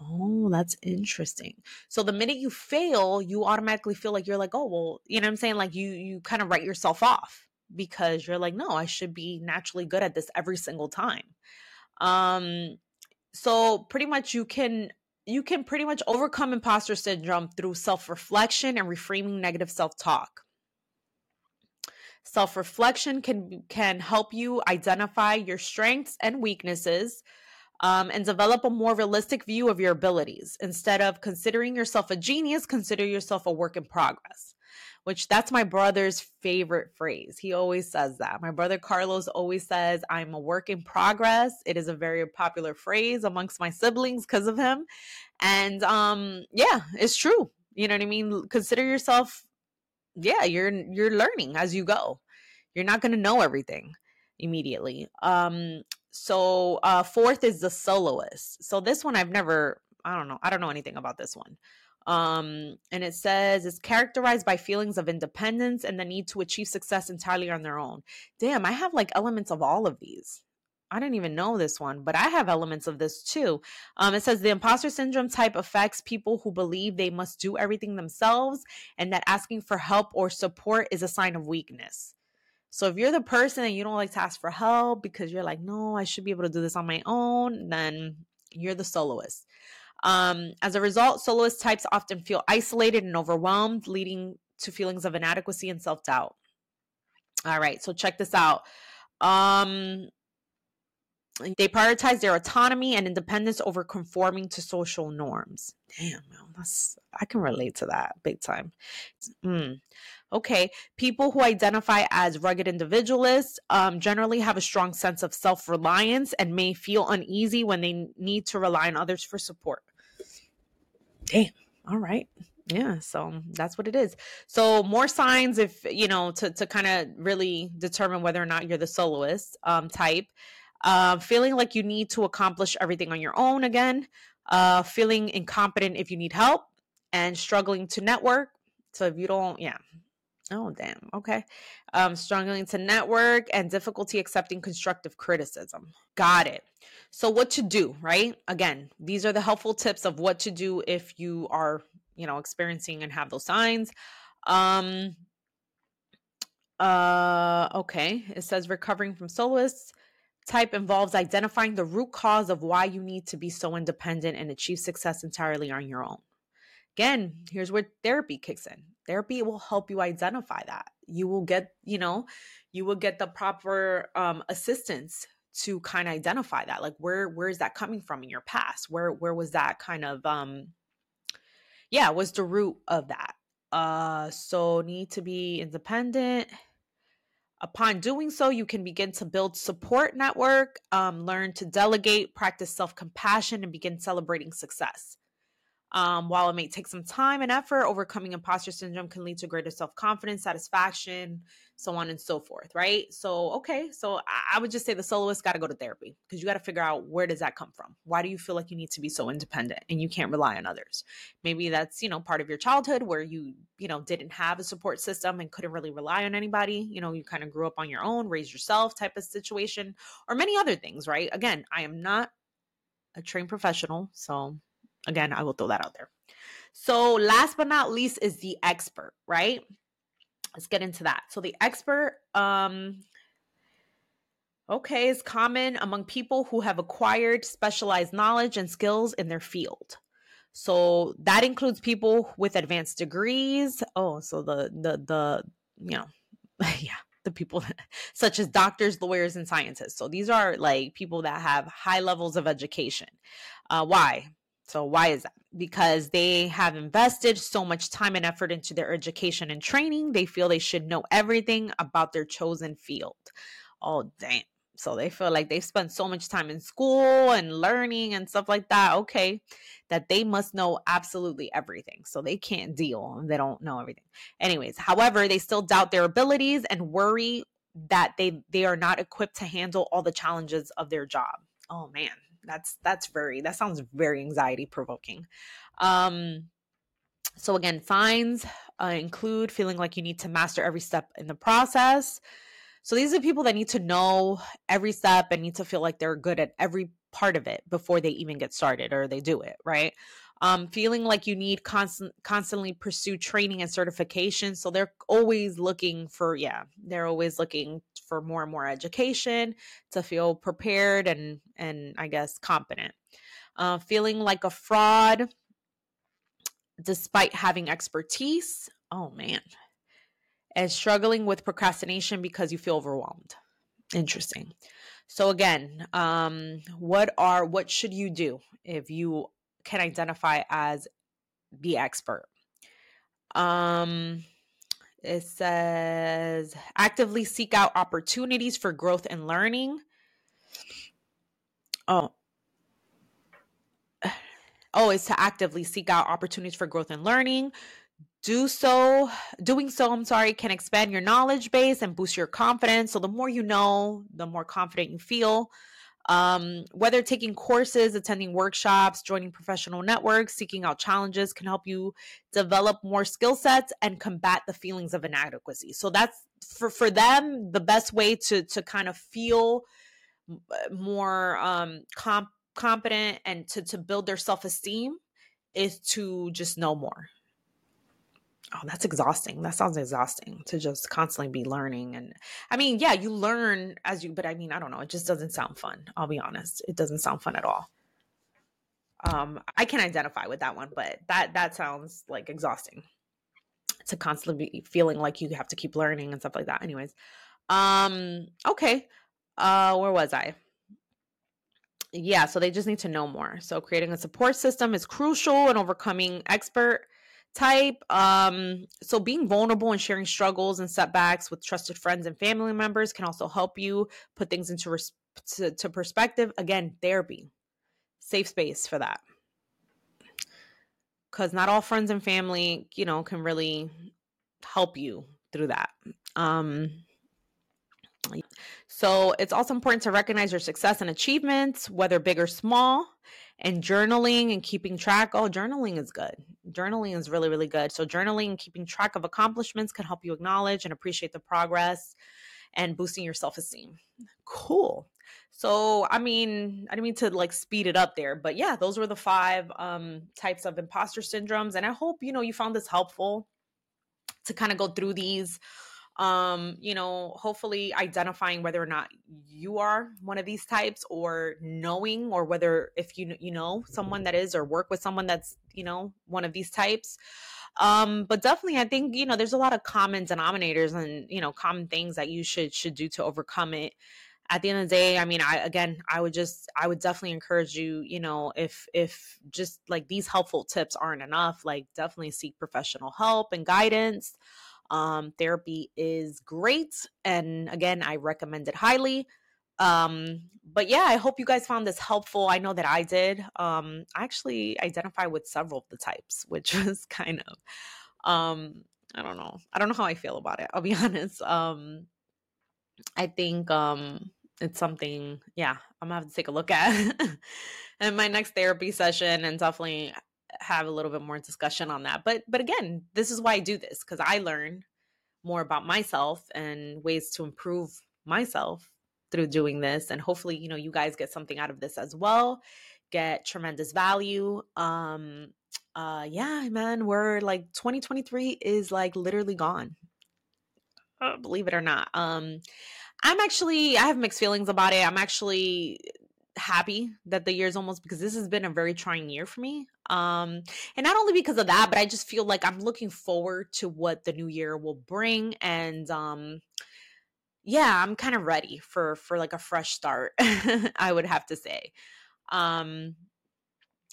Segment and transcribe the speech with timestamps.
[0.00, 1.54] Oh, that's interesting.
[1.88, 5.26] So the minute you fail, you automatically feel like you're like, oh, well, you know
[5.26, 5.56] what I'm saying?
[5.56, 9.40] Like you you kind of write yourself off because you're like, no, I should be
[9.42, 11.24] naturally good at this every single time.
[12.00, 12.78] Um
[13.34, 14.90] so pretty much you can
[15.26, 20.42] you can pretty much overcome imposter syndrome through self-reflection and reframing negative self-talk.
[22.24, 27.22] Self-reflection can can help you identify your strengths and weaknesses
[27.80, 30.56] um, and develop a more realistic view of your abilities.
[30.60, 34.54] Instead of considering yourself a genius, consider yourself a work in progress,
[35.04, 37.38] which that's my brother's favorite phrase.
[37.38, 38.42] He always says that.
[38.42, 41.52] My brother Carlos always says, I'm a work in progress.
[41.66, 44.84] It is a very popular phrase amongst my siblings because of him.
[45.40, 47.50] And um, yeah, it's true.
[47.74, 48.48] You know what I mean?
[48.48, 49.44] Consider yourself,
[50.16, 52.18] yeah, you're you're learning as you go.
[52.74, 53.92] You're not gonna know everything
[54.40, 55.06] immediately.
[55.22, 58.62] Um, so uh fourth is the soloist.
[58.64, 60.38] So this one I've never I don't know.
[60.42, 61.56] I don't know anything about this one.
[62.06, 66.68] Um and it says it's characterized by feelings of independence and the need to achieve
[66.68, 68.02] success entirely on their own.
[68.38, 70.42] Damn, I have like elements of all of these.
[70.90, 73.60] I didn't even know this one, but I have elements of this too.
[73.96, 77.96] Um, it says the imposter syndrome type affects people who believe they must do everything
[77.96, 78.64] themselves
[78.96, 82.14] and that asking for help or support is a sign of weakness.
[82.70, 85.42] So if you're the person and you don't like to ask for help because you're
[85.42, 88.16] like, no, I should be able to do this on my own, then
[88.50, 89.46] you're the soloist.
[90.04, 95.14] Um, as a result, soloist types often feel isolated and overwhelmed, leading to feelings of
[95.14, 96.36] inadequacy and self doubt.
[97.44, 98.62] All right, so check this out.
[99.20, 100.08] Um,
[101.56, 105.74] they prioritize their autonomy and independence over conforming to social norms.
[105.98, 106.20] Damn,
[106.56, 108.72] that's I can relate to that big time.
[109.44, 109.80] Mm.
[110.32, 115.68] Okay, people who identify as rugged individualists um, generally have a strong sense of self
[115.68, 119.82] reliance and may feel uneasy when they need to rely on others for support.
[121.26, 121.50] Damn,
[121.88, 122.28] all right.
[122.66, 124.14] Yeah, so that's what it is.
[124.46, 128.68] So more signs if you know to to kind of really determine whether or not
[128.68, 130.26] you're the soloist um, type.
[130.84, 134.06] Uh, feeling like you need to accomplish everything on your own again.
[134.48, 136.62] Uh, feeling incompetent if you need help
[137.12, 138.50] and struggling to network.
[138.92, 139.76] So if you don't, yeah,
[140.50, 141.10] Oh, damn.
[141.12, 141.44] Okay.
[141.92, 145.92] Um, struggling to network and difficulty accepting constructive criticism.
[146.14, 146.64] Got it.
[147.10, 148.34] So, what to do, right?
[148.48, 151.82] Again, these are the helpful tips of what to do if you are,
[152.16, 153.90] you know, experiencing and have those signs.
[154.46, 155.16] Um,
[156.80, 158.24] uh, okay.
[158.34, 159.92] It says recovering from soloists
[160.46, 164.50] type involves identifying the root cause of why you need to be so independent and
[164.50, 166.16] achieve success entirely on your own.
[166.96, 170.86] Again, here's where therapy kicks in therapy will help you identify that.
[171.08, 172.26] You will get you know
[172.70, 177.48] you will get the proper um, assistance to kind of identify that like where where
[177.48, 178.86] is that coming from in your past?
[178.88, 180.68] Where where was that kind of um
[181.90, 183.34] yeah was the root of that?
[183.72, 186.48] Uh so need to be independent.
[187.60, 192.70] Upon doing so you can begin to build support network um, learn to delegate practice
[192.70, 195.17] self-compassion and begin celebrating success
[195.92, 199.46] um, while it may take some time and effort, overcoming imposter syndrome can lead to
[199.46, 201.42] greater self confidence, satisfaction,
[201.76, 203.06] so on and so forth, right?
[203.14, 204.20] So, okay, so
[204.52, 206.58] I would just say the soloist got to go to therapy because you got to
[206.58, 207.94] figure out where does that come from?
[208.04, 210.56] Why do you feel like you need to be so independent and you can't rely
[210.56, 211.04] on others?
[211.44, 214.64] Maybe that's, you know, part of your childhood where you, you know, didn't have a
[214.64, 216.86] support system and couldn't really rely on anybody.
[216.90, 219.94] You know, you kind of grew up on your own, raised yourself type of situation,
[220.28, 221.30] or many other things, right?
[221.32, 222.30] Again, I am not
[223.14, 224.58] a trained professional, so
[225.06, 226.08] Again, I will throw that out there.
[226.72, 229.62] So, last but not least is the expert, right?
[230.54, 231.22] Let's get into that.
[231.30, 233.04] So, the expert, um,
[234.70, 239.96] okay, is common among people who have acquired specialized knowledge and skills in their field.
[240.52, 243.82] So that includes people with advanced degrees.
[243.94, 245.42] Oh, so the the the
[245.80, 246.06] you know,
[246.80, 247.62] yeah, the people
[248.12, 249.96] such as doctors, lawyers, and scientists.
[249.96, 253.08] So these are like people that have high levels of education.
[253.70, 254.30] Uh, why?
[254.68, 255.32] So, why is that?
[255.56, 260.26] Because they have invested so much time and effort into their education and training, they
[260.26, 263.16] feel they should know everything about their chosen field.
[263.80, 264.42] Oh, damn.
[264.76, 268.48] So, they feel like they've spent so much time in school and learning and stuff
[268.48, 268.94] like that.
[268.96, 269.40] Okay.
[269.88, 272.02] That they must know absolutely everything.
[272.04, 273.22] So, they can't deal.
[273.26, 274.04] They don't know everything.
[274.38, 277.42] Anyways, however, they still doubt their abilities and worry
[277.88, 281.36] that they they are not equipped to handle all the challenges of their job.
[281.70, 282.10] Oh man,
[282.44, 285.26] that's that's very that sounds very anxiety provoking.
[285.78, 286.44] Um
[287.36, 288.44] so again signs
[288.80, 292.20] uh, include feeling like you need to master every step in the process.
[292.82, 295.98] So these are people that need to know every step and need to feel like
[295.98, 299.40] they're good at every part of it before they even get started or they do
[299.40, 299.94] it right?
[300.40, 304.54] Um, feeling like you need constant constantly pursue training and certification.
[304.54, 309.54] So they're always looking for yeah they're always looking for more and more education
[309.92, 312.92] to feel prepared and and i guess competent.
[313.56, 315.34] Uh, feeling like a fraud
[316.80, 319.40] despite having expertise oh man.
[320.56, 323.34] And struggling with procrastination because you feel overwhelmed.
[323.94, 324.52] Interesting.
[325.06, 329.26] So again um what are what should you do if you
[329.64, 330.88] can identify as
[331.52, 332.26] the expert.
[333.34, 334.24] Um,
[335.02, 339.80] it says actively seek out opportunities for growth and learning.
[341.86, 342.12] Oh,
[344.74, 347.52] oh, it's to actively seek out opportunities for growth and learning.
[348.22, 349.10] Do so,
[349.42, 352.92] doing so, I'm sorry, can expand your knowledge base and boost your confidence.
[352.92, 355.50] So, the more you know, the more confident you feel.
[356.08, 361.94] Um, whether taking courses, attending workshops, joining professional networks, seeking out challenges can help you
[362.32, 365.74] develop more skill sets and combat the feelings of inadequacy.
[365.74, 366.16] So that's
[366.56, 369.64] for for them the best way to to kind of feel
[370.70, 374.96] more um, comp- competent and to to build their self esteem
[375.54, 377.08] is to just know more.
[378.54, 379.42] Oh, that's exhausting.
[379.42, 381.96] That sounds exhausting to just constantly be learning.
[381.96, 382.14] And
[382.50, 384.80] I mean, yeah, you learn as you, but I mean, I don't know.
[384.80, 385.84] It just doesn't sound fun.
[385.96, 386.62] I'll be honest.
[386.66, 387.68] It doesn't sound fun at all.
[389.04, 392.82] Um, I can identify with that one, but that that sounds like exhausting
[393.86, 396.62] to constantly be feeling like you have to keep learning and stuff like that.
[396.62, 396.94] Anyways,
[397.48, 398.88] um, okay.
[399.36, 400.34] Uh, where was I?
[401.92, 403.38] Yeah, so they just need to know more.
[403.40, 406.86] So creating a support system is crucial in overcoming expert
[407.34, 407.82] type.
[407.90, 412.92] Um, so being vulnerable and sharing struggles and setbacks with trusted friends and family members
[412.92, 414.92] can also help you put things into res-
[415.36, 416.32] to, to perspective.
[416.38, 417.30] Again, therapy,
[418.00, 419.00] safe space for that.
[421.10, 423.70] Because not all friends and family, you know, can really
[424.44, 425.70] help you through that.
[426.16, 426.70] Um,
[428.68, 432.86] so it's also important to recognize your success and achievements, whether big or small
[433.40, 435.10] and journaling and keeping track.
[435.14, 436.16] Oh, journaling is good.
[436.50, 437.70] Journaling is really, really good.
[437.72, 441.94] So, journaling and keeping track of accomplishments can help you acknowledge and appreciate the progress
[442.54, 443.76] and boosting your self esteem.
[444.24, 444.88] Cool.
[445.30, 448.76] So, I mean, I didn't mean to like speed it up there, but yeah, those
[448.76, 451.54] were the five um, types of imposter syndromes.
[451.54, 453.28] And I hope, you know, you found this helpful
[454.24, 455.38] to kind of go through these
[455.98, 458.88] um you know hopefully identifying whether or not
[459.28, 464.04] you are one of these types or knowing or whether if you you know someone
[464.04, 466.96] that is or work with someone that's you know one of these types.
[467.58, 471.20] Um but definitely i think you know there's a lot of common denominators and you
[471.20, 473.74] know common things that you should should do to overcome it.
[474.30, 476.80] At the end of the day i mean i again i would just i would
[476.80, 481.66] definitely encourage you you know if if just like these helpful tips aren't enough like
[481.74, 484.18] definitely seek professional help and guidance
[484.70, 486.74] um, therapy is great.
[487.04, 489.06] And again, I recommend it highly.
[489.58, 492.28] Um, but yeah, I hope you guys found this helpful.
[492.28, 493.20] I know that I did.
[493.36, 498.62] Um, I actually identify with several of the types, which was kind of, um,
[498.94, 499.38] I don't know.
[499.52, 500.48] I don't know how I feel about it.
[500.52, 501.20] I'll be honest.
[501.22, 501.86] Um,
[502.96, 504.10] I think, um,
[504.40, 506.94] it's something, yeah, I'm gonna have to take a look at
[507.80, 509.92] in my next therapy session and definitely
[510.40, 512.02] have a little bit more discussion on that.
[512.04, 514.64] But but again, this is why I do this because I learn
[515.24, 518.70] more about myself and ways to improve myself
[519.10, 521.94] through doing this and hopefully you know you guys get something out of this as
[521.94, 522.40] well
[522.90, 525.28] get tremendous value um
[525.74, 529.76] uh yeah man we're like 2023 is like literally gone
[531.00, 532.40] uh, believe it or not um
[533.02, 535.78] i'm actually i have mixed feelings about it i'm actually
[536.38, 539.66] happy that the year's almost because this has been a very trying year for me.
[539.90, 540.42] Um,
[540.76, 543.68] and not only because of that, but I just feel like I'm looking forward to
[543.68, 545.34] what the new year will bring.
[545.40, 546.40] And um,
[547.44, 550.12] yeah, I'm kind of ready for for like a fresh start,
[550.76, 551.72] I would have to say.
[552.30, 552.96] Um,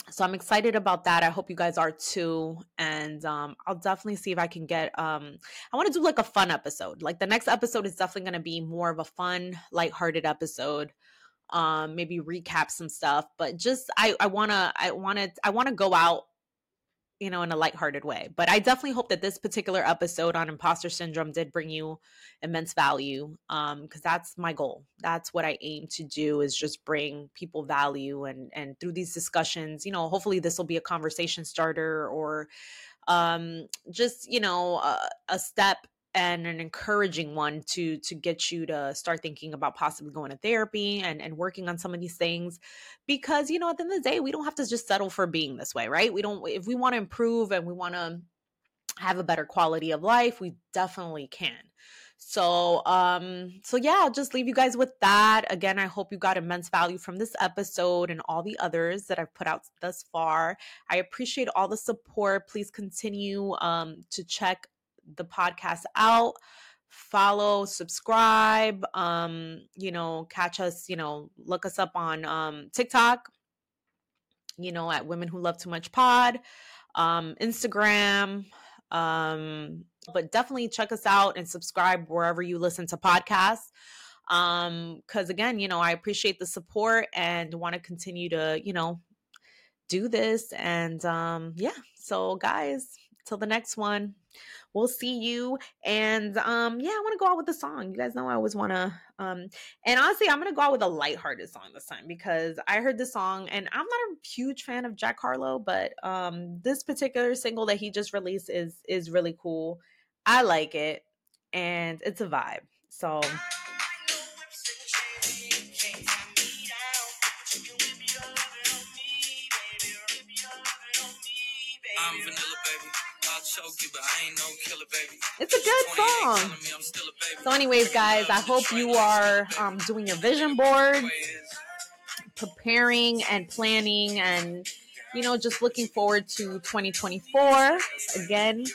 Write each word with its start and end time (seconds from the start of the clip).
so 0.10 0.24
I'm 0.24 0.36
excited 0.36 0.76
about 0.76 1.06
that. 1.06 1.24
I 1.24 1.30
hope 1.30 1.50
you 1.50 1.56
guys 1.56 1.78
are 1.78 1.92
too. 1.92 2.58
And 2.78 3.24
um, 3.26 3.56
I'll 3.66 3.76
definitely 3.76 4.18
see 4.18 4.32
if 4.32 4.38
I 4.38 4.48
can 4.48 4.66
get 4.66 4.98
um 5.00 5.38
I 5.72 5.78
want 5.78 5.88
to 5.88 6.00
do 6.00 6.04
like 6.04 6.20
a 6.20 6.24
fun 6.24 6.52
episode. 6.52 7.02
Like 7.02 7.20
the 7.20 7.28
next 7.28 7.48
episode 7.48 7.86
is 7.86 7.96
definitely 7.96 8.30
gonna 8.30 8.44
be 8.44 8.62
more 8.62 8.90
of 8.90 9.00
a 9.00 9.06
fun, 9.06 9.58
lighthearted 9.72 10.26
episode 10.26 10.92
um 11.52 11.96
maybe 11.96 12.20
recap 12.20 12.72
some 12.72 12.90
stuff 12.90 13.26
but 13.38 13.58
just 13.58 13.90
i 13.98 14.16
i 14.20 14.28
want 14.28 14.52
to 14.52 14.74
i 14.78 14.92
want 14.92 15.18
to 15.18 15.32
i 15.44 15.50
want 15.50 15.68
to 15.68 15.74
go 15.74 15.94
out 15.94 16.24
you 17.20 17.30
know 17.30 17.44
in 17.44 17.52
a 17.52 17.56
lighthearted 17.56 18.04
way 18.04 18.28
but 18.36 18.50
i 18.50 18.60
definitely 18.60 18.92
hope 18.92 19.08
that 19.10 19.22
this 19.22 19.38
particular 19.38 19.82
episode 19.86 20.36
on 20.36 20.50
imposter 20.50 20.90
syndrome 20.90 21.32
did 21.32 21.52
bring 21.52 21.70
you 21.70 21.98
immense 22.42 22.74
value 22.74 23.36
um 23.50 23.84
because 23.84 24.02
that's 24.02 24.38
my 24.38 24.52
goal. 24.52 24.84
That's 25.00 25.34
what 25.34 25.46
i 25.46 25.58
aim 25.62 25.88
to 25.92 26.04
do 26.04 26.42
is 26.42 26.56
just 26.58 26.84
bring 26.84 27.30
people 27.34 27.64
value 27.64 28.26
and 28.26 28.52
and 28.54 28.78
through 28.80 28.94
these 28.94 29.14
discussions 29.14 29.86
you 29.86 29.92
know 29.92 30.10
hopefully 30.10 30.40
this 30.40 30.58
will 30.58 30.66
be 30.66 30.78
a 30.78 30.82
conversation 30.82 31.46
starter 31.46 32.10
or 32.10 32.50
um 33.08 33.68
just 33.92 34.30
you 34.30 34.40
know 34.40 34.78
a, 34.78 35.10
a 35.30 35.40
step 35.40 35.88
and 36.16 36.48
an 36.48 36.62
encouraging 36.62 37.36
one 37.36 37.62
to 37.68 37.98
to 37.98 38.16
get 38.16 38.50
you 38.50 38.66
to 38.66 38.96
start 38.96 39.22
thinking 39.22 39.54
about 39.54 39.76
possibly 39.76 40.12
going 40.12 40.32
to 40.32 40.38
therapy 40.38 41.02
and 41.02 41.22
and 41.22 41.38
working 41.38 41.68
on 41.68 41.78
some 41.78 41.94
of 41.94 42.00
these 42.00 42.16
things 42.16 42.60
because 43.06 43.52
you 43.52 43.60
know 43.60 43.70
at 43.70 43.78
the 43.78 43.84
end 43.84 43.92
of 43.92 44.02
the 44.02 44.10
day 44.10 44.20
we 44.22 44.32
don't 44.32 44.46
have 44.46 44.56
to 44.56 44.66
just 44.66 44.88
settle 44.88 45.10
for 45.10 45.28
being 45.28 45.58
this 45.58 45.76
way 45.76 45.88
right? 45.88 46.12
We 46.14 46.22
don't 46.22 46.48
if 46.48 46.66
we 46.66 46.74
want 46.74 46.94
to 46.94 46.98
improve 46.98 47.52
and 47.52 47.66
we 47.68 47.74
want 47.74 47.94
to 47.94 48.22
have 48.98 49.18
a 49.18 49.24
better 49.24 49.46
quality 49.46 49.92
of 49.92 50.02
life 50.02 50.40
we 50.40 50.56
definitely 50.74 51.28
can. 51.28 51.52
So 52.18 52.82
um 52.86 53.60
so 53.66 53.76
yeah 53.76 53.98
i'll 54.00 54.10
just 54.10 54.34
leave 54.34 54.48
you 54.48 54.54
guys 54.54 54.78
with 54.78 54.94
that. 55.02 55.44
Again 55.50 55.78
i 55.78 55.86
hope 55.86 56.14
you 56.14 56.18
got 56.18 56.38
immense 56.38 56.70
value 56.70 56.98
from 56.98 57.18
this 57.18 57.36
episode 57.42 58.10
and 58.10 58.22
all 58.30 58.42
the 58.42 58.58
others 58.60 59.08
that 59.08 59.20
i've 59.20 59.34
put 59.34 59.48
out 59.48 59.64
thus 59.82 60.06
far. 60.14 60.58
I 60.90 60.98
appreciate 60.98 61.50
all 61.58 61.68
the 61.68 61.76
support. 61.76 62.48
Please 62.48 62.72
continue 62.72 63.54
um 63.60 63.98
to 64.12 64.24
check 64.24 64.68
the 65.16 65.26
podcast 65.26 65.84
out. 65.96 66.34
Follow 66.88 67.66
subscribe 67.66 68.86
um 68.94 69.60
you 69.76 69.92
know 69.92 70.26
catch 70.30 70.62
us 70.62 70.88
you 70.88 70.96
know 70.96 71.30
look 71.38 71.66
us 71.66 71.78
up 71.78 71.92
on 71.94 72.24
um 72.24 72.70
tiktok 72.72 73.30
you 74.58 74.72
know 74.72 74.90
at 74.90 75.06
women 75.06 75.28
who 75.28 75.40
love 75.40 75.58
too 75.58 75.70
much 75.70 75.92
pod 75.92 76.40
um 76.96 77.36
instagram 77.42 78.46
um 78.92 79.84
but 80.14 80.32
definitely 80.32 80.70
check 80.70 80.92
us 80.92 81.06
out 81.06 81.38
and 81.38 81.50
subscribe 81.50 82.06
wherever 82.08 82.42
you 82.42 82.60
listen 82.60 82.86
to 82.88 82.98
podcasts. 82.98 83.72
Um 84.30 85.02
because 85.06 85.30
again 85.30 85.60
you 85.60 85.68
know 85.68 85.80
i 85.80 85.92
appreciate 85.92 86.40
the 86.40 86.48
support 86.48 87.08
and 87.14 87.54
want 87.54 87.74
to 87.74 87.80
continue 87.80 88.30
to 88.30 88.60
you 88.64 88.74
know 88.74 89.02
do 89.88 90.08
this 90.08 90.52
and 90.54 91.04
um 91.06 91.54
yeah 91.56 91.70
so 91.96 92.36
guys 92.36 92.98
till 93.26 93.38
the 93.38 93.46
next 93.46 93.78
one 93.78 94.16
we'll 94.76 94.88
see 94.88 95.18
you. 95.18 95.58
And 95.84 96.38
um, 96.38 96.80
yeah, 96.80 96.92
I 96.92 97.02
want 97.04 97.14
to 97.14 97.18
go 97.18 97.32
out 97.32 97.38
with 97.38 97.50
a 97.50 97.54
song. 97.54 97.90
You 97.90 97.98
guys 97.98 98.14
know 98.14 98.28
I 98.28 98.36
always 98.36 98.56
want 98.56 98.72
to. 98.74 98.94
Um, 99.18 99.48
and 99.86 100.00
honestly, 100.00 100.30
I'm 100.30 100.38
gonna 100.38 100.54
go 100.54 100.62
out 100.62 100.74
with 100.74 100.84
a 100.84 100.88
lighthearted 100.88 101.50
song 101.50 101.70
this 101.74 101.86
time 101.86 102.06
because 102.08 102.60
I 102.68 102.82
heard 102.82 103.00
the 103.00 103.06
song, 103.06 103.50
and 103.50 103.68
I'm 103.72 103.86
not 103.86 104.12
a 104.12 104.28
huge 104.28 104.64
fan 104.64 104.86
of 104.86 104.96
Jack 104.96 105.20
Harlow, 105.20 105.58
but 105.58 105.94
um, 106.04 106.60
this 106.62 106.84
particular 106.84 107.34
single 107.34 107.66
that 107.68 107.78
he 107.78 107.90
just 107.90 108.14
released 108.14 108.50
is 108.50 108.76
is 108.88 109.10
really 109.10 109.36
cool. 109.42 109.80
I 110.26 110.44
like 110.44 110.76
it, 110.76 111.04
and 111.54 112.00
it's 112.06 112.22
a 112.22 112.28
vibe. 112.28 112.62
So. 112.90 113.22
It's 125.40 125.54
a 125.54 125.64
good 125.64 125.86
song. 125.96 126.52
So, 127.44 127.52
anyways, 127.52 127.94
guys, 127.94 128.30
I 128.30 128.40
hope 128.42 128.72
you 128.72 128.92
are 128.92 129.48
um, 129.60 129.78
doing 129.80 130.08
your 130.08 130.18
vision 130.18 130.56
board, 130.56 131.04
preparing 132.36 133.24
and 133.24 133.48
planning, 133.48 134.20
and 134.20 134.68
you 135.14 135.22
know, 135.22 135.38
just 135.38 135.62
looking 135.62 135.88
forward 135.88 136.28
to 136.30 136.60
2024. 136.60 137.80
Again, 138.26 138.66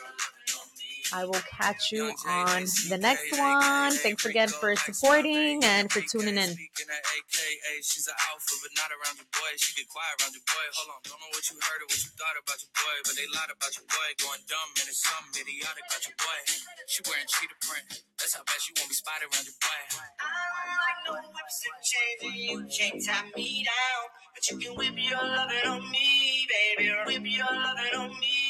I 1.13 1.25
will 1.25 1.43
catch 1.59 1.91
you 1.91 2.15
on 2.27 2.63
the 2.89 2.99
next 2.99 3.35
one. 3.39 3.93
Thanks 3.99 4.25
again 4.25 4.49
for 4.49 4.77
supporting 4.77 5.63
and 5.65 5.91
for 5.91 6.01
tuning 6.01 6.39
in. 6.39 6.55
She's 7.83 8.07
an 8.07 8.15
alpha, 8.31 8.55
but 8.63 8.73
not 8.79 8.91
around 8.95 9.17
your 9.19 9.31
boy. 9.35 9.51
She 9.59 9.75
get 9.75 9.89
quiet 9.91 10.15
around 10.21 10.35
your 10.37 10.47
boy. 10.47 10.67
Hold 10.79 10.95
on, 10.95 11.01
don't 11.03 11.19
know 11.19 11.33
what 11.35 11.45
you 11.51 11.57
heard 11.59 11.81
or 11.83 11.89
what 11.91 11.99
you 11.99 12.11
thought 12.15 12.37
about 12.39 12.59
your 12.63 12.75
boy, 12.77 12.97
but 13.03 13.15
they 13.19 13.27
lied 13.33 13.51
about 13.51 13.73
your 13.75 13.87
boy. 13.91 14.09
Going 14.23 14.43
dumb 14.47 14.71
and 14.79 14.87
it's 14.87 15.03
something 15.03 15.43
idiotic 15.43 15.85
about 15.89 16.03
your 16.07 16.17
boy. 16.21 16.39
She 16.87 17.01
wearing 17.09 17.27
cheetah 17.27 17.59
print. 17.65 17.87
That's 18.21 18.35
how 18.37 18.45
bad 18.47 18.61
she 18.63 18.71
won't 18.77 18.91
be 18.93 18.97
spotted 18.99 19.27
around 19.33 19.47
your 19.49 19.59
boy. 19.59 19.81
I 19.91 20.31
don't 20.63 20.77
like 20.85 21.01
no 21.09 21.13
whips 21.33 21.59
and 21.65 21.79
chains, 21.83 22.21
and 22.23 22.37
you 22.37 22.57
can't 22.69 22.99
tie 23.01 23.27
me 23.35 23.65
down, 23.65 24.03
but 24.37 24.43
you 24.47 24.55
can 24.61 24.73
whip 24.77 24.95
your 24.95 25.19
lovin' 25.19 25.67
on 25.67 25.83
me, 25.91 26.47
baby. 26.47 26.93
Whip 27.07 27.25
your 27.25 27.49
lovin' 27.49 27.95
on 27.97 28.13
me. 28.21 28.50